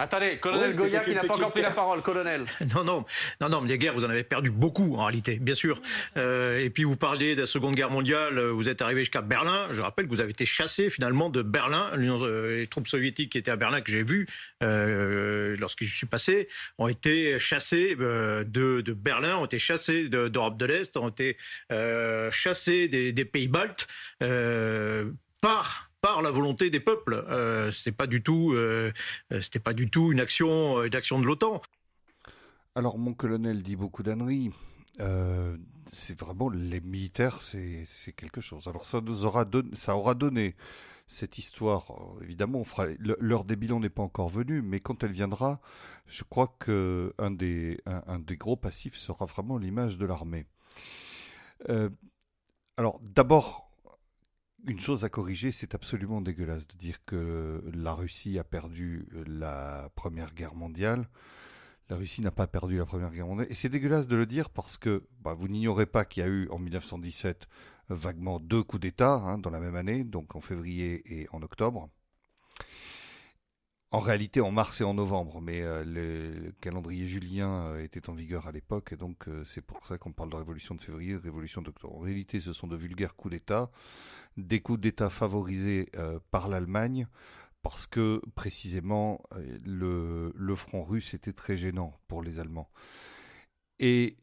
Attendez, 0.00 0.38
colonel 0.38 0.74
Goya 0.74 1.00
qui 1.00 1.14
n'a 1.14 1.22
pas 1.24 1.34
encore 1.34 1.50
pris 1.50 1.60
la 1.60 1.72
parole, 1.72 2.00
colonel. 2.00 2.46
Non, 2.74 2.84
non, 2.84 3.04
non, 3.40 3.48
non, 3.50 3.64
les 3.64 3.76
guerres, 3.76 3.92
vous 3.92 4.04
en 4.04 4.10
avez 4.10 4.24
perdu 4.24 4.50
beaucoup 4.50 4.94
en 4.94 5.04
réalité, 5.04 5.38
bien 5.38 5.54
sûr. 5.54 5.78
Euh, 6.16 6.58
et 6.58 6.70
puis 6.70 6.84
vous 6.84 6.96
parliez 6.96 7.34
de 7.34 7.42
la 7.42 7.46
Seconde 7.46 7.74
Guerre 7.74 7.90
mondiale, 7.90 8.38
euh, 8.38 8.50
vous 8.50 8.70
êtes 8.70 8.80
arrivé 8.80 9.02
jusqu'à 9.02 9.20
Berlin. 9.20 9.68
Je 9.72 9.82
rappelle 9.82 10.06
que 10.06 10.10
vous 10.10 10.22
avez 10.22 10.30
été 10.30 10.46
chassé 10.46 10.88
finalement 10.88 11.28
de 11.28 11.42
Berlin. 11.42 11.90
Les 11.96 12.66
troupes 12.66 12.88
soviétiques 12.88 13.32
qui 13.32 13.38
étaient 13.38 13.50
à 13.50 13.56
Berlin, 13.56 13.82
que 13.82 13.90
j'ai 13.90 14.02
vu 14.02 14.26
euh, 14.62 15.54
lorsque 15.58 15.84
je 15.84 15.94
suis 15.94 16.06
passé, 16.06 16.48
ont 16.78 16.88
été 16.88 17.38
chassées 17.38 17.94
de, 17.94 18.80
de, 18.80 18.92
Berlin, 18.94 19.36
ont 19.36 19.44
été 19.44 19.58
chassés 19.58 20.08
d'Europe 20.08 20.56
de, 20.56 20.64
l'Est, 20.64 20.96
ont 20.96 21.08
été 21.08 21.36
chassés 22.30 22.88
des, 22.88 23.12
des 23.12 23.24
pays 23.26 23.48
baltes 23.48 23.86
par 25.42 25.89
par 26.00 26.22
la 26.22 26.30
volonté 26.30 26.70
des 26.70 26.80
peuples. 26.80 27.14
Euh, 27.14 27.70
c'était 27.70 27.92
pas 27.92 28.06
du 28.06 28.22
tout, 28.22 28.52
euh, 28.52 28.92
c'était 29.40 29.58
pas 29.58 29.74
du 29.74 29.90
tout 29.90 30.12
une 30.12 30.20
action, 30.20 30.82
une 30.84 30.94
action 30.94 31.20
de 31.20 31.26
l'OTAN. 31.26 31.60
Alors 32.74 32.98
mon 32.98 33.14
colonel 33.14 33.62
dit 33.62 33.76
beaucoup 33.76 34.02
d'âneries. 34.02 34.50
Euh, 35.00 35.56
c'est 35.86 36.18
vraiment 36.18 36.48
les 36.48 36.80
militaires, 36.80 37.40
c'est 37.42 38.12
quelque 38.16 38.40
chose. 38.40 38.68
Alors 38.68 38.84
ça 38.84 39.00
aura 39.96 40.14
donné, 40.14 40.56
cette 41.06 41.38
histoire. 41.38 41.86
Évidemment, 42.22 42.62
l'heure 42.98 43.44
des 43.44 43.56
bilans 43.56 43.80
n'est 43.80 43.88
pas 43.88 44.02
encore 44.02 44.28
venue, 44.28 44.62
mais 44.62 44.80
quand 44.80 45.02
elle 45.02 45.12
viendra, 45.12 45.60
je 46.06 46.22
crois 46.22 46.54
que 46.60 47.12
un 47.18 47.30
des 47.30 47.80
un, 47.86 48.20
des 48.20 48.36
gros 48.36 48.56
passifs 48.56 48.96
sera 48.96 49.26
vraiment 49.26 49.58
l'image 49.58 49.98
de 49.98 50.06
l'armée. 50.06 50.46
alors 52.76 53.00
d'abord 53.02 53.69
une 54.66 54.80
chose 54.80 55.04
à 55.04 55.08
corriger, 55.08 55.52
c'est 55.52 55.74
absolument 55.74 56.20
dégueulasse 56.20 56.66
de 56.68 56.76
dire 56.76 57.04
que 57.04 57.62
la 57.74 57.92
Russie 57.92 58.38
a 58.38 58.44
perdu 58.44 59.06
la 59.26 59.90
Première 59.94 60.34
Guerre 60.34 60.54
mondiale. 60.54 61.08
La 61.88 61.96
Russie 61.96 62.20
n'a 62.20 62.30
pas 62.30 62.46
perdu 62.46 62.78
la 62.78 62.86
Première 62.86 63.10
Guerre 63.10 63.26
mondiale. 63.26 63.48
Et 63.50 63.54
c'est 63.54 63.68
dégueulasse 63.68 64.06
de 64.06 64.16
le 64.16 64.26
dire 64.26 64.50
parce 64.50 64.78
que 64.78 65.04
bah, 65.20 65.34
vous 65.34 65.48
n'ignorez 65.48 65.86
pas 65.86 66.04
qu'il 66.04 66.22
y 66.22 66.26
a 66.26 66.28
eu 66.28 66.48
en 66.50 66.58
1917 66.58 67.48
vaguement 67.88 68.38
deux 68.38 68.62
coups 68.62 68.82
d'État 68.82 69.14
hein, 69.14 69.38
dans 69.38 69.50
la 69.50 69.60
même 69.60 69.76
année, 69.76 70.04
donc 70.04 70.36
en 70.36 70.40
février 70.40 71.02
et 71.06 71.26
en 71.32 71.42
octobre. 71.42 71.88
En 73.92 73.98
réalité, 73.98 74.40
en 74.40 74.52
mars 74.52 74.80
et 74.80 74.84
en 74.84 74.94
novembre, 74.94 75.40
mais 75.40 75.62
euh, 75.62 75.82
le 75.84 76.52
calendrier 76.60 77.08
julien 77.08 77.64
euh, 77.64 77.82
était 77.82 78.08
en 78.08 78.14
vigueur 78.14 78.46
à 78.46 78.52
l'époque, 78.52 78.92
et 78.92 78.96
donc 78.96 79.26
euh, 79.26 79.42
c'est 79.44 79.62
pour 79.62 79.84
ça 79.84 79.98
qu'on 79.98 80.12
parle 80.12 80.30
de 80.30 80.36
révolution 80.36 80.76
de 80.76 80.80
février, 80.80 81.16
révolution 81.16 81.60
d'octobre. 81.60 81.96
En 81.96 81.98
réalité, 81.98 82.38
ce 82.38 82.52
sont 82.52 82.68
de 82.68 82.76
vulgaires 82.76 83.16
coups 83.16 83.32
d'État 83.32 83.68
des 84.36 84.60
coups 84.60 84.80
d'État 84.80 85.10
favorisés 85.10 85.88
euh, 85.96 86.20
par 86.30 86.48
l'Allemagne 86.48 87.06
parce 87.62 87.86
que 87.86 88.22
précisément 88.34 89.20
euh, 89.32 90.32
le, 90.34 90.54
front 90.54 90.82
russe 90.82 91.14
était 91.14 91.32
très 91.32 91.56
gênant 91.56 91.98
pour 92.08 92.22
les 92.22 92.38
Allemands. 92.38 92.70
Et 93.78 94.16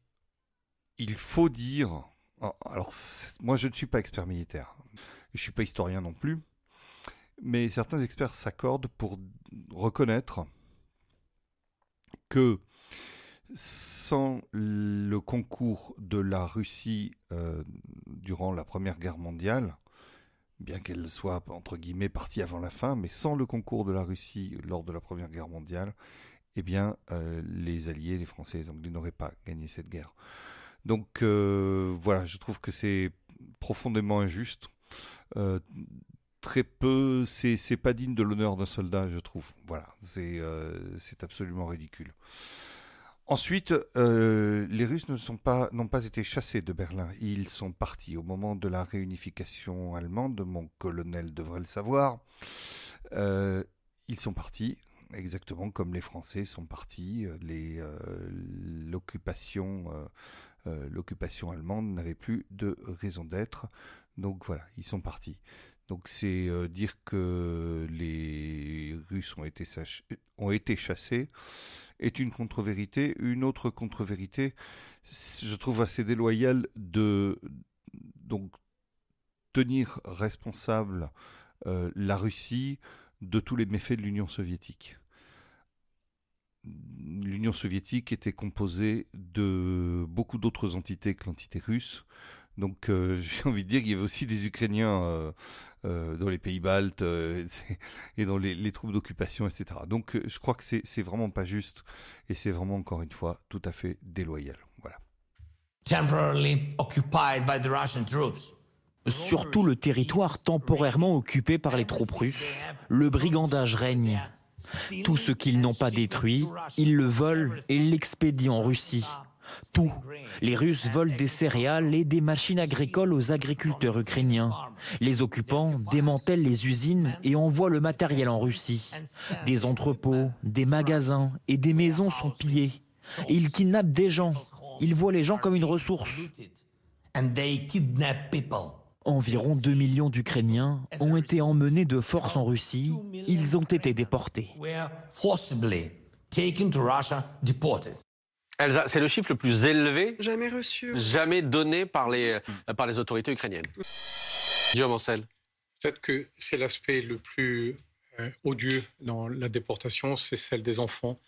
il 0.97 1.16
faut 1.16 1.49
dire, 1.49 2.10
oh, 2.41 2.53
alors 2.66 2.91
moi 3.41 3.58
je 3.58 3.68
ne 3.68 3.74
suis 3.74 3.86
pas 3.86 3.99
expert 3.99 4.26
militaire, 4.28 4.76
je 5.34 5.38
ne 5.38 5.39
suis 5.39 5.51
pas 5.51 5.64
historien 5.64 6.01
non 6.01 6.14
plus, 6.14 6.39
mais 7.41 7.70
certains 7.70 7.99
experts 7.99 8.34
s'accordent 8.34 8.88
pour 8.88 9.20
reconnaître 9.72 10.45
que 12.30 12.60
sans 13.53 14.41
le 14.51 15.20
concours 15.20 15.95
de 15.99 16.18
la 16.18 16.45
Russie 16.45 17.14
euh, 17.32 17.64
durant 18.08 18.51
la 18.51 18.66
Première 18.66 18.99
Guerre 18.99 19.18
mondiale, 19.18 19.78
bien 20.60 20.80
qu'elle 20.80 21.10
soit 21.10 21.43
entre 21.49 21.78
guillemets 21.78 22.10
partie 22.10 22.41
avant 22.41 22.60
la 22.60 22.70
fin, 22.70 22.95
mais 22.95 23.10
sans 23.10 23.36
le 23.36 23.45
concours 23.45 23.86
de 23.86 23.91
la 23.91 24.03
Russie 24.03 24.58
lors 24.64 24.84
de 24.84 24.91
la 24.91 24.99
Première 25.01 25.30
Guerre 25.30 25.49
mondiale, 25.49 25.93
eh 26.55 26.64
bien 26.64 26.97
euh, 27.12 27.41
les 27.47 27.89
Alliés, 27.89 28.18
les 28.18 28.26
Français 28.26 28.58
et 28.58 28.62
les 28.62 28.70
Anglais 28.70 28.89
n'auraient 28.89 29.12
pas 29.12 29.32
gagné 29.45 29.68
cette 29.68 29.89
guerre. 29.89 30.14
Donc 30.86 31.22
euh, 31.22 31.95
voilà, 32.01 32.26
je 32.26 32.38
trouve 32.38 32.60
que 32.60 32.72
c'est 32.72 33.12
profondément 33.60 34.20
injuste. 34.20 34.68
Euh, 35.36 35.60
très 36.41 36.64
peu, 36.64 37.26
c'est 37.26 37.78
pas 37.78 37.93
digne 37.93 38.16
de 38.16 38.24
l'honneur 38.24 38.55
d'un 38.55 38.66
soldat, 38.66 39.10
je 39.10 39.20
trouve. 39.20 39.51
Voilà, 39.66 39.88
c'est 40.01 40.41
c'est 40.97 41.24
absolument 41.24 41.66
ridicule. 41.66 42.14
Ensuite, 43.30 43.73
euh, 43.97 44.65
les 44.69 44.86
Russes 44.86 45.09
ne 45.09 45.17
sont 45.17 45.36
pas, 45.36 45.67
n'ont 45.73 45.89
pas 45.89 46.05
été 46.05 46.23
chassés 46.23 46.61
de 46.61 46.71
Berlin. 46.71 47.09
Ils 47.19 47.49
sont 47.49 47.73
partis 47.73 48.15
au 48.15 48.23
moment 48.23 48.55
de 48.55 48.69
la 48.69 48.86
réunification 48.86 49.95
allemande. 49.95 50.41
Mon 50.45 50.69
colonel 50.78 51.34
devrait 51.34 51.59
le 51.59 51.65
savoir. 51.65 52.19
Euh, 53.11 53.65
ils 54.07 54.19
sont 54.19 54.32
partis 54.32 54.78
exactement 55.13 55.71
comme 55.71 55.93
les 55.93 55.99
Français 55.99 56.45
sont 56.45 56.65
partis. 56.65 57.28
Les, 57.41 57.80
euh, 57.80 57.97
l'occupation, 58.32 59.86
l'occupation 60.65 61.51
allemande 61.51 61.93
n'avait 61.93 62.15
plus 62.15 62.45
de 62.51 62.78
raison 63.01 63.25
d'être. 63.25 63.67
Donc 64.17 64.45
voilà, 64.45 64.63
ils 64.78 64.86
sont 64.86 65.01
partis. 65.01 65.38
Donc 65.88 66.07
c'est 66.07 66.49
dire 66.69 66.95
que 67.05 67.88
les 67.89 68.97
Russes 69.09 69.38
ont 69.38 69.45
été, 69.45 69.63
ont 70.38 70.51
été 70.51 70.75
chassés 70.75 71.29
est 71.99 72.19
une 72.19 72.31
contre-vérité. 72.31 73.15
Une 73.19 73.43
autre 73.43 73.69
contre-vérité, 73.69 74.53
je 75.03 75.55
trouve 75.55 75.81
assez 75.81 76.03
déloyale 76.03 76.67
de 76.75 77.39
donc 78.23 78.53
tenir 79.53 79.99
responsable 80.05 81.11
euh, 81.65 81.91
la 81.95 82.17
Russie 82.17 82.79
de 83.21 83.39
tous 83.39 83.55
les 83.55 83.65
méfaits 83.65 83.93
de 83.93 84.03
l'Union 84.03 84.27
soviétique. 84.27 84.97
L'Union 86.63 87.53
soviétique 87.53 88.11
était 88.11 88.33
composée 88.33 89.07
de 89.13 90.05
beaucoup 90.07 90.38
d'autres 90.38 90.75
entités 90.75 91.15
que 91.15 91.25
l'entité 91.25 91.59
russe. 91.59 92.05
Donc 92.58 92.89
euh, 92.89 93.20
j'ai 93.22 93.47
envie 93.47 93.64
de 93.64 93.68
dire 93.70 93.82
qu'il 93.82 93.91
y 93.91 93.93
avait 93.93 94.03
aussi 94.03 94.26
des 94.26 94.45
Ukrainiens 94.45 95.01
euh, 95.03 95.32
euh, 95.86 96.18
dans 96.18 96.30
les 96.30 96.38
pays 96.38 96.60
baltes 96.60 97.03
et 98.18 98.26
dans 98.26 98.38
les, 98.38 98.72
troupes 98.72 98.91
d'occupation, 98.91 99.47
etc. 99.47 99.82
Donc 99.88 100.20
je 100.26 100.39
crois 100.39 100.55
que 100.55 100.64
c'est 100.64 101.01
vraiment 101.01 101.30
pas 101.30 101.45
juste 101.45 101.84
et 102.30 102.36
c'est 102.36 102.51
vraiment 102.51 102.76
encore 102.76 103.01
une 103.01 103.12
fois 103.12 103.39
tout 103.49 103.62
à 103.64 103.72
fait 103.72 103.97
déloyal. 104.01 104.58
Voilà. 104.82 104.97
Surtout 109.08 109.64
le 109.64 109.78
territoire 109.78 110.39
temporairement 110.39 111.16
occupé 111.16 111.58
par 111.58 111.78
les 111.78 111.86
troupes 111.86 112.12
russes, 112.12 112.60
le 112.89 113.10
brigandage 113.10 113.76
règne. 113.76 114.20
Tout 115.03 115.18
ce 115.18 115.32
qu'ils 115.32 115.62
n'ont 115.62 115.74
pas 115.74 115.91
détruit, 115.91 116.45
ils 116.78 116.95
le 116.95 117.05
volent 117.05 117.55
et 117.70 117.78
l'expédient 117.78 118.53
en 118.53 118.64
Russie. 118.64 119.05
Tout. 119.73 119.91
Les 120.41 120.55
Russes 120.55 120.87
volent 120.87 121.15
des 121.15 121.27
céréales 121.27 121.93
et 121.93 122.03
des 122.03 122.21
machines 122.21 122.59
agricoles 122.59 123.13
aux 123.13 123.31
agriculteurs 123.31 123.99
ukrainiens. 123.99 124.51
Les 124.99 125.21
occupants 125.21 125.79
démantèlent 125.91 126.43
les 126.43 126.67
usines 126.67 127.13
et 127.23 127.35
envoient 127.35 127.69
le 127.69 127.81
matériel 127.81 128.29
en 128.29 128.39
Russie. 128.39 128.91
Des 129.45 129.65
entrepôts, 129.65 130.29
des 130.43 130.65
magasins 130.65 131.31
et 131.47 131.57
des 131.57 131.73
maisons 131.73 132.09
sont 132.09 132.31
pillés. 132.31 132.81
Et 133.27 133.35
ils 133.35 133.51
kidnappent 133.51 133.91
des 133.91 134.09
gens. 134.09 134.33
Ils 134.81 134.95
voient 134.95 135.11
les 135.11 135.23
gens 135.23 135.37
comme 135.37 135.55
une 135.55 135.65
ressource. 135.65 136.19
Environ 139.05 139.55
2 139.55 139.73
millions 139.73 140.09
d'Ukrainiens 140.09 140.81
ont 140.99 141.15
été 141.15 141.41
emmenés 141.41 141.85
de 141.85 142.01
force 142.01 142.35
en 142.35 142.43
Russie. 142.43 142.93
Ils 143.13 143.57
ont 143.57 143.63
été 143.63 143.93
déportés 143.93 144.49
c'est 148.88 148.99
le 148.99 149.08
chiffre 149.08 149.32
le 149.32 149.38
plus 149.38 149.66
élevé 149.66 150.16
jamais 150.20 150.47
reçu, 150.47 150.93
jamais 150.95 151.41
donné 151.41 151.86
par 151.86 152.10
les, 152.10 152.39
par 152.76 152.88
les 152.88 152.99
autorités 152.99 153.32
ukrainiennes. 153.32 153.68
Guillaume 154.74 154.91
Ancel. 154.91 155.22
Peut-être 155.82 156.01
que 156.01 156.28
c'est 156.38 156.58
l'aspect 156.58 157.01
le 157.01 157.18
plus 157.18 157.78
euh, 158.20 158.30
odieux 158.43 158.84
dans 158.99 159.28
la 159.28 159.47
déportation, 159.47 160.16
c'est 160.16 160.36
celle 160.36 160.64
des 160.64 160.80
enfants. 160.80 161.20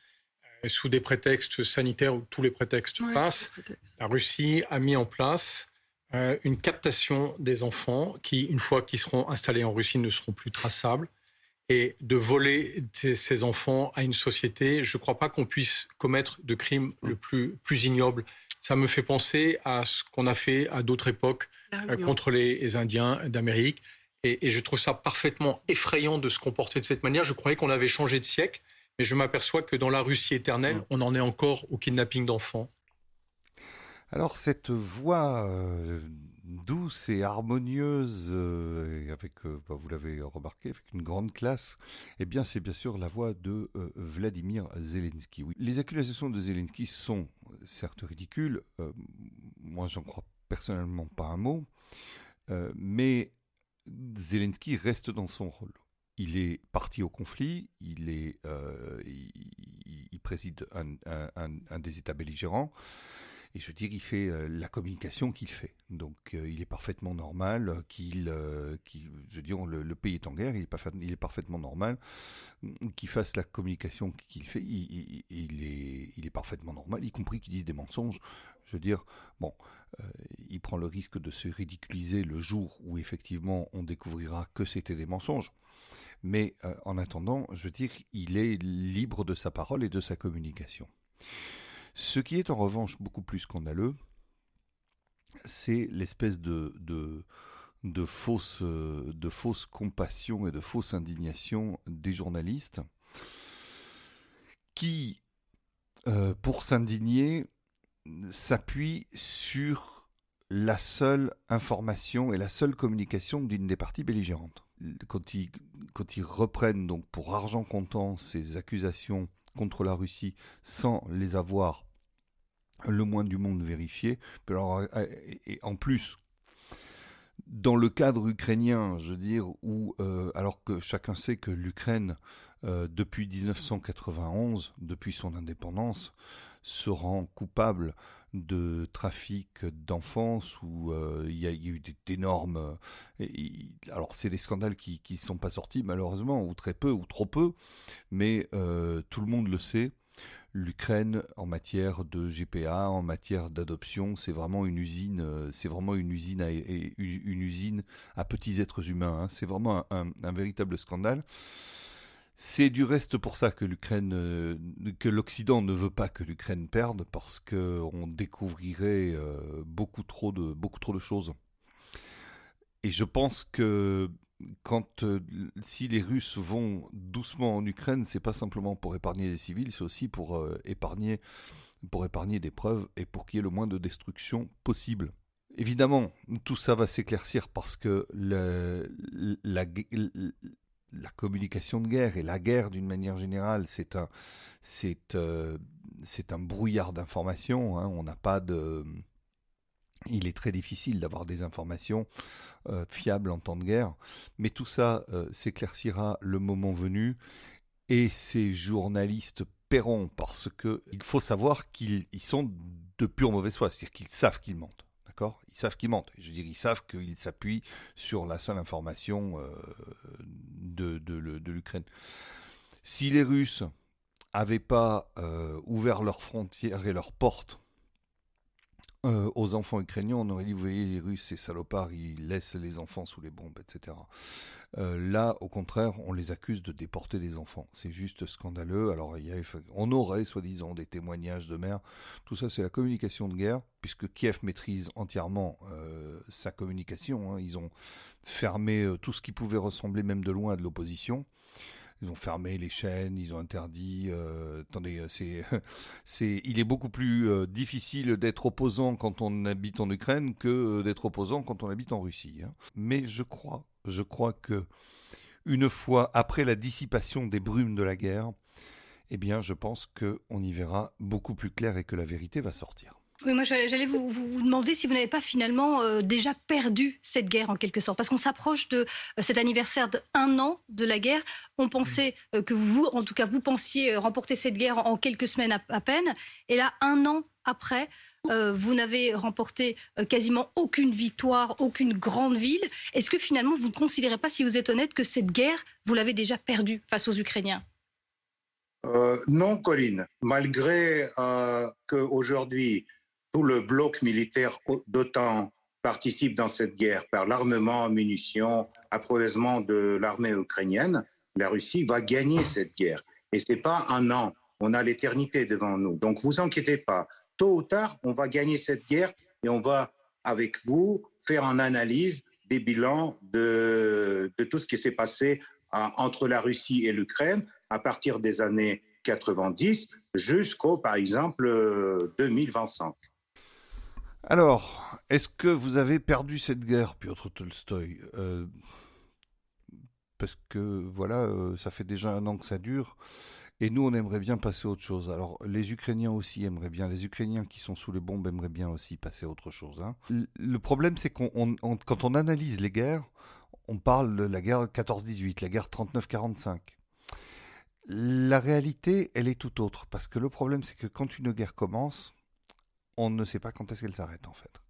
Euh, 0.63 0.67
sous 0.67 0.89
des 0.89 0.99
prétextes 0.99 1.63
sanitaires 1.63 2.15
où 2.15 2.25
tous 2.29 2.41
les 2.41 2.51
prétextes 2.51 3.01
passent, 3.13 3.51
la 3.99 4.07
Russie 4.07 4.63
a 4.69 4.79
mis 4.79 4.95
en 4.95 5.05
place 5.05 5.69
euh, 6.15 6.37
une 6.43 6.59
captation 6.59 7.35
des 7.37 7.61
enfants 7.61 8.15
qui, 8.23 8.45
une 8.45 8.59
fois 8.59 8.81
qu'ils 8.81 8.99
seront 8.99 9.29
installés 9.29 9.63
en 9.63 9.71
Russie, 9.71 9.99
ne 9.99 10.09
seront 10.09 10.31
plus 10.31 10.51
traçables 10.51 11.07
et 11.69 11.95
de 12.01 12.15
voler 12.15 12.83
ces 12.93 13.43
enfants 13.43 13.91
à 13.95 14.03
une 14.03 14.13
société, 14.13 14.83
je 14.83 14.97
ne 14.97 14.99
crois 14.99 15.19
pas 15.19 15.29
qu'on 15.29 15.45
puisse 15.45 15.87
commettre 15.99 16.39
de 16.43 16.55
crimes 16.55 16.93
le 17.03 17.15
plus, 17.15 17.57
plus 17.63 17.85
ignoble. 17.85 18.25
Ça 18.59 18.75
me 18.75 18.87
fait 18.87 19.03
penser 19.03 19.59
à 19.63 19.85
ce 19.85 20.03
qu'on 20.11 20.25
a 20.25 20.33
fait 20.33 20.67
à 20.69 20.81
d'autres 20.81 21.07
époques 21.07 21.47
euh, 21.73 21.95
contre 21.97 22.31
les, 22.31 22.75
Indiens 22.75 23.21
d'Amérique. 23.27 23.83
Et, 24.23 24.49
je 24.49 24.59
trouve 24.59 24.79
ça 24.79 24.93
parfaitement 24.93 25.61
effrayant 25.67 26.17
de 26.17 26.27
se 26.27 26.39
comporter 26.39 26.79
de 26.79 26.85
cette 26.85 27.03
manière. 27.03 27.23
Je 27.23 27.33
croyais 27.33 27.55
qu'on 27.55 27.69
avait 27.69 27.87
changé 27.87 28.19
de 28.19 28.25
siècle, 28.25 28.61
mais 28.97 29.05
je 29.05 29.15
m'aperçois 29.15 29.61
que 29.61 29.75
dans 29.75 29.89
la 29.89 30.01
Russie 30.01 30.33
éternelle, 30.33 30.83
on 30.89 31.01
en 31.01 31.13
est 31.13 31.19
encore 31.19 31.71
au 31.71 31.77
kidnapping 31.77 32.25
d'enfants. 32.25 32.69
Alors 34.11 34.37
cette 34.37 34.71
voie 34.71 35.47
euh, 35.47 35.99
douce 36.49 37.09
et 37.09 37.23
harmonieuse, 37.23 38.29
et 38.29 39.11
avec, 39.11 39.43
bah, 39.43 39.75
vous 39.75 39.87
l'avez 39.87 40.21
remarqué, 40.21 40.69
avec 40.69 40.91
une 40.93 41.01
grande 41.01 41.31
classe, 41.31 41.77
eh 42.19 42.25
bien, 42.25 42.43
c'est 42.43 42.59
bien 42.59 42.73
sûr 42.73 42.97
la 42.97 43.07
voix 43.07 43.33
de 43.33 43.71
Vladimir 43.95 44.67
Zelensky. 44.77 45.43
Oui. 45.43 45.53
Les 45.57 45.79
accusations 45.79 46.29
de 46.29 46.39
Zelensky 46.41 46.85
sont 46.85 47.27
certes 47.65 48.01
ridicules. 48.01 48.61
moi, 49.61 49.87
j'en 49.87 50.03
crois 50.03 50.23
personnellement 50.47 51.07
pas 51.07 51.27
un 51.27 51.37
mot, 51.37 51.65
mais 52.75 53.31
Zelensky 54.15 54.75
reste 54.75 55.09
dans 55.09 55.27
son 55.27 55.49
rôle. 55.49 55.73
Il 56.17 56.37
est 56.37 56.61
parti 56.71 57.01
au 57.01 57.09
conflit, 57.09 57.69
il, 57.79 58.09
est, 58.09 58.39
euh, 58.45 59.01
il, 59.05 60.19
préside 60.19 60.67
un, 60.73 61.79
des 61.79 61.97
États 61.97 62.13
belligérants, 62.13 62.71
et 63.55 63.59
je 63.59 63.71
dire, 63.71 63.89
il 63.91 63.99
fait 63.99 64.27
euh, 64.27 64.47
la 64.47 64.67
communication 64.67 65.31
qu'il 65.31 65.49
fait. 65.49 65.73
Donc, 65.89 66.15
euh, 66.33 66.49
il 66.49 66.61
est 66.61 66.65
parfaitement 66.65 67.15
normal 67.15 67.83
qu'il, 67.87 68.25
je 68.25 69.35
veux 69.35 69.41
dire, 69.41 69.65
le, 69.65 69.95
pays 69.95 70.15
est 70.15 70.27
en 70.27 70.33
guerre, 70.33 70.55
il 70.55 70.61
est, 70.63 71.15
parfaitement 71.15 71.59
normal 71.59 71.97
qu'il 72.95 73.09
fasse 73.09 73.35
la 73.35 73.43
communication 73.43 74.13
qu'il 74.27 74.45
fait. 74.45 74.61
Il, 74.61 75.63
est, 75.63 76.13
il 76.15 76.25
est 76.25 76.31
parfaitement 76.31 76.73
normal, 76.73 77.03
y 77.03 77.11
compris 77.11 77.39
qu'il 77.39 77.53
dise 77.53 77.65
des 77.65 77.73
mensonges. 77.73 78.19
Je 78.65 78.75
veux 78.75 78.79
dire, 78.79 79.03
bon, 79.39 79.51
euh, 79.99 80.03
il 80.49 80.61
prend 80.61 80.77
le 80.77 80.85
risque 80.85 81.19
de 81.19 81.31
se 81.31 81.47
ridiculiser 81.47 82.23
le 82.23 82.39
jour 82.39 82.77
où 82.81 82.97
effectivement 82.97 83.67
on 83.73 83.83
découvrira 83.83 84.47
que 84.53 84.65
c'était 84.65 84.95
des 84.95 85.07
mensonges. 85.07 85.51
Mais 86.21 86.55
euh, 86.65 86.75
en 86.85 86.97
attendant, 86.97 87.47
je 87.51 87.63
veux 87.63 87.71
dire, 87.71 87.91
il 88.13 88.37
est 88.37 88.61
libre 88.61 89.23
de 89.23 89.33
sa 89.33 89.51
parole 89.51 89.83
et 89.83 89.89
de 89.89 90.01
sa 90.01 90.15
communication. 90.15 90.87
Ce 91.93 92.19
qui 92.19 92.37
est 92.37 92.49
en 92.49 92.55
revanche 92.55 92.97
beaucoup 92.99 93.21
plus 93.21 93.39
scandaleux, 93.39 93.95
c'est 95.45 95.87
l'espèce 95.91 96.39
de, 96.39 96.73
de, 97.83 98.05
fausse, 98.05 98.61
de 98.61 99.29
fausse 99.29 99.65
compassion 99.65 100.47
et 100.47 100.51
de 100.51 100.59
fausse 100.59 100.93
indignation 100.93 101.79
des 101.87 102.13
journalistes 102.13 102.81
qui, 104.75 105.21
euh, 106.07 106.33
pour 106.41 106.63
s'indigner, 106.63 107.45
s'appuie 108.29 109.07
sur 109.13 110.09
la 110.49 110.79
seule 110.79 111.33
information 111.49 112.33
et 112.33 112.37
la 112.37 112.49
seule 112.49 112.75
communication 112.75 113.41
d'une 113.41 113.67
des 113.67 113.75
parties 113.75 114.03
belligérantes. 114.03 114.65
Quand 115.07 115.33
ils, 115.33 115.51
quand 115.93 116.17
ils 116.17 116.23
reprennent 116.23 116.87
donc 116.87 117.05
pour 117.11 117.35
argent 117.35 117.63
comptant 117.63 118.17
ces 118.17 118.57
accusations 118.57 119.27
contre 119.59 119.83
la 119.83 119.93
Russie 119.93 120.35
sans 120.63 121.05
les 121.09 121.35
avoir 121.35 121.85
le 122.87 123.03
moins 123.03 123.25
du 123.25 123.37
monde 123.37 123.61
vérifiées, 123.61 124.19
et 124.47 125.59
en 125.63 125.75
plus 125.75 126.17
dans 127.45 127.75
le 127.75 127.89
cadre 127.89 128.29
ukrainien, 128.29 128.97
je 128.99 129.09
veux 129.09 129.17
dire, 129.17 129.45
euh, 129.99 130.31
alors 130.33 130.63
que 130.63 130.79
chacun 130.79 131.13
sait 131.13 131.35
que 131.35 131.51
l'Ukraine, 131.51 132.15
euh, 132.63 132.87
depuis 132.89 133.27
1991, 133.27 134.75
depuis 134.77 135.11
son 135.11 135.35
indépendance, 135.35 136.13
se 136.61 136.89
rend 136.89 137.25
coupable 137.35 137.95
de 138.33 138.87
trafic 138.93 139.65
d'enfance 139.65 140.61
où 140.61 140.91
euh, 140.91 141.25
il 141.27 141.37
y, 141.37 141.47
a 141.47 141.51
eu 141.51 141.81
d'énormes... 142.05 142.77
Euh, 143.19 143.25
alors 143.91 144.13
c'est 144.13 144.29
des 144.29 144.37
scandales 144.37 144.75
qui 144.75 145.01
ne 145.09 145.15
sont 145.17 145.37
pas 145.37 145.49
sortis 145.49 145.83
malheureusement, 145.83 146.43
ou 146.43 146.53
très 146.53 146.73
peu, 146.73 146.91
ou 146.91 147.05
trop 147.05 147.25
peu, 147.25 147.53
mais 148.11 148.47
euh, 148.53 149.01
tout 149.09 149.21
le 149.21 149.27
monde 149.27 149.47
le 149.47 149.59
sait. 149.59 149.91
L'Ukraine 150.51 151.21
en 151.37 151.45
matière 151.45 152.03
de 152.03 152.27
GPA, 152.27 152.89
en 152.89 153.03
matière 153.03 153.51
d'adoption, 153.51 154.15
c'est 154.15 154.31
vraiment 154.31 154.65
une 154.65 154.79
usine, 154.79 155.23
c'est 155.51 155.67
vraiment 155.67 155.93
une 155.93 156.11
usine 156.11 156.41
à, 156.41 156.49
une 156.49 157.41
usine 157.41 157.83
à 158.15 158.25
petits 158.25 158.59
êtres 158.59 158.89
humains. 158.89 159.21
Hein. 159.21 159.27
C'est 159.29 159.45
vraiment 159.45 159.85
un 159.91 160.31
véritable 160.31 160.79
scandale. 160.79 161.23
C'est 162.41 162.69
du 162.69 162.85
reste 162.85 163.17
pour 163.17 163.35
ça 163.35 163.51
que 163.51 163.65
l'Ukraine, 163.65 164.13
euh, 164.13 164.57
que 164.97 165.09
l'Occident 165.09 165.61
ne 165.61 165.73
veut 165.73 165.89
pas 165.89 166.07
que 166.07 166.23
l'Ukraine 166.23 166.69
perde, 166.69 167.03
parce 167.11 167.41
qu'on 167.41 168.07
découvrirait 168.07 169.11
euh, 169.13 169.61
beaucoup 169.65 170.03
trop 170.03 170.31
de 170.31 170.53
beaucoup 170.53 170.79
trop 170.79 170.93
de 170.93 170.99
choses. 170.99 171.33
Et 172.83 172.91
je 172.91 173.03
pense 173.03 173.43
que 173.43 174.09
quand 174.63 175.03
euh, 175.03 175.19
si 175.63 175.89
les 175.89 176.01
Russes 176.01 176.37
vont 176.37 176.87
doucement 176.93 177.57
en 177.57 177.65
Ukraine, 177.65 178.05
c'est 178.05 178.21
pas 178.21 178.31
simplement 178.31 178.77
pour 178.77 178.95
épargner 178.95 179.29
des 179.29 179.35
civils, 179.35 179.73
c'est 179.73 179.81
aussi 179.81 180.07
pour 180.07 180.47
épargner 180.63 181.19
pour 181.91 182.05
épargner 182.05 182.39
des 182.39 182.51
preuves 182.51 182.87
et 182.95 183.05
pour 183.05 183.25
qu'il 183.25 183.39
y 183.39 183.39
ait 183.39 183.43
le 183.43 183.49
moins 183.49 183.67
de 183.67 183.77
destruction 183.77 184.49
possible. 184.63 185.11
Évidemment, 185.57 186.09
tout 186.45 186.55
ça 186.55 186.73
va 186.73 186.87
s'éclaircir 186.87 187.49
parce 187.49 187.75
que 187.75 188.05
la, 188.13 188.83
la, 189.43 189.65
la 190.93 191.09
communication 191.09 191.79
de 191.79 191.87
guerre 191.87 192.17
et 192.17 192.23
la 192.23 192.39
guerre 192.39 192.69
d'une 192.69 192.87
manière 192.87 193.17
générale, 193.17 193.65
c'est 193.67 193.95
un, 193.95 194.09
c'est, 194.61 195.15
euh, 195.15 195.57
c'est 196.03 196.31
un 196.31 196.39
brouillard 196.39 196.93
d'informations. 196.93 197.77
Hein. 197.77 197.87
On 197.87 198.03
n'a 198.03 198.15
pas 198.15 198.39
de, 198.39 198.85
il 200.07 200.27
est 200.27 200.35
très 200.35 200.51
difficile 200.51 200.99
d'avoir 200.99 201.25
des 201.25 201.43
informations 201.43 202.07
euh, 202.67 202.85
fiables 202.89 203.31
en 203.31 203.39
temps 203.39 203.55
de 203.55 203.63
guerre, 203.63 203.93
mais 204.37 204.49
tout 204.49 204.65
ça 204.65 205.03
euh, 205.09 205.27
s'éclaircira 205.31 206.17
le 206.21 206.39
moment 206.39 206.71
venu 206.71 207.17
et 207.89 208.09
ces 208.09 208.51
journalistes 208.51 209.43
paieront 209.69 210.09
parce 210.15 210.49
que 210.49 210.83
il 210.91 211.03
faut 211.03 211.19
savoir 211.19 211.71
qu'ils 211.71 212.05
sont 212.19 212.51
de 212.97 213.05
pure 213.05 213.31
mauvaise 213.31 213.55
foi, 213.55 213.71
c'est-à-dire 213.71 213.91
qu'ils 213.91 214.09
savent 214.09 214.41
qu'ils 214.41 214.57
mentent. 214.57 214.85
Ils 215.51 215.57
savent 215.57 215.75
qu'ils 215.75 215.89
mentent. 215.89 216.11
Je 216.17 216.27
veux 216.27 216.33
dire, 216.33 216.45
ils 216.45 216.55
savent 216.55 216.83
qu'ils 216.85 217.17
s'appuient 217.17 217.63
sur 217.95 218.25
la 218.25 218.39
seule 218.39 218.57
information 218.57 219.37
de, 220.75 221.51
l'Ukraine. 221.51 221.83
Si 222.83 223.09
les 223.09 223.23
Russes 223.23 223.63
n'avaient 224.33 224.59
pas 224.59 225.11
euh, 225.17 225.59
ouvert 225.65 226.03
leurs 226.03 226.21
frontières 226.21 226.85
et 226.85 226.93
leurs 226.93 227.11
portes 227.11 227.59
euh, 229.05 229.31
aux 229.35 229.53
enfants 229.53 229.79
ukrainiens, 229.79 230.17
on 230.17 230.29
aurait 230.29 230.43
dit, 230.43 230.51
vous 230.51 230.59
voyez, 230.59 230.85
les 230.85 230.99
Russes, 230.99 231.23
ces 231.23 231.37
salopards, 231.37 231.93
ils 231.93 232.27
laissent 232.27 232.55
les 232.55 232.79
enfants 232.79 233.05
sous 233.05 233.21
les 233.21 233.29
bombes, 233.29 233.57
etc. 233.57 233.95
Euh, 234.77 234.97
là, 235.09 235.37
au 235.39 235.47
contraire, 235.47 235.93
on 236.01 236.11
les 236.11 236.31
accuse 236.31 236.61
de 236.61 236.73
déporter 236.73 237.17
des 237.17 237.37
enfants. 237.37 237.69
C'est 237.71 237.91
juste 237.91 238.25
scandaleux. 238.25 238.91
Alors, 238.91 239.15
on 239.73 239.91
aurait, 239.93 240.25
soi-disant, 240.25 240.73
des 240.73 240.85
témoignages 240.85 241.47
de 241.47 241.55
mères. 241.55 241.79
Tout 242.25 242.35
ça, 242.35 242.49
c'est 242.49 242.61
la 242.61 242.69
communication 242.69 243.29
de 243.29 243.35
guerre, 243.35 243.61
puisque 243.79 244.11
Kiev 244.11 244.39
maîtrise 244.43 244.89
entièrement 244.95 245.57
euh, 245.71 246.19
sa 246.27 246.51
communication. 246.51 247.33
Hein. 247.33 247.39
Ils 247.39 247.57
ont 247.57 247.69
fermé 248.23 248.85
tout 249.01 249.13
ce 249.13 249.21
qui 249.21 249.31
pouvait 249.31 249.57
ressembler, 249.57 250.03
même 250.03 250.25
de 250.25 250.31
loin, 250.31 250.53
à 250.53 250.55
de 250.57 250.61
l'opposition. 250.61 251.25
Ils 252.01 252.09
ont 252.09 252.15
fermé 252.15 252.57
les 252.57 252.69
chaînes, 252.69 253.17
ils 253.17 253.33
ont 253.33 253.39
interdit. 253.39 254.07
Euh, 254.09 254.61
attendez, 254.61 255.05
c'est, 255.09 255.43
c'est, 256.05 256.41
il 256.45 256.59
est 256.59 256.63
beaucoup 256.63 256.89
plus 256.89 257.47
difficile 257.47 258.17
d'être 258.17 258.45
opposant 258.45 258.95
quand 258.95 259.21
on 259.21 259.45
habite 259.45 259.79
en 259.79 259.89
Ukraine 259.89 260.33
que 260.33 260.81
d'être 260.81 261.05
opposant 261.05 261.43
quand 261.43 261.63
on 261.63 261.69
habite 261.69 261.91
en 261.91 262.01
Russie. 262.01 262.41
Hein. 262.43 262.53
Mais 262.75 263.05
je 263.05 263.23
crois 263.23 263.65
je 263.85 264.01
crois 264.01 264.33
que 264.33 264.65
une 265.45 265.69
fois 265.69 266.11
après 266.13 266.45
la 266.45 266.55
dissipation 266.55 267.27
des 267.27 267.39
brumes 267.39 267.75
de 267.75 267.83
la 267.83 267.95
guerre, 267.95 268.31
eh 269.09 269.17
bien, 269.17 269.41
je 269.41 269.53
pense 269.53 269.87
qu'on 269.87 270.43
y 270.43 270.53
verra 270.53 270.93
beaucoup 270.99 271.33
plus 271.33 271.49
clair 271.49 271.77
et 271.77 271.83
que 271.83 271.95
la 271.95 272.05
vérité 272.05 272.41
va 272.41 272.53
sortir. 272.53 272.98
Oui, 273.25 273.33
moi 273.33 273.43
j'allais 273.43 273.85
vous, 273.85 274.07
vous, 274.07 274.41
demander 274.41 274.75
si 274.75 274.87
vous 274.87 274.93
n'avez 274.93 275.07
pas 275.07 275.19
finalement 275.19 275.81
euh, 275.81 276.01
déjà 276.01 276.33
perdu 276.47 276.99
cette 277.01 277.27
guerre 277.27 277.49
en 277.49 277.57
quelque 277.57 277.81
sorte, 277.81 277.97
parce 277.97 278.07
qu'on 278.07 278.15
s'approche 278.15 278.69
de 278.69 278.77
euh, 278.77 279.21
cet 279.21 279.37
anniversaire 279.37 279.89
d'un 279.89 280.39
an 280.39 280.61
de 280.69 280.85
la 280.85 280.99
guerre. 280.99 281.21
On 281.57 281.67
pensait 281.67 282.15
euh, 282.33 282.41
que 282.41 282.53
vous, 282.53 282.85
en 282.93 283.03
tout 283.03 283.13
cas, 283.13 283.25
vous 283.25 283.41
pensiez 283.41 283.97
remporter 283.97 284.35
cette 284.35 284.53
guerre 284.53 284.85
en, 284.87 284.95
quelques 284.95 285.27
semaines 285.27 285.61
à, 285.67 285.81
peine, 285.81 286.15
et 286.47 286.55
là, 286.55 286.73
un 286.79 287.05
an 287.05 287.23
après, 287.43 287.89
vous 288.25 288.73
n'avez 288.73 289.13
remporté 289.13 289.77
quasiment 290.09 290.51
aucune 290.55 290.91
victoire, 290.91 291.55
aucune 291.59 291.93
grande 291.93 292.35
ville. 292.35 292.61
Est-ce 292.93 293.09
que 293.09 293.17
finalement 293.17 293.55
vous 293.55 293.69
ne 293.69 293.73
considérez 293.73 294.17
pas, 294.17 294.27
si 294.29 294.43
vous 294.43 294.57
êtes 294.57 294.69
honnête, 294.69 294.93
que 294.93 295.03
cette 295.03 295.31
guerre, 295.31 295.63
vous 295.85 295.93
l'avez 295.93 296.13
déjà 296.13 296.37
perdue 296.37 296.83
face 296.85 297.07
aux 297.07 297.13
Ukrainiens? 297.13 297.63
Non, 299.27 299.57
Colline. 299.57 300.05
Malgré 300.21 301.09
qu'aujourd'hui, 301.87 302.85
tout 303.31 303.43
le 303.43 303.61
bloc 303.61 304.01
militaire 304.01 304.59
d'OTAN 304.87 305.51
participe 305.81 306.35
dans 306.35 306.47
cette 306.47 306.75
guerre 306.75 307.07
par 307.09 307.25
l'armement, 307.27 307.89
munitions, 307.89 308.67
approvisionnement 308.91 309.61
de 309.61 309.97
l'armée 309.99 310.31
ukrainienne, 310.31 311.03
la 311.35 311.49
Russie 311.49 311.85
va 311.85 312.01
gagner 312.01 312.43
cette 312.43 312.75
guerre. 312.75 313.01
Et 313.31 313.39
ce 313.39 313.53
n'est 313.53 313.61
pas 313.61 313.85
un 313.89 314.11
an, 314.11 314.33
on 314.59 314.73
a 314.73 314.83
l'éternité 314.83 315.45
devant 315.45 315.77
nous. 315.77 315.95
Donc 315.95 316.21
vous 316.21 316.41
inquiétez 316.41 316.77
pas, 316.77 317.07
tôt 317.37 317.57
ou 317.57 317.63
tard, 317.63 317.97
on 318.03 318.13
va 318.13 318.27
gagner 318.27 318.57
cette 318.57 318.85
guerre 318.85 319.13
et 319.43 319.49
on 319.49 319.61
va, 319.61 319.93
avec 320.23 320.57
vous, 320.65 321.03
faire 321.25 321.43
une 321.43 321.59
analyse 321.59 322.23
des 322.49 322.59
bilans 322.59 323.17
de, 323.21 324.31
de 324.37 324.43
tout 324.43 324.59
ce 324.59 324.67
qui 324.67 324.77
s'est 324.77 324.91
passé 324.91 325.39
entre 325.71 326.27
la 326.27 326.41
Russie 326.41 326.85
et 326.85 326.91
l'Ukraine 326.91 327.45
à 327.69 327.79
partir 327.79 328.19
des 328.19 328.41
années 328.41 328.81
90 329.03 329.87
jusqu'au, 330.13 330.77
par 330.77 330.95
exemple, 330.95 332.11
2025. 332.17 332.93
Alors, 334.23 334.99
est-ce 335.09 335.29
que 335.29 335.47
vous 335.47 335.77
avez 335.77 335.99
perdu 335.99 336.39
cette 336.39 336.59
guerre, 336.59 336.95
Piotr 336.95 337.31
Tolstoï? 337.31 337.99
Euh, 338.15 338.45
Parce 340.17 340.37
que 340.49 340.83
voilà, 340.93 341.21
euh, 341.21 341.55
ça 341.55 341.71
fait 341.71 341.85
déjà 341.85 342.11
un 342.13 342.25
an 342.27 342.37
que 342.37 342.45
ça 342.45 342.57
dure. 342.57 342.97
Et 343.61 343.69
nous, 343.69 343.85
on 343.85 343.93
aimerait 343.93 344.19
bien 344.19 344.37
passer 344.37 344.67
à 344.67 344.71
autre 344.71 344.81
chose. 344.81 345.09
Alors, 345.09 345.37
les 345.45 345.71
Ukrainiens 345.71 346.11
aussi 346.11 346.45
aimeraient 346.45 346.69
bien. 346.69 346.87
Les 346.87 347.05
Ukrainiens 347.05 347.45
qui 347.45 347.59
sont 347.59 347.75
sous 347.75 347.91
les 347.91 347.99
bombes 347.99 348.27
aimeraient 348.27 348.49
bien 348.49 348.69
aussi 348.69 348.97
passer 348.97 349.25
à 349.25 349.29
autre 349.29 349.51
chose. 349.51 349.81
Hein. 349.81 349.95
Le 350.09 350.59
problème, 350.59 350.97
c'est 350.97 351.09
qu'on, 351.09 351.55
quand 351.85 352.03
on 352.03 352.15
analyse 352.15 352.61
les 352.61 352.71
guerres, 352.71 353.09
on 353.67 353.77
parle 353.77 354.15
de 354.15 354.23
la 354.23 354.41
guerre 354.41 354.65
14-18, 354.65 355.41
la 355.41 355.49
guerre 355.49 355.67
39-45. 355.67 356.59
La 357.87 358.39
réalité, 358.39 359.11
elle 359.13 359.27
est 359.27 359.39
tout 359.39 359.61
autre. 359.61 359.87
Parce 359.87 360.07
que 360.07 360.19
le 360.19 360.29
problème, 360.29 360.63
c'est 360.63 360.75
que 360.75 360.87
quand 360.87 361.19
une 361.19 361.31
guerre 361.31 361.53
commence, 361.53 362.15
on 363.05 363.09
ne 363.09 363.25
sait 363.25 363.39
pas 363.39 363.51
quand 363.51 363.71
est-ce 363.71 363.81
qu'elle 363.81 363.95
s'arrête, 363.95 364.27
en 364.27 364.33
fait. 364.33 364.61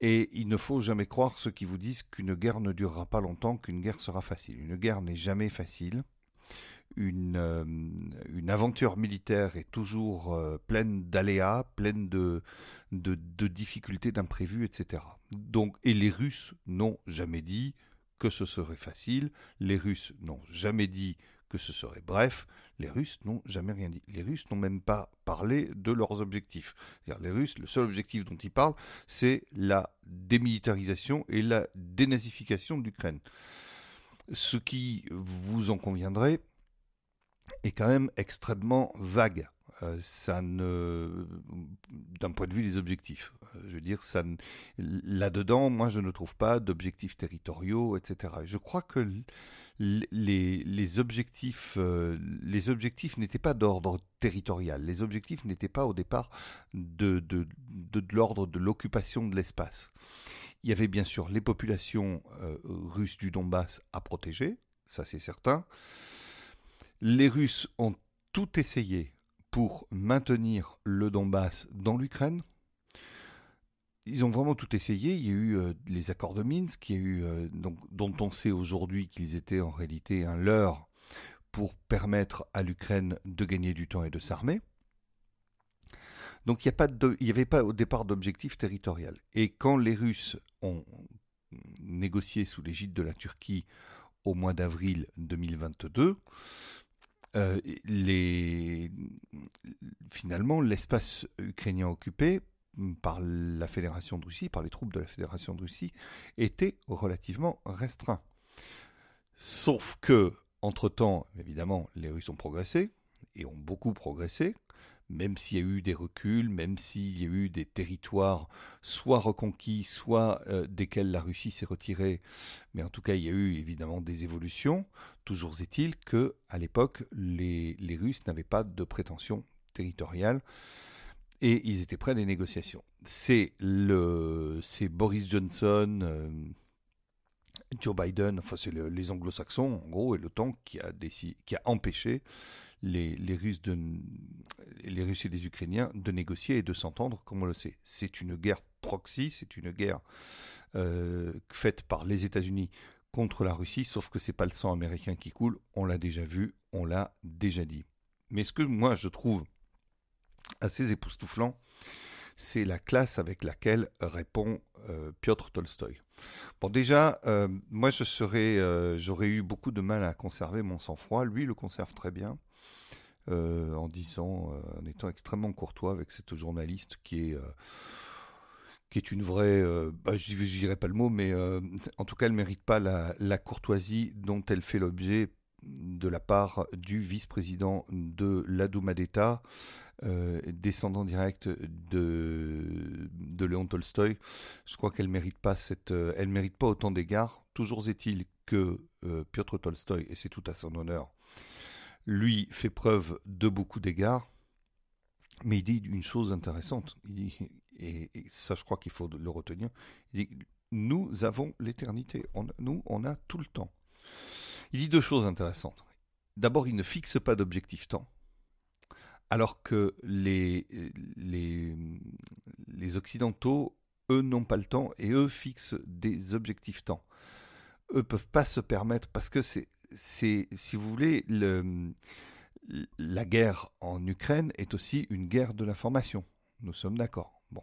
Et 0.00 0.28
il 0.32 0.48
ne 0.48 0.56
faut 0.56 0.80
jamais 0.80 1.06
croire 1.06 1.38
ceux 1.38 1.50
qui 1.50 1.64
vous 1.64 1.78
disent 1.78 2.02
qu'une 2.02 2.34
guerre 2.34 2.60
ne 2.60 2.72
durera 2.72 3.06
pas 3.06 3.20
longtemps, 3.20 3.56
qu'une 3.56 3.80
guerre 3.80 4.00
sera 4.00 4.20
facile. 4.20 4.60
Une 4.60 4.76
guerre 4.76 5.00
n'est 5.00 5.16
jamais 5.16 5.48
facile 5.48 6.04
une, 6.96 7.36
euh, 7.36 7.64
une 7.64 8.50
aventure 8.50 8.96
militaire 8.96 9.56
est 9.56 9.70
toujours 9.70 10.34
euh, 10.34 10.58
pleine 10.66 11.04
d'aléas, 11.08 11.64
pleine 11.76 12.08
de, 12.08 12.42
de, 12.92 13.46
difficultés, 13.48 14.12
d'imprévus, 14.12 14.64
etc. 14.64 15.02
Donc, 15.32 15.76
et 15.82 15.94
les 15.94 16.10
Russes 16.10 16.54
n'ont 16.66 16.98
jamais 17.06 17.42
dit 17.42 17.74
que 18.18 18.30
ce 18.30 18.44
serait 18.44 18.76
facile, 18.76 19.32
les 19.60 19.76
Russes 19.76 20.12
n'ont 20.20 20.40
jamais 20.50 20.86
dit 20.86 21.16
que 21.48 21.58
ce 21.58 21.72
serait 21.72 22.02
bref, 22.06 22.46
les 22.78 22.90
Russes 22.90 23.18
n'ont 23.24 23.42
jamais 23.46 23.72
rien 23.72 23.88
dit. 23.88 24.02
Les 24.08 24.22
Russes 24.22 24.50
n'ont 24.50 24.56
même 24.56 24.80
pas 24.80 25.10
parlé 25.24 25.70
de 25.74 25.92
leurs 25.92 26.20
objectifs. 26.20 26.74
Les 27.06 27.30
Russes, 27.30 27.58
le 27.58 27.66
seul 27.66 27.84
objectif 27.84 28.24
dont 28.24 28.36
ils 28.36 28.50
parlent, 28.50 28.74
c'est 29.06 29.44
la 29.52 29.90
démilitarisation 30.06 31.24
et 31.28 31.42
la 31.42 31.66
dénazification 31.74 32.78
de 32.78 32.84
l'Ukraine. 32.84 33.20
Ce 34.32 34.56
qui, 34.56 35.04
vous 35.10 35.70
en 35.70 35.78
conviendrez, 35.78 36.40
est 37.62 37.72
quand 37.72 37.88
même 37.88 38.10
extrêmement 38.16 38.92
vague. 38.96 39.48
Euh, 39.82 39.98
ça 40.00 40.40
ne, 40.40 41.26
d'un 42.20 42.30
point 42.30 42.46
de 42.46 42.54
vue 42.54 42.62
des 42.62 42.76
objectifs, 42.76 43.32
euh, 43.42 43.60
je 43.66 43.74
veux 43.74 43.80
dire, 43.80 44.02
ça, 44.04 44.22
là-dedans, 44.78 45.68
moi, 45.68 45.88
je 45.90 45.98
ne 45.98 46.10
trouve 46.12 46.36
pas 46.36 46.60
d'objectifs 46.60 47.16
territoriaux, 47.16 47.96
etc. 47.96 48.34
je 48.44 48.56
crois 48.56 48.82
que 48.82 49.00
les, 49.78 50.98
objectifs, 50.98 51.74
euh, 51.78 52.18
les 52.42 52.68
objectifs 52.68 53.16
n'étaient 53.16 53.38
pas 53.38 53.54
d'ordre 53.54 53.98
territorial. 54.20 54.84
Les 54.84 55.02
objectifs 55.02 55.44
n'étaient 55.44 55.68
pas 55.68 55.86
au 55.86 55.94
départ 55.94 56.30
de, 56.72 57.18
de, 57.20 57.46
de, 57.68 58.00
de 58.00 58.14
l'ordre 58.14 58.46
de 58.46 58.58
l'occupation 58.58 59.26
de 59.26 59.36
l'espace. 59.36 59.92
Il 60.62 60.70
y 60.70 60.72
avait 60.72 60.88
bien 60.88 61.04
sûr 61.04 61.28
les 61.28 61.42
populations 61.42 62.22
russes 62.64 63.18
du 63.18 63.30
Donbass 63.30 63.82
à 63.92 64.00
protéger, 64.00 64.56
ça 64.86 65.04
c'est 65.04 65.18
certain. 65.18 65.66
Les 67.02 67.28
Russes 67.28 67.68
ont 67.76 67.94
tout 68.32 68.58
essayé 68.58 69.12
pour 69.50 69.86
maintenir 69.90 70.78
le 70.84 71.10
Donbass 71.10 71.68
dans 71.70 71.96
l'Ukraine. 71.96 72.42
Ils 74.06 74.24
ont 74.24 74.30
vraiment 74.30 74.54
tout 74.54 74.74
essayé. 74.76 75.14
Il 75.14 75.26
y 75.26 75.30
a 75.30 75.32
eu 75.32 75.56
euh, 75.56 75.72
les 75.86 76.10
accords 76.10 76.34
de 76.34 76.42
Minsk, 76.42 76.90
eu, 76.90 77.24
euh, 77.24 77.48
donc, 77.48 77.78
dont 77.90 78.14
on 78.20 78.30
sait 78.30 78.50
aujourd'hui 78.50 79.08
qu'ils 79.08 79.34
étaient 79.34 79.60
en 79.60 79.70
réalité 79.70 80.24
un 80.24 80.36
leurre 80.36 80.88
pour 81.52 81.74
permettre 81.74 82.46
à 82.52 82.62
l'Ukraine 82.62 83.18
de 83.24 83.44
gagner 83.44 83.74
du 83.74 83.88
temps 83.88 84.04
et 84.04 84.10
de 84.10 84.18
s'armer. 84.18 84.60
Donc 86.46 86.66
il 86.66 86.72
n'y 87.20 87.30
avait 87.30 87.46
pas 87.46 87.64
au 87.64 87.72
départ 87.72 88.04
d'objectif 88.04 88.58
territorial. 88.58 89.16
Et 89.32 89.50
quand 89.50 89.76
les 89.76 89.94
Russes 89.94 90.36
ont 90.60 90.84
négocié 91.80 92.44
sous 92.44 92.62
l'égide 92.62 92.92
de 92.92 93.02
la 93.02 93.14
Turquie 93.14 93.64
au 94.24 94.34
mois 94.34 94.52
d'avril 94.52 95.06
2022, 95.16 96.16
euh, 97.36 97.60
les... 97.84 98.90
finalement, 100.10 100.60
l'espace 100.60 101.26
ukrainien 101.38 101.88
occupé 101.88 102.40
par 103.02 103.20
la 103.20 103.68
Fédération 103.68 104.18
de 104.18 104.26
Russie, 104.26 104.48
par 104.48 104.62
les 104.62 104.70
troupes 104.70 104.92
de 104.92 105.00
la 105.00 105.06
Fédération 105.06 105.54
de 105.54 105.62
Russie, 105.62 105.92
était 106.38 106.78
relativement 106.88 107.60
restreint. 107.64 108.20
Sauf 109.36 109.96
que, 110.00 110.32
entre-temps, 110.62 111.26
évidemment, 111.38 111.88
les 111.94 112.10
Russes 112.10 112.28
ont 112.28 112.36
progressé, 112.36 112.92
et 113.36 113.46
ont 113.46 113.56
beaucoup 113.56 113.92
progressé, 113.92 114.54
même 115.10 115.36
s'il 115.36 115.58
y 115.58 115.60
a 115.60 115.64
eu 115.64 115.82
des 115.82 115.94
reculs, 115.94 116.48
même 116.48 116.78
s'il 116.78 117.20
y 117.20 117.24
a 117.24 117.28
eu 117.28 117.50
des 117.50 117.66
territoires 117.66 118.48
soit 118.80 119.18
reconquis, 119.18 119.84
soit 119.84 120.40
euh, 120.48 120.66
desquels 120.66 121.10
la 121.10 121.20
Russie 121.20 121.50
s'est 121.50 121.66
retirée, 121.66 122.22
mais 122.72 122.82
en 122.82 122.88
tout 122.88 123.02
cas 123.02 123.14
il 123.14 123.22
y 123.22 123.28
a 123.28 123.32
eu 123.32 123.54
évidemment 123.54 124.00
des 124.00 124.24
évolutions. 124.24 124.86
Toujours 125.24 125.60
est-il 125.60 125.96
que 125.96 126.34
à 126.48 126.58
l'époque 126.58 127.02
les, 127.12 127.76
Russes 128.00 128.26
n'avaient 128.26 128.44
pas 128.44 128.64
de 128.64 128.84
prétention 128.84 129.44
territoriale 129.74 130.40
et 131.44 131.60
ils 131.68 131.82
étaient 131.82 131.98
prêts 131.98 132.12
à 132.12 132.14
des 132.14 132.24
négociations. 132.24 132.82
C'est 133.02 133.52
le, 133.60 134.60
c'est 134.62 134.88
Boris 134.88 135.28
Johnson. 135.28 136.00
Euh, 136.02 136.30
Joe 137.78 137.94
Biden, 137.94 138.38
enfin 138.38 138.56
c'est 138.56 138.72
les 138.72 139.10
anglo-saxons 139.10 139.82
en 139.84 139.88
gros, 139.88 140.14
et 140.14 140.18
l'OTAN 140.18 140.56
qui 140.64 140.80
a, 140.80 140.90
qui 141.44 141.56
a 141.56 141.60
empêché 141.66 142.22
les, 142.82 143.16
Russes 143.36 143.60
les 144.84 145.02
Russes 145.02 145.26
et 145.26 145.28
les 145.28 145.44
Ukrainiens 145.44 145.90
de 145.94 146.12
négocier 146.12 146.58
et 146.58 146.62
de 146.62 146.72
s'entendre 146.72 147.22
comme 147.24 147.42
on 147.42 147.46
le 147.46 147.52
sait. 147.52 147.76
C'est 147.84 148.22
une 148.22 148.36
guerre 148.36 148.62
proxy, 148.80 149.30
c'est 149.30 149.56
une 149.58 149.70
guerre 149.70 150.00
euh, 150.76 151.32
faite 151.52 151.82
par 151.82 152.04
les 152.04 152.24
États-Unis 152.24 152.70
contre 153.10 153.44
la 153.44 153.52
Russie, 153.52 153.84
sauf 153.84 154.08
que 154.08 154.18
c'est 154.18 154.32
pas 154.32 154.46
le 154.46 154.52
sang 154.52 154.72
américain 154.72 155.14
qui 155.14 155.30
coule, 155.30 155.58
on 155.74 155.84
l'a 155.84 155.98
déjà 155.98 156.24
vu, 156.24 156.54
on 156.72 156.86
l'a 156.86 157.14
déjà 157.22 157.64
dit. 157.66 157.84
Mais 158.30 158.44
ce 158.44 158.52
que 158.52 158.62
moi 158.62 158.94
je 158.94 159.08
trouve 159.08 159.44
assez 160.60 160.92
époustouflant, 160.92 161.58
c'est 162.36 162.64
la 162.64 162.78
classe 162.78 163.18
avec 163.18 163.44
laquelle 163.44 163.88
répond 164.00 164.60
euh, 164.88 165.12
Piotr 165.20 165.50
Tolstoï. 165.50 166.00
Bon, 166.60 166.68
déjà, 166.68 167.20
euh, 167.26 167.48
moi, 167.70 167.90
je 167.90 168.04
serais, 168.04 168.58
j'aurais 168.98 169.28
eu 169.28 169.42
beaucoup 169.42 169.70
de 169.70 169.80
mal 169.80 170.04
à 170.04 170.14
conserver 170.14 170.62
mon 170.62 170.78
sang-froid. 170.78 171.24
Lui, 171.24 171.46
le 171.46 171.54
conserve 171.54 171.94
très 171.94 172.10
bien. 172.10 172.38
Euh, 173.30 173.74
en 173.74 173.88
disant, 173.88 174.52
euh, 174.52 174.80
en 174.82 174.84
étant 174.84 175.08
extrêmement 175.08 175.54
courtois 175.54 175.92
avec 175.92 176.10
cette 176.10 176.34
journaliste 176.34 176.98
qui 177.02 177.30
est 177.30 177.34
euh, 177.34 177.40
qui 178.90 178.98
est 178.98 179.10
une 179.10 179.22
vraie, 179.22 179.64
bah, 180.04 180.16
je 180.16 180.36
dirais 180.36 180.76
pas 180.76 180.86
le 180.86 180.94
mot, 180.94 181.08
mais 181.08 181.34
en 181.98 182.04
tout 182.04 182.14
cas, 182.14 182.26
elle 182.26 182.32
mérite 182.32 182.62
pas 182.62 182.78
la, 182.78 183.38
courtoisie 183.38 184.12
dont 184.14 184.40
elle 184.48 184.62
fait 184.62 184.78
l'objet 184.78 185.32
de 185.66 186.08
la 186.08 186.20
part 186.20 186.66
du 186.72 187.00
vice-président 187.00 187.84
de 187.90 188.44
la 188.48 188.68
Douma 188.68 188.94
d'État, 188.94 189.42
descendant 190.02 191.04
direct 191.04 191.48
de, 191.48 193.08
de 193.12 193.44
Léon 193.44 193.66
Tolstoï. 193.66 194.18
Je 194.66 194.76
crois 194.76 194.90
qu'elle 194.90 195.08
mérite 195.08 195.38
elle 195.90 196.28
mérite 196.28 196.56
pas 196.56 196.66
autant 196.66 196.90
d'égards. 196.90 197.44
Toujours 197.54 197.88
est-il 197.88 198.26
que 198.46 198.78
Piotr 199.32 199.58
Tolstoï, 199.58 200.06
et 200.08 200.14
c'est 200.14 200.28
tout 200.28 200.44
à 200.46 200.54
son 200.54 200.74
honneur, 200.74 201.14
lui 202.06 202.48
fait 202.50 202.70
preuve 202.70 203.18
de 203.24 203.48
beaucoup 203.48 203.80
d'égards, 203.80 204.28
mais 205.44 205.58
il 205.58 205.62
dit 205.62 205.82
une 205.84 206.02
chose 206.02 206.32
intéressante, 206.32 206.98
et, 207.78 208.10
ça 208.28 208.54
je 208.54 208.62
crois 208.62 208.76
qu'il 208.76 208.92
faut 208.92 209.08
le 209.08 209.30
retenir, 209.30 209.70
il 210.12 210.26
dit, 210.26 210.38
nous 210.72 211.24
avons 211.24 211.54
l'éternité, 211.60 212.26
nous 212.58 212.82
on 212.86 213.04
a 213.04 213.16
tout 213.28 213.38
le 213.38 213.46
temps. 213.46 213.72
Il 214.74 214.80
dit 214.80 214.88
deux 214.88 215.00
choses 215.00 215.24
intéressantes. 215.24 215.84
D'abord, 216.36 216.66
il 216.66 216.74
ne 216.74 216.82
fixe 216.82 217.20
pas 217.20 217.36
d'objectif 217.36 217.86
temps, 217.86 218.08
alors 219.30 219.62
que 219.62 219.94
les, 220.02 220.66
les, 221.14 221.76
les 222.66 222.96
Occidentaux, 222.96 223.78
eux, 224.10 224.20
n'ont 224.20 224.44
pas 224.44 224.56
le 224.56 224.64
temps 224.64 224.90
et 224.98 225.12
eux 225.12 225.28
fixent 225.28 225.76
des 225.86 226.34
objectifs 226.34 226.82
temps. 226.82 227.06
Eux 227.94 228.02
peuvent 228.02 228.26
pas 228.26 228.44
se 228.44 228.58
permettre, 228.58 229.06
parce 229.06 229.28
que 229.28 229.42
c'est 229.42 229.68
c'est, 229.92 230.48
si 230.56 230.74
vous 230.74 230.90
voulez, 230.90 231.24
le, 231.28 231.94
la 232.98 233.24
guerre 233.24 233.68
en 233.80 234.04
Ukraine 234.04 234.50
est 234.56 234.74
aussi 234.74 235.06
une 235.08 235.28
guerre 235.28 235.54
de 235.54 235.64
l'information. 235.64 236.24
Nous 236.62 236.72
sommes 236.72 236.98
d'accord. 236.98 237.33
Bon. 237.54 237.62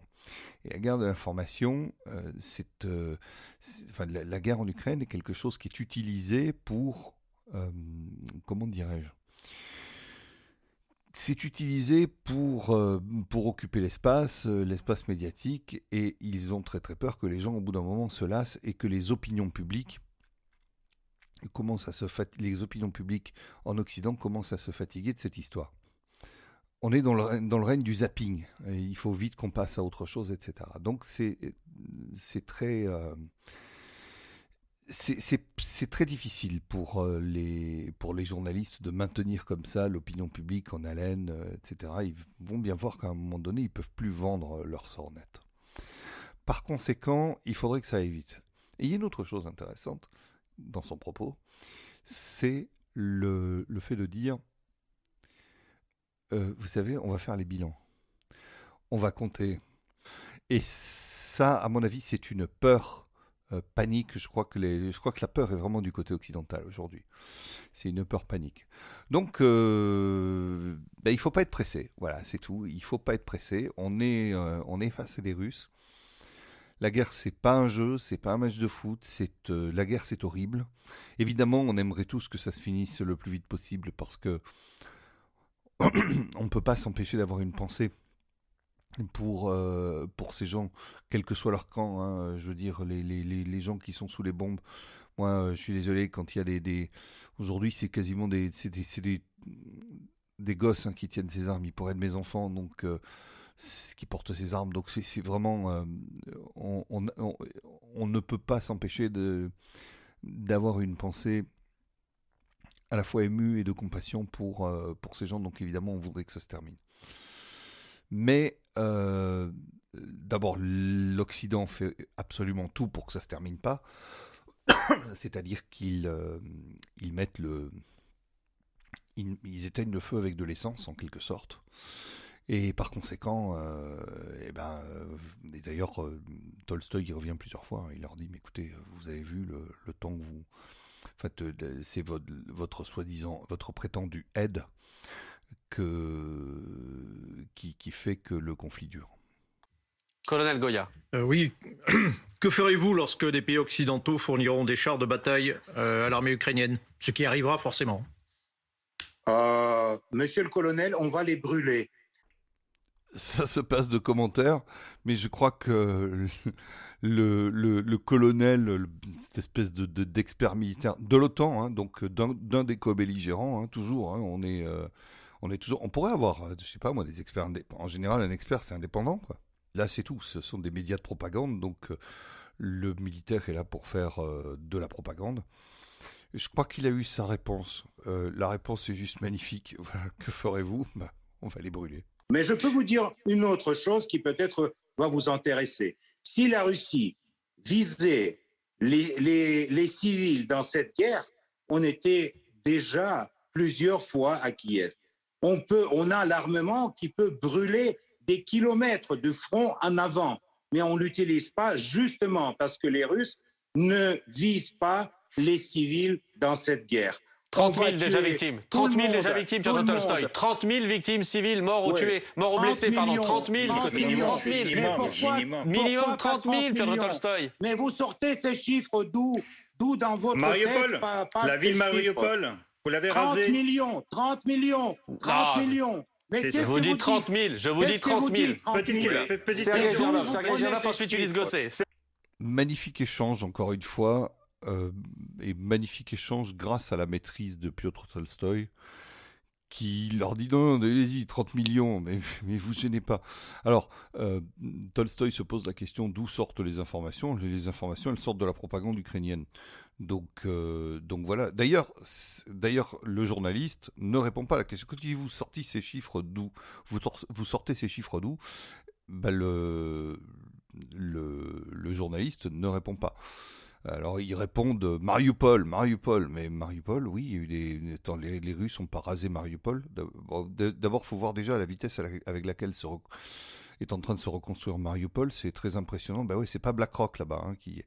Et 0.64 0.70
la 0.70 0.80
guerre 0.80 0.98
de 0.98 1.06
l'information, 1.06 1.92
euh, 2.08 2.32
euh, 2.86 3.18
la, 4.00 4.40
guerre 4.40 4.60
en 4.60 4.68
Ukraine 4.68 5.02
est 5.02 5.08
quelque 5.08 5.34
chose 5.34 5.58
qui 5.58 5.68
est 5.68 5.80
utilisé 5.80 6.54
pour, 6.54 7.18
euh, 7.56 7.70
comment 8.46 8.68
dirais-je, 8.68 9.10
c'est 11.14 11.44
utilisé 11.44 12.08
pour, 12.08 12.80
pour 13.28 13.46
occuper 13.46 13.82
l'espace, 13.82 14.46
l'espace 14.46 15.10
médiatique, 15.10 15.84
et 15.92 16.16
ils 16.22 16.54
ont 16.54 16.62
très 16.62 16.80
très 16.80 16.96
peur 16.96 17.18
que 17.18 17.28
les 17.28 17.42
gens 17.42 17.54
au 17.54 17.60
bout 17.60 17.74
d'un 17.74 17.82
moment 17.82 18.08
se 18.08 18.24
lassent 18.24 18.60
et 18.64 18.74
que 18.74 18.88
les 18.88 19.12
opinions 19.12 19.50
publiques 19.50 20.00
commence 21.52 21.90
à 21.90 21.92
se 21.92 22.06
les 22.38 22.64
opinions 22.64 22.92
publiques 22.92 23.34
en 23.66 23.78
Occident 23.78 24.16
commencent 24.16 24.54
à 24.54 24.58
se 24.58 24.72
fatiguer 24.72 25.12
de 25.12 25.20
cette 25.20 25.38
histoire. 25.38 25.74
On 26.82 26.92
est 26.92 27.02
dans 27.02 27.14
le, 27.14 27.64
règne 27.64 27.84
du 27.84 27.96
zapping. 27.96 28.46
il 28.68 28.98
faut 28.98 29.14
vite 29.14 29.36
qu'on 29.36 29.52
passe 29.52 29.78
à 29.78 29.84
autre 29.84 30.06
chose, 30.06 30.32
etc. 30.32 30.68
Donc 30.80 31.06
c'est 31.06 31.38
c'est 32.14 32.46
très 32.46 32.88
euh, 32.88 33.16
c'est 34.88 35.90
très 35.90 36.06
difficile 36.06 36.60
pour 36.62 37.04
euh, 37.04 37.20
les 37.20 37.92
pour 38.00 38.14
les 38.14 38.26
journalistes 38.26 38.82
de 38.82 38.90
maintenir 38.90 39.46
comme 39.46 39.66
ça 39.66 39.90
l'opinion 39.90 40.28
publique 40.28 40.74
en 40.74 40.84
haleine, 40.84 41.30
euh, 41.30 41.54
etc. 41.54 41.94
Ils 42.04 42.16
vont 42.40 42.58
bien 42.58 42.76
voir 42.76 42.98
qu'à 42.98 43.10
un 43.10 43.14
moment 43.14 43.40
donné, 43.40 43.62
ils 43.62 43.70
peuvent 43.70 43.92
plus 43.96 44.10
vendre 44.10 44.64
leur 44.64 44.88
sort 44.88 45.12
net. 45.12 45.40
Par 46.46 46.64
conséquent, 46.64 47.38
il 47.46 47.56
faudrait 47.56 47.82
que 47.82 47.88
ça 47.88 47.98
aille 47.98 48.10
vite. 48.10 48.40
Et 48.80 48.86
il 48.86 48.90
y 48.90 48.94
a 48.94 48.96
une 48.96 49.04
autre 49.04 49.24
chose 49.24 49.46
intéressante 49.46 50.10
dans 50.58 50.82
son 50.82 50.98
propos, 50.98 51.38
c'est 52.04 52.70
le 52.94 53.66
fait 53.80 53.96
de 53.96 54.08
dire 54.08 54.40
euh, 56.34 56.54
vous 56.58 56.68
savez, 56.68 56.98
on 56.98 57.12
va 57.12 57.18
faire 57.18 57.38
les 57.38 57.46
bilans. 57.46 57.76
On 58.92 58.98
va 58.98 59.12
compter. 59.12 59.62
Et 60.50 60.62
ça, 60.64 61.56
à 61.58 61.70
mon 61.70 61.84
avis, 61.84 62.02
c'est 62.02 62.32
une 62.32 62.48
peur 62.48 63.08
euh, 63.54 63.62
panique. 63.76 64.18
Je 64.18 64.28
crois, 64.28 64.46
que 64.46 64.60
la 64.60 65.28
peur 65.28 65.52
est 65.52 65.56
vraiment 65.56 65.82
du 65.82 65.92
côté 65.92 66.14
occidental 66.14 66.64
aujourd'hui. 66.68 67.04
C'est 67.74 67.90
une 67.90 68.06
peur 68.06 68.26
panique. 68.26 68.66
Donc, 69.10 69.42
euh, 69.42 70.78
ben, 71.04 71.12
il 71.12 71.20
faut 71.20 71.32
pas 71.32 71.42
être 71.42 71.52
pressé. 71.52 71.92
Voilà, 71.98 72.24
c'est 72.24 72.38
tout. 72.40 72.66
Il 72.66 72.84
faut 72.84 72.98
pas 72.98 73.14
être 73.14 73.26
pressé. 73.26 73.70
On 73.78 74.00
est, 74.00 74.34
on 74.36 74.82
est 74.82 74.90
face 74.90 75.20
à 75.20 75.22
des 75.22 75.34
Russes. 75.34 75.70
La 76.82 76.90
guerre, 76.90 77.14
c'est 77.14 77.32
pas 77.40 77.54
un 77.54 77.68
jeu, 77.68 78.00
c'est 78.00 78.18
pas 78.18 78.32
un 78.34 78.40
match 78.40 78.58
de 78.58 78.68
foot. 78.68 79.00
C'est 79.04 79.50
la 79.50 79.86
guerre, 79.86 80.04
c'est 80.04 80.24
horrible. 80.24 80.66
Évidemment, 81.20 81.62
on 81.62 81.78
aimerait 81.78 82.06
tous 82.06 82.28
que 82.28 82.40
ça 82.40 82.52
se 82.52 82.60
finisse 82.60 83.02
le 83.02 83.16
plus 83.16 83.32
vite 83.32 83.46
possible 83.46 83.92
parce 83.92 84.18
que 84.18 84.42
on 86.36 86.44
ne 86.44 86.50
peut 86.50 86.62
pas 86.62 86.76
s'empêcher 86.76 87.18
d'avoir 87.18 87.40
une 87.40 87.52
pensée 87.52 87.92
pour, 89.14 89.50
euh, 89.50 90.08
pour 90.18 90.34
ces 90.34 90.46
gens, 90.46 90.72
quel 91.10 91.24
que 91.24 91.36
soit 91.36 91.52
leur 91.52 91.70
camp. 91.70 92.02
Hein, 92.02 92.38
je 92.38 92.48
veux 92.48 92.56
dire, 92.56 92.84
les, 92.84 93.62
gens 93.62 93.78
qui 93.78 93.94
sont 93.94 94.08
sous 94.08 94.24
les 94.24 94.32
bombes. 94.32 94.60
Moi, 95.18 95.30
euh, 95.30 95.54
je 95.54 95.62
suis 95.62 95.74
désolé, 95.74 96.10
quand 96.10 96.36
il 96.36 96.38
y 96.40 96.42
a 96.42 96.60
des... 96.60 96.90
Aujourd'hui, 97.38 97.72
c'est 97.72 97.90
quasiment 97.90 98.28
des, 98.28 98.52
des, 100.40 100.56
gosses 100.56 100.86
hein, 100.86 100.94
qui 100.94 101.08
tiennent 101.08 101.30
ces 101.30 101.48
armes. 101.50 101.66
Ils 101.66 101.74
pourraient 101.74 101.92
être 101.92 101.98
mes 101.98 102.16
enfants, 102.16 102.50
donc... 102.50 102.84
Euh, 102.84 103.00
qui 103.96 104.08
portent 104.08 104.34
ces 104.34 104.56
armes. 104.56 104.74
Donc 104.74 104.90
c'est 104.90 105.22
vraiment... 105.22 105.86
on, 106.56 106.84
on, 106.90 107.06
on, 107.94 108.08
ne 108.08 108.20
peut 108.20 108.40
pas 108.40 108.60
s'empêcher 108.60 109.10
de 109.10 109.52
d'avoir 110.24 110.82
une 110.82 110.96
pensée 110.96 111.44
à 112.92 112.98
la 112.98 113.04
fois 113.04 113.24
ému 113.24 113.60
et 113.60 113.64
de 113.64 113.72
compassion 113.72 114.26
pour, 114.26 114.68
euh, 114.68 114.94
pour 115.02 115.16
ces 115.16 115.26
gens. 115.26 115.40
Donc 115.40 115.62
évidemment, 115.62 115.94
on 115.94 115.98
voudrait 115.98 116.26
que 116.26 116.32
ça 116.32 116.42
se 116.42 116.48
termine. 116.48 116.76
Mais 118.12 118.60
euh, 118.78 119.52
d'abord, 119.94 120.58
l'Occident 120.60 121.66
fait 121.66 121.96
absolument 122.18 122.68
tout 122.68 122.88
pour 122.88 123.06
que 123.06 123.14
ça 123.14 123.22
se 123.22 123.30
termine 123.30 123.58
pas. 123.58 123.82
C'est-à-dire 125.16 125.68
qu'ils 125.70 126.06
euh, 126.06 126.40
ils 127.02 127.14
mettent 127.14 127.40
le... 127.40 127.72
Ils, 129.18 129.66
éteignent 129.66 129.92
le 129.92 130.00
feu 130.00 130.18
avec 130.18 130.36
de 130.36 130.44
l'essence, 130.44 130.88
en 130.88 130.94
quelque 130.94 131.20
sorte. 131.20 131.62
Et 132.48 132.74
par 132.74 132.90
conséquent, 132.90 133.56
et 134.40 134.48
eh 134.48 134.52
ben, 134.52 134.82
et 135.54 135.60
d'ailleurs, 135.60 135.94
Tolstoï 136.66 137.14
revient 137.14 137.36
plusieurs 137.38 137.66
fois. 137.66 137.90
Il 137.94 138.02
leur 138.02 138.16
dit, 138.16 138.28
mais 138.32 138.38
écoutez, 138.38 138.74
vous 138.94 139.10
avez 139.10 139.22
vu 139.22 139.44
le, 139.44 139.68
le 139.86 139.94
temps 139.94 140.16
que 140.18 140.24
vous 140.24 140.44
fait, 141.22 141.42
euh, 141.42 141.80
c'est 141.84 142.06
votre, 142.06 142.26
votre 142.48 142.84
soi-disant, 142.84 143.44
votre 143.50 143.72
prétendu 143.72 144.26
aide 144.36 144.66
que, 145.70 147.46
qui, 147.56 147.76
qui, 147.76 147.92
fait 147.92 148.16
que 148.16 148.34
le 148.34 148.56
conflit 148.56 148.88
dure. 148.88 149.10
Colonel 150.28 150.60
Goya. 150.60 150.90
Euh, 151.16 151.22
oui. 151.22 151.54
Que 152.42 152.50
ferez-vous 152.50 152.96
lorsque 152.96 153.24
des 153.24 153.44
pays 153.44 153.60
occidentaux 153.60 154.18
fourniront 154.18 154.66
des 154.66 154.76
chars 154.76 154.98
de 154.98 155.06
bataille 155.06 155.56
euh, 155.78 156.08
à 156.08 156.10
l'armée 156.10 156.32
ukrainienne? 156.32 156.80
Ce 156.98 157.12
qui 157.12 157.24
arrivera 157.24 157.60
forcément. 157.60 158.04
monsieur 160.12 160.42
le 160.42 160.50
colonel, 160.50 160.96
on 160.98 161.10
va 161.10 161.22
les 161.22 161.36
brûler. 161.36 161.92
Ça 163.14 163.46
se 163.46 163.60
passe 163.60 163.90
de 163.90 164.00
commentaires, 164.00 164.62
mais 165.06 165.18
je 165.18 165.28
crois 165.28 165.52
que 165.52 166.26
le, 167.02 167.50
le, 167.50 167.98
colonel, 167.98 168.86
cette 169.20 169.40
espèce 169.40 169.74
de 169.74 169.86
d'expert 170.04 170.56
militaire 170.56 170.96
de 171.00 171.18
l'OTAN, 171.18 171.64
hein, 171.64 171.70
donc 171.70 172.06
d'un 172.06 172.64
des 172.64 172.78
co-belligérants, 172.78 173.64
hein, 173.64 173.68
toujours. 173.68 174.14
Hein, 174.14 174.20
on 174.20 174.44
est 174.44 174.66
euh, 174.66 174.88
on 175.42 175.50
est 175.50 175.58
toujours. 175.58 175.84
On 175.84 175.90
pourrait 175.90 176.12
avoir, 176.12 176.44
euh, 176.44 176.56
je 176.60 176.66
sais 176.66 176.80
pas 176.80 176.94
moi, 176.94 177.04
des 177.04 177.20
experts. 177.20 177.50
En 177.76 177.88
général, 177.88 178.22
un 178.22 178.30
expert 178.30 178.64
c'est 178.64 178.76
indépendant, 178.76 179.18
quoi. 179.18 179.40
Là, 179.74 179.88
c'est 179.88 180.04
tout. 180.04 180.22
Ce 180.22 180.42
sont 180.42 180.60
des 180.60 180.70
médias 180.70 180.98
de 180.98 181.02
propagande, 181.02 181.60
donc 181.60 181.92
euh, 181.92 181.98
le 182.58 182.94
militaire 182.96 183.50
est 183.50 183.54
là 183.54 183.64
pour 183.64 183.88
faire 183.88 184.20
de 184.58 184.78
la 184.78 184.88
propagande. 184.88 185.44
Je 186.34 186.48
crois 186.48 186.66
qu'il 186.66 186.86
a 186.86 186.90
eu 186.90 187.04
sa 187.04 187.26
réponse. 187.26 187.86
la 188.06 188.50
réponse 188.50 188.88
est 188.90 188.94
juste 188.94 189.22
magnifique. 189.22 189.76
que 190.20 190.30
ferez-vous? 190.30 190.86
Bah, 190.96 191.12
On 191.42 191.48
va 191.48 191.62
les 191.62 191.72
brûler. 191.72 192.06
Mais 192.30 192.44
je 192.44 192.54
peux 192.54 192.68
vous 192.68 192.84
dire 192.84 193.12
une 193.26 193.44
autre 193.44 193.74
chose 193.74 194.06
qui 194.06 194.20
peut-être 194.20 194.76
va 194.98 195.08
vous 195.08 195.30
intéresser. 195.30 195.98
Si 196.24 196.48
la 196.48 196.64
Russie 196.64 197.18
visait 197.66 198.40
les, 198.80 199.88
civils 199.88 200.48
dans 200.48 200.64
cette 200.64 200.96
guerre, 200.96 201.26
on 201.70 201.84
était 201.84 202.36
déjà 202.66 203.32
plusieurs 203.54 204.04
fois 204.04 204.36
à 204.38 204.52
Kiev. 204.52 204.94
On, 205.42 205.64
on 205.92 206.12
a 206.12 206.26
l'armement 206.26 206.92
qui 206.92 207.10
peut 207.10 207.38
brûler 207.42 207.98
des 208.28 208.44
kilomètres 208.44 209.16
de 209.16 209.32
front 209.32 209.76
en 209.82 209.98
avant, 209.98 210.40
mais 210.72 210.82
on 210.82 210.96
ne 210.96 211.04
l'utilise 211.04 211.50
pas 211.50 211.76
justement 211.76 212.54
parce 212.54 212.78
que 212.78 212.88
les 212.88 213.06
Russes 213.06 213.38
ne 213.76 214.20
visent 214.28 214.72
pas 214.72 215.12
les 215.38 215.58
civils 215.58 216.22
dans 216.36 216.56
cette 216.56 216.86
guerre. 216.86 217.20
30 217.52 217.76
000 217.76 217.92
déjà 217.92 218.22
victimes. 218.22 218.62
30 218.70 218.94
000 218.94 219.08
déjà 219.12 219.34
victimes, 219.34 219.62
Piotr 219.62 219.86
Tolstoy. 219.86 220.26
30 220.32 220.66
000 220.66 220.86
victimes 220.86 221.24
civiles, 221.24 221.62
morts 221.62 221.86
ou 221.86 221.94
tuées, 221.94 222.24
morts 222.38 222.56
ou 222.56 222.62
blessés, 222.62 222.92
pardon. 222.92 223.16
30 223.16 223.54
000. 223.54 223.68
30 223.68 223.92
000. 223.92 224.06
Minimum, 224.06 225.66
minimum 225.66 226.18
30 226.18 226.44
000, 226.44 226.74
Piotr 226.74 226.96
Tolstoy. 226.96 227.52
Mais 227.62 227.76
vous 227.76 227.90
sortez 227.90 228.36
ces 228.36 228.56
chiffres 228.56 229.04
d'où 229.04 229.36
D'où 229.82 229.98
dans 229.98 230.16
votre 230.16 230.38
Mariupol, 230.38 230.92
tête, 230.92 231.44
la 231.44 231.58
ville 231.58 231.76
Mariupol, 231.76 232.56
vous 232.86 232.92
l'avez 232.92 233.10
rasée. 233.10 233.46
30 233.46 233.52
millions, 233.52 234.04
30 234.12 234.46
millions, 234.46 234.98
30 235.20 235.58
millions. 235.58 236.06
Mais 236.30 236.52
je 236.52 236.62
vous 236.62 236.80
dis 236.80 236.96
30 236.96 237.30
000, 237.30 237.56
je 237.58 237.70
vous 237.70 237.84
dis 237.84 238.00
30 238.00 238.36
000. 238.36 238.54
Petite 238.76 239.02
question. 239.72 240.26
Sergei 240.28 240.68
ensuite 240.86 241.12
Ulysse 241.14 241.34
Gosset. 241.34 241.70
Magnifique 242.40 243.02
échange, 243.02 243.44
encore 243.44 243.74
une 243.74 243.82
fois. 243.82 244.32
Euh, 244.68 244.92
et 245.40 245.56
magnifique 245.56 246.14
échange 246.14 246.56
grâce 246.56 246.92
à 246.92 246.98
la 246.98 247.08
maîtrise 247.08 247.58
de 247.58 247.72
Piotr 247.72 248.06
Tolstoï, 248.06 248.70
qui 249.70 250.10
leur 250.12 250.36
dit 250.36 250.48
non, 250.52 250.78
non 250.78 250.82
allez-y, 250.84 251.26
30 251.26 251.56
millions, 251.56 252.00
mais, 252.00 252.20
mais 252.44 252.58
vous 252.58 252.74
gênez 252.74 253.02
pas. 253.02 253.24
Alors, 253.66 253.90
euh, 254.18 254.40
Tolstoï 254.94 255.32
se 255.32 255.42
pose 255.42 255.66
la 255.66 255.74
question 255.74 256.10
d'où 256.10 256.28
sortent 256.28 256.60
les 256.60 256.80
informations. 256.80 257.36
Les 257.36 257.68
informations, 257.68 258.12
elles 258.12 258.20
sortent 258.20 258.38
de 258.38 258.46
la 258.46 258.54
propagande 258.54 259.00
ukrainienne. 259.00 259.46
Donc, 260.00 260.30
euh, 260.46 261.00
donc 261.00 261.26
voilà. 261.26 261.50
D'ailleurs, 261.50 261.92
d'ailleurs, 262.48 263.00
le 263.04 263.26
journaliste 263.26 263.92
ne 263.98 264.20
répond 264.20 264.46
pas 264.46 264.56
à 264.56 264.58
la 264.60 264.64
question. 264.64 264.88
Quand 264.88 265.04
il 265.04 265.16
vous 265.16 265.30
sortez 265.30 265.64
ces 265.64 265.82
chiffres 265.82 266.22
d'où? 266.22 266.52
Vous, 266.86 267.00
vous 267.30 267.46
sortez 267.46 267.74
ces 267.74 267.88
chiffres 267.88 268.20
d'où? 268.20 268.38
Ben 269.08 269.32
le, 269.32 270.20
le 270.94 271.94
journaliste 271.94 272.46
ne 272.46 272.68
répond 272.68 272.96
pas. 272.96 273.16
Alors 273.86 274.20
ils 274.20 274.36
répondent 274.36 275.00
Mariupol, 275.02 275.66
Mariupol, 275.66 276.28
mais 276.28 276.50
Mariupol, 276.50 277.08
oui, 277.08 277.48
il 277.50 278.00
les, 278.18 278.54
Russes 278.54 278.80
n'ont 278.80 278.88
pas 278.88 279.00
rasé 279.00 279.28
Mariupol. 279.28 279.84
D'abord, 279.90 281.06
faut 281.06 281.18
voir 281.18 281.34
déjà 281.34 281.58
la 281.58 281.66
vitesse 281.66 282.00
avec 282.00 282.46
laquelle 282.46 282.74
est 283.82 283.94
en 283.94 284.00
train 284.00 284.14
de 284.14 284.20
se 284.20 284.30
reconstruire 284.30 284.78
Mariupol, 284.78 285.32
c'est 285.32 285.52
très 285.52 285.76
impressionnant. 285.76 286.24
Ben 286.24 286.36
oui, 286.36 286.48
c'est 286.48 286.60
pas 286.60 286.74
BlackRock 286.74 287.20
là-bas 287.20 287.44
hein, 287.46 287.56
qui. 287.56 287.84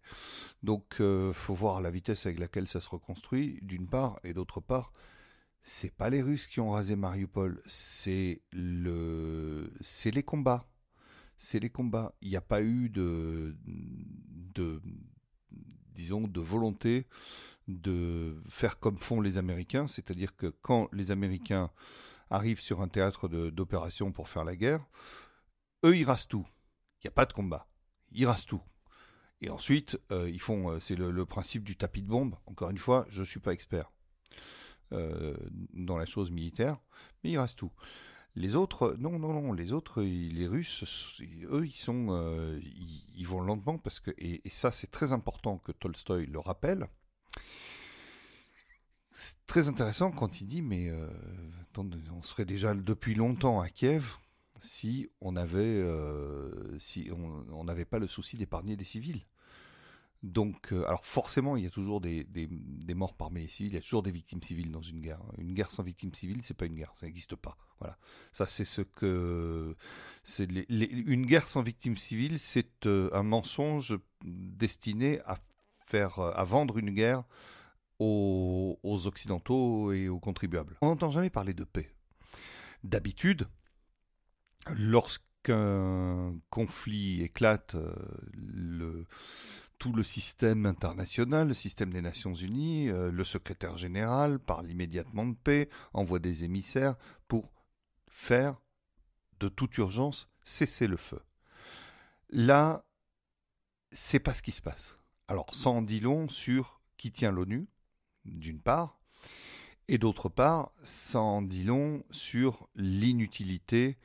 Donc, 0.62 0.97
euh, 1.01 1.32
faut 1.32 1.55
voir 1.55 1.80
la 1.80 1.90
vitesse 1.90 2.26
avec 2.26 2.38
laquelle 2.38 2.68
ça 2.68 2.80
se 2.80 2.88
reconstruit, 2.88 3.59
d'une 3.62 3.86
part, 3.86 4.18
et 4.24 4.34
d'autre 4.34 4.61
part, 4.61 4.92
c'est 5.62 5.95
pas 5.95 6.11
les 6.11 6.22
Russes 6.22 6.49
qui 6.49 6.61
ont 6.61 6.70
rasé 6.70 6.97
Mariupol, 6.97 7.61
c'est 7.66 8.42
le, 8.53 9.72
c'est 9.80 10.11
les 10.11 10.22
combats, 10.22 10.68
c'est 11.36 11.61
les 11.61 11.70
combats. 11.70 12.14
Il 12.20 12.30
n'y 12.30 12.36
a 12.36 12.42
pas 12.42 12.62
eu 12.62 12.90
de, 12.90 13.57
de 13.64 14.82
disons, 15.95 16.22
de 16.22 16.40
volonté 16.40 17.07
de 17.68 18.36
faire 18.49 18.78
comme 18.78 18.99
font 18.99 19.20
les 19.20 19.38
Américains, 19.38 19.86
c'est-à-dire 19.86 20.36
que 20.36 20.49
quand 20.62 20.88
les 20.92 21.11
Américains 21.11 21.70
arrivent 22.30 22.61
sur 22.61 22.82
un 22.82 22.88
théâtre 22.88 23.28
d'opération 23.28 24.12
pour 24.12 24.28
faire 24.28 24.45
la 24.45 24.57
guerre, 24.57 24.84
eux, 25.84 25.97
ils 25.97 26.05
rasent 26.05 26.28
tout. 26.28 26.47
Il 26.99 27.07
n'y 27.07 27.09
a 27.09 27.12
pas 27.12 27.26
de 27.26 27.32
combat. 27.32 27.66
Ils 28.12 28.26
rasent 28.26 28.47
tout. 28.47 28.62
Et 29.40 29.51
ensuite, 29.51 29.99
euh, 30.11 30.30
ils 30.30 30.40
font, 30.40 30.70
euh, 30.70 30.80
c'est 30.80 30.97
le, 30.97 31.26
principe 31.26 31.64
du 31.64 31.76
tapis 31.76 32.03
de 32.03 32.09
bombe. 32.09 32.34
Encore 32.47 32.70
une 32.70 32.78
fois, 32.78 33.07
je 33.11 33.20
ne 33.20 33.26
suis 33.26 33.40
pas 33.40 33.53
expert 33.53 33.92
euh, 34.92 35.36
dans 35.72 35.99
la 35.99 36.07
chose 36.07 36.30
militaire, 36.30 36.78
mais 37.22 37.32
ils 37.32 37.38
rasent 37.38 37.57
tout. 37.57 37.72
Les 38.37 38.57
autres, 38.57 38.97
non, 38.99 39.18
non, 39.18 39.32
non, 39.32 39.53
les 39.53 39.72
autres, 39.72 40.03
les 40.03 40.47
Russes, 40.49 41.20
eux, 41.51 41.64
ils 41.64 41.72
sont, 41.72 42.09
euh, 42.11 42.61
ils, 43.14 43.26
vont 43.26 43.41
lentement 43.41 43.78
parce 43.78 44.01
que, 44.01 44.11
et, 44.18 44.43
ça, 44.51 44.72
c'est 44.72 44.91
très 44.91 45.12
important 45.12 45.59
que 45.59 45.70
Tolstoï 45.70 46.26
le 46.26 46.41
rappelle. 46.41 46.89
C'est 49.12 49.37
très 49.47 49.68
intéressant 49.68 50.11
quand 50.11 50.41
il 50.41 50.49
dit, 50.49 50.62
mais 50.62 50.91
euh, 50.91 51.09
on 52.12 52.22
serait 52.22 52.45
déjà 52.45 52.74
depuis 52.74 53.14
longtemps 53.14 53.61
à 53.61 53.68
Kiev 53.68 54.16
si 54.59 55.09
on 55.20 55.37
avait, 55.37 55.61
euh, 55.61 56.76
si 56.80 57.11
on 57.12 57.62
n'avait 57.62 57.85
pas 57.85 58.01
le 58.01 58.09
souci 58.09 58.37
d'épargner 58.37 58.76
des 58.76 58.85
civils. 58.85 59.24
Donc, 60.25 60.72
euh, 60.72 60.87
alors 60.87 61.05
forcément, 61.05 61.55
il 61.55 61.64
y 61.64 61.66
a 61.66 61.70
toujours 61.70 62.01
des, 62.01 62.27
morts 62.95 63.14
parmi 63.14 63.43
les 63.43 63.49
civils, 63.51 63.72
il 63.72 63.75
y 63.75 63.79
a 63.79 63.83
toujours 63.83 64.03
des 64.03 64.11
victimes 64.11 64.43
civiles 64.43 64.72
dans 64.72 64.81
une 64.81 65.03
guerre. 65.03 65.20
Une 65.37 65.53
guerre 65.53 65.70
sans 65.70 65.83
victimes 65.83 66.14
civiles, 66.14 66.43
c'est 66.43 66.55
pas 66.55 66.64
une 66.64 66.77
guerre, 66.77 66.95
ça 66.99 67.05
n'existe 67.05 67.37
pas. 67.37 67.59
Voilà, 67.79 67.99
ça 68.33 68.47
c'est 68.47 68.64
ce 68.64 68.81
que 68.81 69.77
une 70.39 71.27
guerre 71.27 71.47
sans 71.47 71.61
victimes 71.61 71.99
civiles, 71.99 72.39
c'est 72.39 72.87
euh, 72.87 73.11
un 73.12 73.22
mensonge 73.22 73.99
destiné 74.25 75.20
à 75.27 75.37
faire, 75.85 76.18
à 76.18 76.45
vendre 76.45 76.79
une 76.79 76.93
guerre 76.93 77.25
aux, 77.99 78.81
aux 78.83 79.07
occidentaux 79.07 79.93
et 79.93 80.09
aux 80.09 80.20
contribuables. 80.20 80.79
On 80.81 80.87
n'entend 80.87 81.11
jamais 81.11 81.29
parler 81.29 81.53
de 81.53 81.64
paix. 81.64 81.95
D'habitude, 82.83 83.47
lorsqu'un 84.75 86.35
conflit 86.49 87.20
éclate, 87.20 87.75
euh, 87.75 87.95
le 88.33 89.05
tout 89.79 89.93
le 89.93 90.03
système 90.03 90.66
international, 90.66 91.49
le 91.49 91.55
système 91.55 91.93
des 91.93 92.03
Nations 92.03 92.33
Unies, 92.33 92.89
euh, 92.89 93.11
le 93.11 93.25
secrétaire 93.25 93.77
général 93.77 94.39
parle 94.39 94.70
immédiatement 94.70 95.27
de 95.27 95.35
paix, 95.35 95.68
envoie 95.93 96.18
des 96.18 96.45
émissaires 96.45 96.97
pour 97.29 97.53
faire 98.09 98.61
de 99.41 99.49
toute 99.49 99.77
urgence 99.79 100.29
cesser 100.45 100.87
le 100.87 100.97
feu. 100.97 101.20
Là, 102.31 102.85
c'est 103.91 104.20
pas 104.20 104.35
ce 104.35 104.43
qui 104.43 104.53
se 104.53 104.62
passe. 104.62 104.99
Alors, 105.29 105.55
ça 105.55 105.70
en 105.70 105.83
dit 105.83 106.01
long 106.01 106.29
sur 106.29 106.81
qui 106.97 107.12
tient 107.12 107.33
l'ONU, 107.33 107.66
d'une 108.25 108.61
part, 108.61 108.99
et 109.89 109.99
d'autre 109.99 110.29
part, 110.29 110.72
ça 110.83 111.20
en 111.20 111.43
dit 111.43 111.64
long 111.64 112.05
sur 112.11 112.68
l'inutilité 112.75 113.99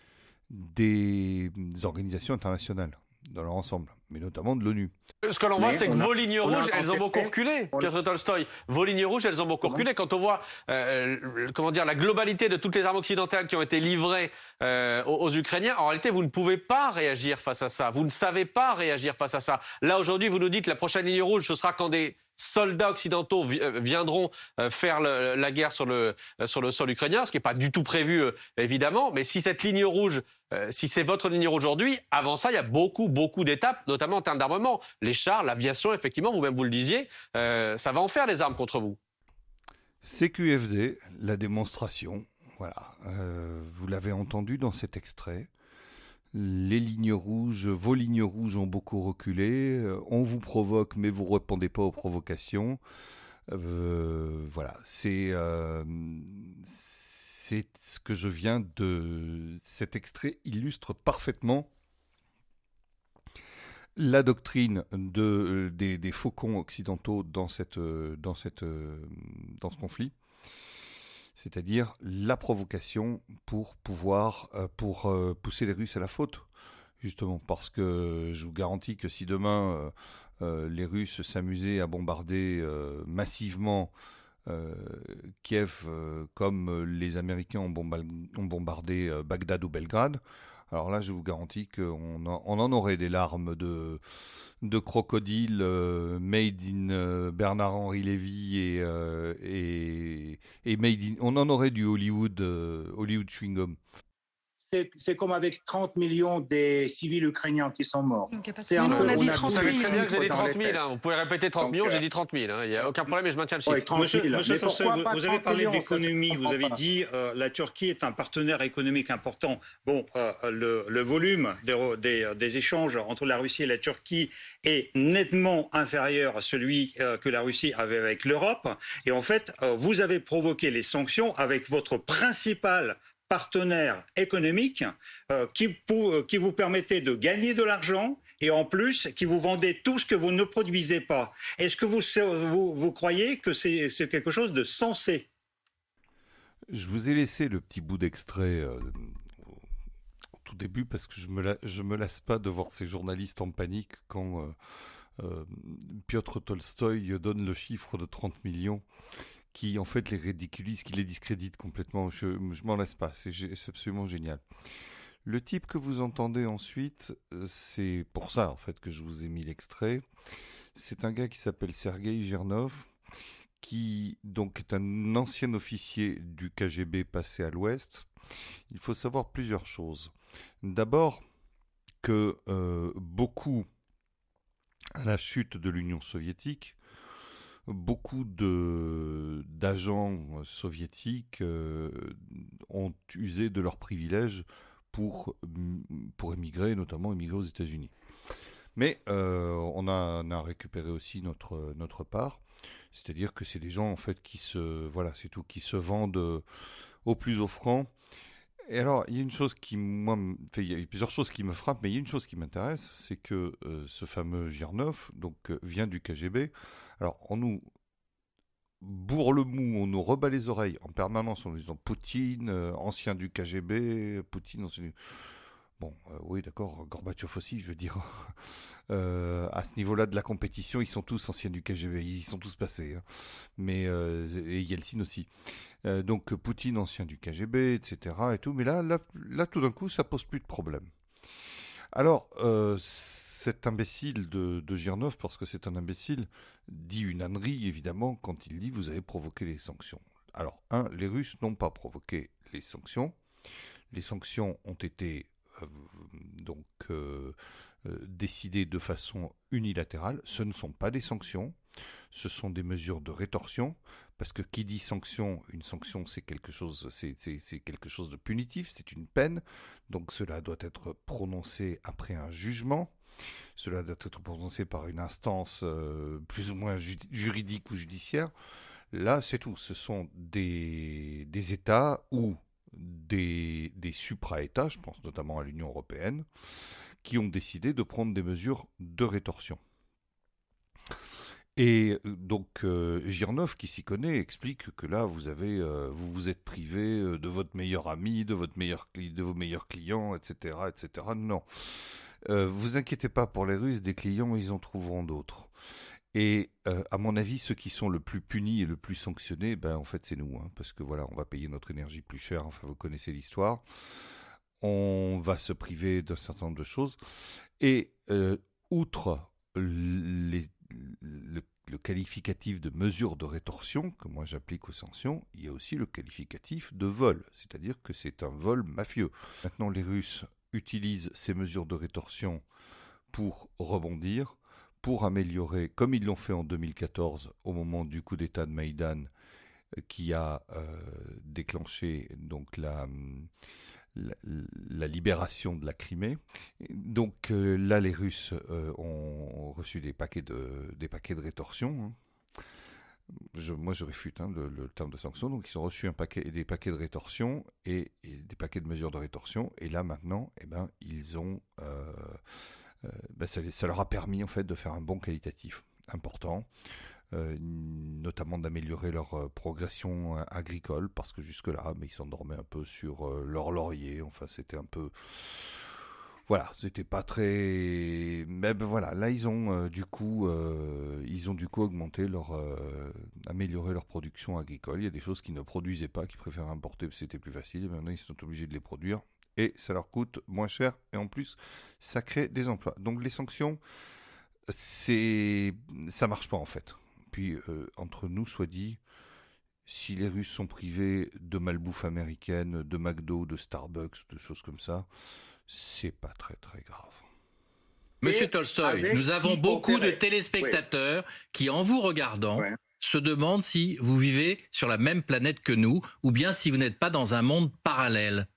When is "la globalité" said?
11.86-12.50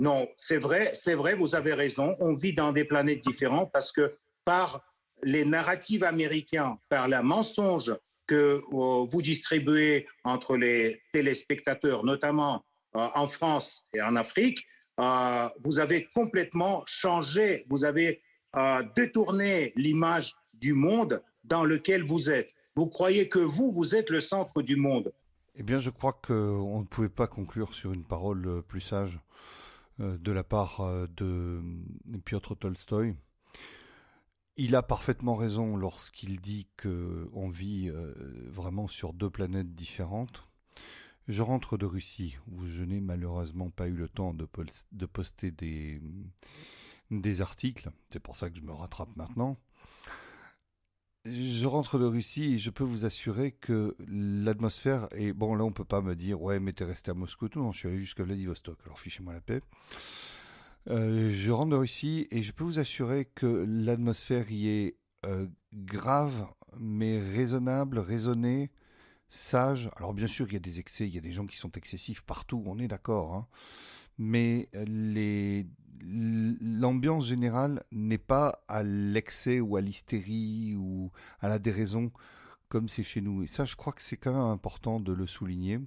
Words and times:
Non, 0.00 0.26
c'est 0.38 0.56
vrai, 0.56 0.90
c'est 0.94 1.14
vrai, 1.14 1.34
vous 1.34 1.54
avez 1.54 1.74
raison. 1.74 2.16
On 2.20 2.34
vit 2.34 2.54
dans 2.54 2.72
des 2.72 2.84
planètes 2.84 3.22
différentes 3.22 3.70
parce 3.72 3.92
que 3.92 4.16
par 4.44 4.82
les 5.22 5.44
narratives 5.44 6.04
américains, 6.04 6.78
par 6.88 7.08
la 7.08 7.22
mensonge 7.22 7.92
que 8.28 8.62
euh, 8.72 9.06
vous 9.10 9.22
distribuez 9.22 10.06
entre 10.22 10.56
les 10.56 11.02
téléspectateurs, 11.12 12.04
notamment 12.04 12.64
euh, 12.94 13.08
en 13.14 13.26
France 13.26 13.84
et 13.94 14.02
en 14.02 14.14
Afrique, 14.14 14.64
euh, 15.00 15.48
vous 15.64 15.80
avez 15.80 16.08
complètement 16.14 16.82
changé, 16.86 17.66
vous 17.68 17.84
avez 17.84 18.22
détourné 18.96 19.72
l'image 19.76 20.34
du 20.54 20.72
monde 20.72 21.22
dans 21.44 21.64
lequel 21.64 22.02
vous 22.02 22.30
êtes. 22.30 22.48
Vous 22.74 22.88
croyez 22.88 23.28
que 23.28 23.38
vous, 23.38 23.70
vous 23.70 23.94
êtes 23.94 24.10
le 24.10 24.20
centre 24.20 24.62
du 24.62 24.74
monde. 24.74 25.12
Eh 25.54 25.62
bien, 25.62 25.78
je 25.78 25.90
crois 25.90 26.14
qu'on 26.14 26.80
ne 26.80 26.86
pouvait 26.86 27.10
pas 27.10 27.26
conclure 27.26 27.74
sur 27.74 27.92
une 27.92 28.04
parole 28.04 28.62
plus 28.62 28.80
sage 28.80 29.20
de 29.98 30.32
la 30.32 30.42
part 30.42 30.80
de 31.14 31.60
Piotr 32.24 32.56
Tolstoï 32.56 33.14
il 34.58 34.74
a 34.74 34.82
parfaitement 34.82 35.36
raison 35.36 35.76
lorsqu'il 35.76 36.40
dit 36.40 36.66
qu'on 36.82 37.48
vit 37.48 37.88
euh, 37.88 38.12
vraiment 38.50 38.88
sur 38.88 39.12
deux 39.12 39.30
planètes 39.30 39.74
différentes. 39.74 40.48
Je 41.28 41.42
rentre 41.42 41.78
de 41.78 41.86
Russie, 41.86 42.36
où 42.50 42.66
je 42.66 42.82
n'ai 42.82 43.00
malheureusement 43.00 43.70
pas 43.70 43.86
eu 43.86 43.92
le 43.92 44.08
temps 44.08 44.34
de, 44.34 44.46
poster 45.06 45.52
des, 45.52 46.02
des 47.10 47.40
articles. 47.40 47.90
C'est 48.10 48.18
pour 48.18 48.34
ça 48.34 48.50
que 48.50 48.56
je 48.56 48.62
me 48.62 48.72
rattrape 48.72 49.14
maintenant. 49.14 49.56
Je 51.24 51.66
rentre 51.66 51.98
de 51.98 52.06
Russie 52.06 52.54
et 52.54 52.58
je 52.58 52.70
peux 52.70 52.84
vous 52.84 53.04
assurer 53.04 53.52
que 53.52 53.94
l'atmosphère 54.08 55.08
est... 55.12 55.32
Bon, 55.34 55.54
là, 55.54 55.64
on 55.64 55.72
peut 55.72 55.84
pas 55.84 56.00
me 56.00 56.16
dire, 56.16 56.40
ouais, 56.40 56.58
mais 56.58 56.72
t'es 56.72 56.84
resté 56.84 57.10
à 57.10 57.14
Moscou. 57.14 57.48
Non, 57.54 57.70
je 57.70 57.80
suis 57.80 57.88
allé 57.88 57.98
jusqu'à 57.98 58.24
Vladivostok. 58.24 58.78
Alors, 58.86 58.98
fichez-moi 58.98 59.34
la 59.34 59.40
paix. 59.42 59.60
Euh, 60.90 61.30
je 61.32 61.50
rentre 61.50 61.70
de 61.70 61.76
Russie 61.76 62.26
et 62.30 62.42
je 62.42 62.52
peux 62.52 62.64
vous 62.64 62.78
assurer 62.78 63.26
que 63.26 63.66
l'atmosphère 63.68 64.50
y 64.50 64.68
est 64.68 64.96
euh, 65.26 65.46
grave, 65.74 66.46
mais 66.78 67.20
raisonnable, 67.20 67.98
raisonnée, 67.98 68.70
sage. 69.28 69.90
Alors 69.96 70.14
bien 70.14 70.26
sûr, 70.26 70.46
il 70.48 70.54
y 70.54 70.56
a 70.56 70.60
des 70.60 70.80
excès, 70.80 71.06
il 71.06 71.14
y 71.14 71.18
a 71.18 71.20
des 71.22 71.32
gens 71.32 71.46
qui 71.46 71.58
sont 71.58 71.72
excessifs 71.72 72.22
partout, 72.22 72.62
on 72.66 72.78
est 72.78 72.88
d'accord. 72.88 73.34
Hein. 73.34 73.46
Mais 74.16 74.70
l'ambiance 76.00 77.26
générale 77.26 77.84
n'est 77.92 78.16
pas 78.18 78.64
à 78.66 78.82
l'excès 78.82 79.60
ou 79.60 79.76
à 79.76 79.82
l'hystérie 79.82 80.74
ou 80.76 81.12
à 81.40 81.48
la 81.48 81.58
déraison 81.58 82.12
comme 82.68 82.88
c'est 82.88 83.02
chez 83.02 83.20
nous. 83.20 83.42
Et 83.42 83.46
ça, 83.46 83.64
je 83.64 83.76
crois 83.76 83.92
que 83.92 84.02
c'est 84.02 84.16
quand 84.16 84.32
même 84.32 84.40
important 84.40 85.00
de 85.00 85.12
le 85.12 85.26
souligner. 85.26 85.80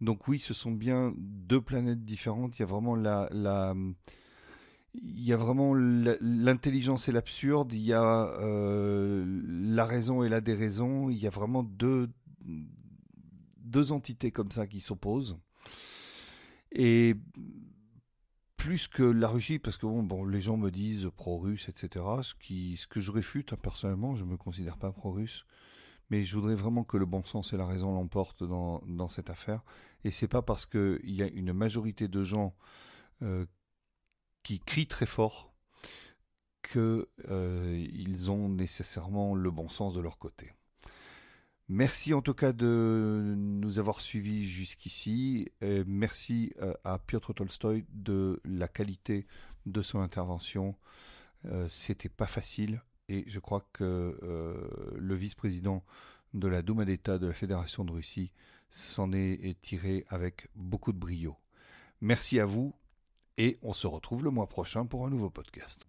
Donc 0.00 0.28
oui, 0.28 0.38
ce 0.38 0.54
sont 0.54 0.70
bien 0.70 1.12
deux 1.16 1.60
planètes 1.60 2.04
différentes. 2.04 2.58
Il 2.58 2.62
y 2.62 2.64
a 2.64 2.66
vraiment 2.66 2.94
la, 2.94 3.28
l'intelligence 6.20 7.08
et 7.08 7.12
l'absurde. 7.12 7.72
Il 7.72 7.82
y 7.82 7.92
a 7.92 8.28
euh, 8.40 9.24
la 9.26 9.84
raison 9.84 10.22
et 10.22 10.28
la 10.28 10.40
déraison. 10.40 11.10
Il 11.10 11.18
y 11.18 11.26
a 11.26 11.30
vraiment 11.30 11.64
deux 11.64 12.08
entités 13.90 14.30
comme 14.30 14.52
ça 14.52 14.66
qui 14.68 14.80
s'opposent. 14.80 15.36
Et 16.70 17.16
plus 18.56 18.86
que 18.86 19.02
la 19.02 19.28
Russie, 19.28 19.58
parce 19.58 19.76
que 19.76 19.86
bon, 19.86 20.24
les 20.24 20.40
gens 20.40 20.56
me 20.56 20.70
disent 20.70 21.10
pro-russe, 21.16 21.68
etc. 21.68 22.04
Ce, 22.22 22.86
que 22.86 23.00
je 23.00 23.10
réfute, 23.10 23.52
hein, 23.52 23.58
personnellement, 23.60 24.14
je 24.14 24.24
ne 24.24 24.30
me 24.30 24.36
considère 24.36 24.76
pas 24.76 24.92
pro-russe. 24.92 25.44
Mais 26.10 26.24
je 26.24 26.36
voudrais 26.36 26.54
vraiment 26.54 26.84
que 26.84 26.96
le 26.96 27.04
bon 27.04 27.22
sens 27.24 27.52
et 27.52 27.56
la 27.56 27.66
raison 27.66 27.92
l'emportent 27.92 28.42
dans 28.44 29.08
cette 29.08 29.28
affaire. 29.28 29.62
Et 30.04 30.10
c'est 30.10 30.28
pas 30.28 30.42
parce 30.42 30.66
qu'il 30.66 30.98
y 31.04 31.22
a 31.22 31.26
une 31.28 31.52
majorité 31.52 32.08
de 32.08 32.22
gens 32.22 32.54
euh, 33.22 33.46
qui 34.42 34.60
crient 34.60 34.86
très 34.86 35.06
fort 35.06 35.48
qu'ils 36.72 37.06
euh, 37.30 38.28
ont 38.28 38.48
nécessairement 38.48 39.34
le 39.34 39.50
bon 39.50 39.68
sens 39.68 39.94
de 39.94 40.00
leur 40.00 40.18
côté. 40.18 40.52
Merci 41.68 42.14
en 42.14 42.22
tout 42.22 42.34
cas 42.34 42.52
de 42.52 43.34
nous 43.36 43.78
avoir 43.78 44.00
suivis 44.00 44.44
jusqu'ici. 44.44 45.50
Merci 45.86 46.52
euh, 46.60 46.72
à 46.84 46.98
Piotr 46.98 47.34
Tolstoy 47.34 47.84
de 47.92 48.40
la 48.44 48.68
qualité 48.68 49.26
de 49.66 49.82
son 49.82 50.00
intervention. 50.00 50.76
Euh, 51.44 51.68
c'était 51.68 52.08
pas 52.08 52.26
facile 52.26 52.82
et 53.08 53.24
je 53.26 53.38
crois 53.38 53.62
que 53.72 54.18
le 54.96 55.14
vice-président 55.14 55.84
de 56.34 56.48
la 56.48 56.60
Douma 56.60 56.84
d'État 56.84 57.18
de 57.18 57.26
la 57.26 57.32
Fédération 57.32 57.84
de 57.84 57.92
Russie 57.92 58.32
s'en 58.70 59.12
est 59.12 59.60
tiré 59.60 60.04
avec 60.08 60.48
beaucoup 60.54 60.92
de 60.92 60.98
brio. 60.98 61.36
Merci 62.00 62.38
à 62.38 62.46
vous 62.46 62.74
et 63.36 63.58
on 63.62 63.72
se 63.72 63.86
retrouve 63.86 64.24
le 64.24 64.30
mois 64.30 64.48
prochain 64.48 64.86
pour 64.86 65.06
un 65.06 65.10
nouveau 65.10 65.30
podcast. 65.30 65.86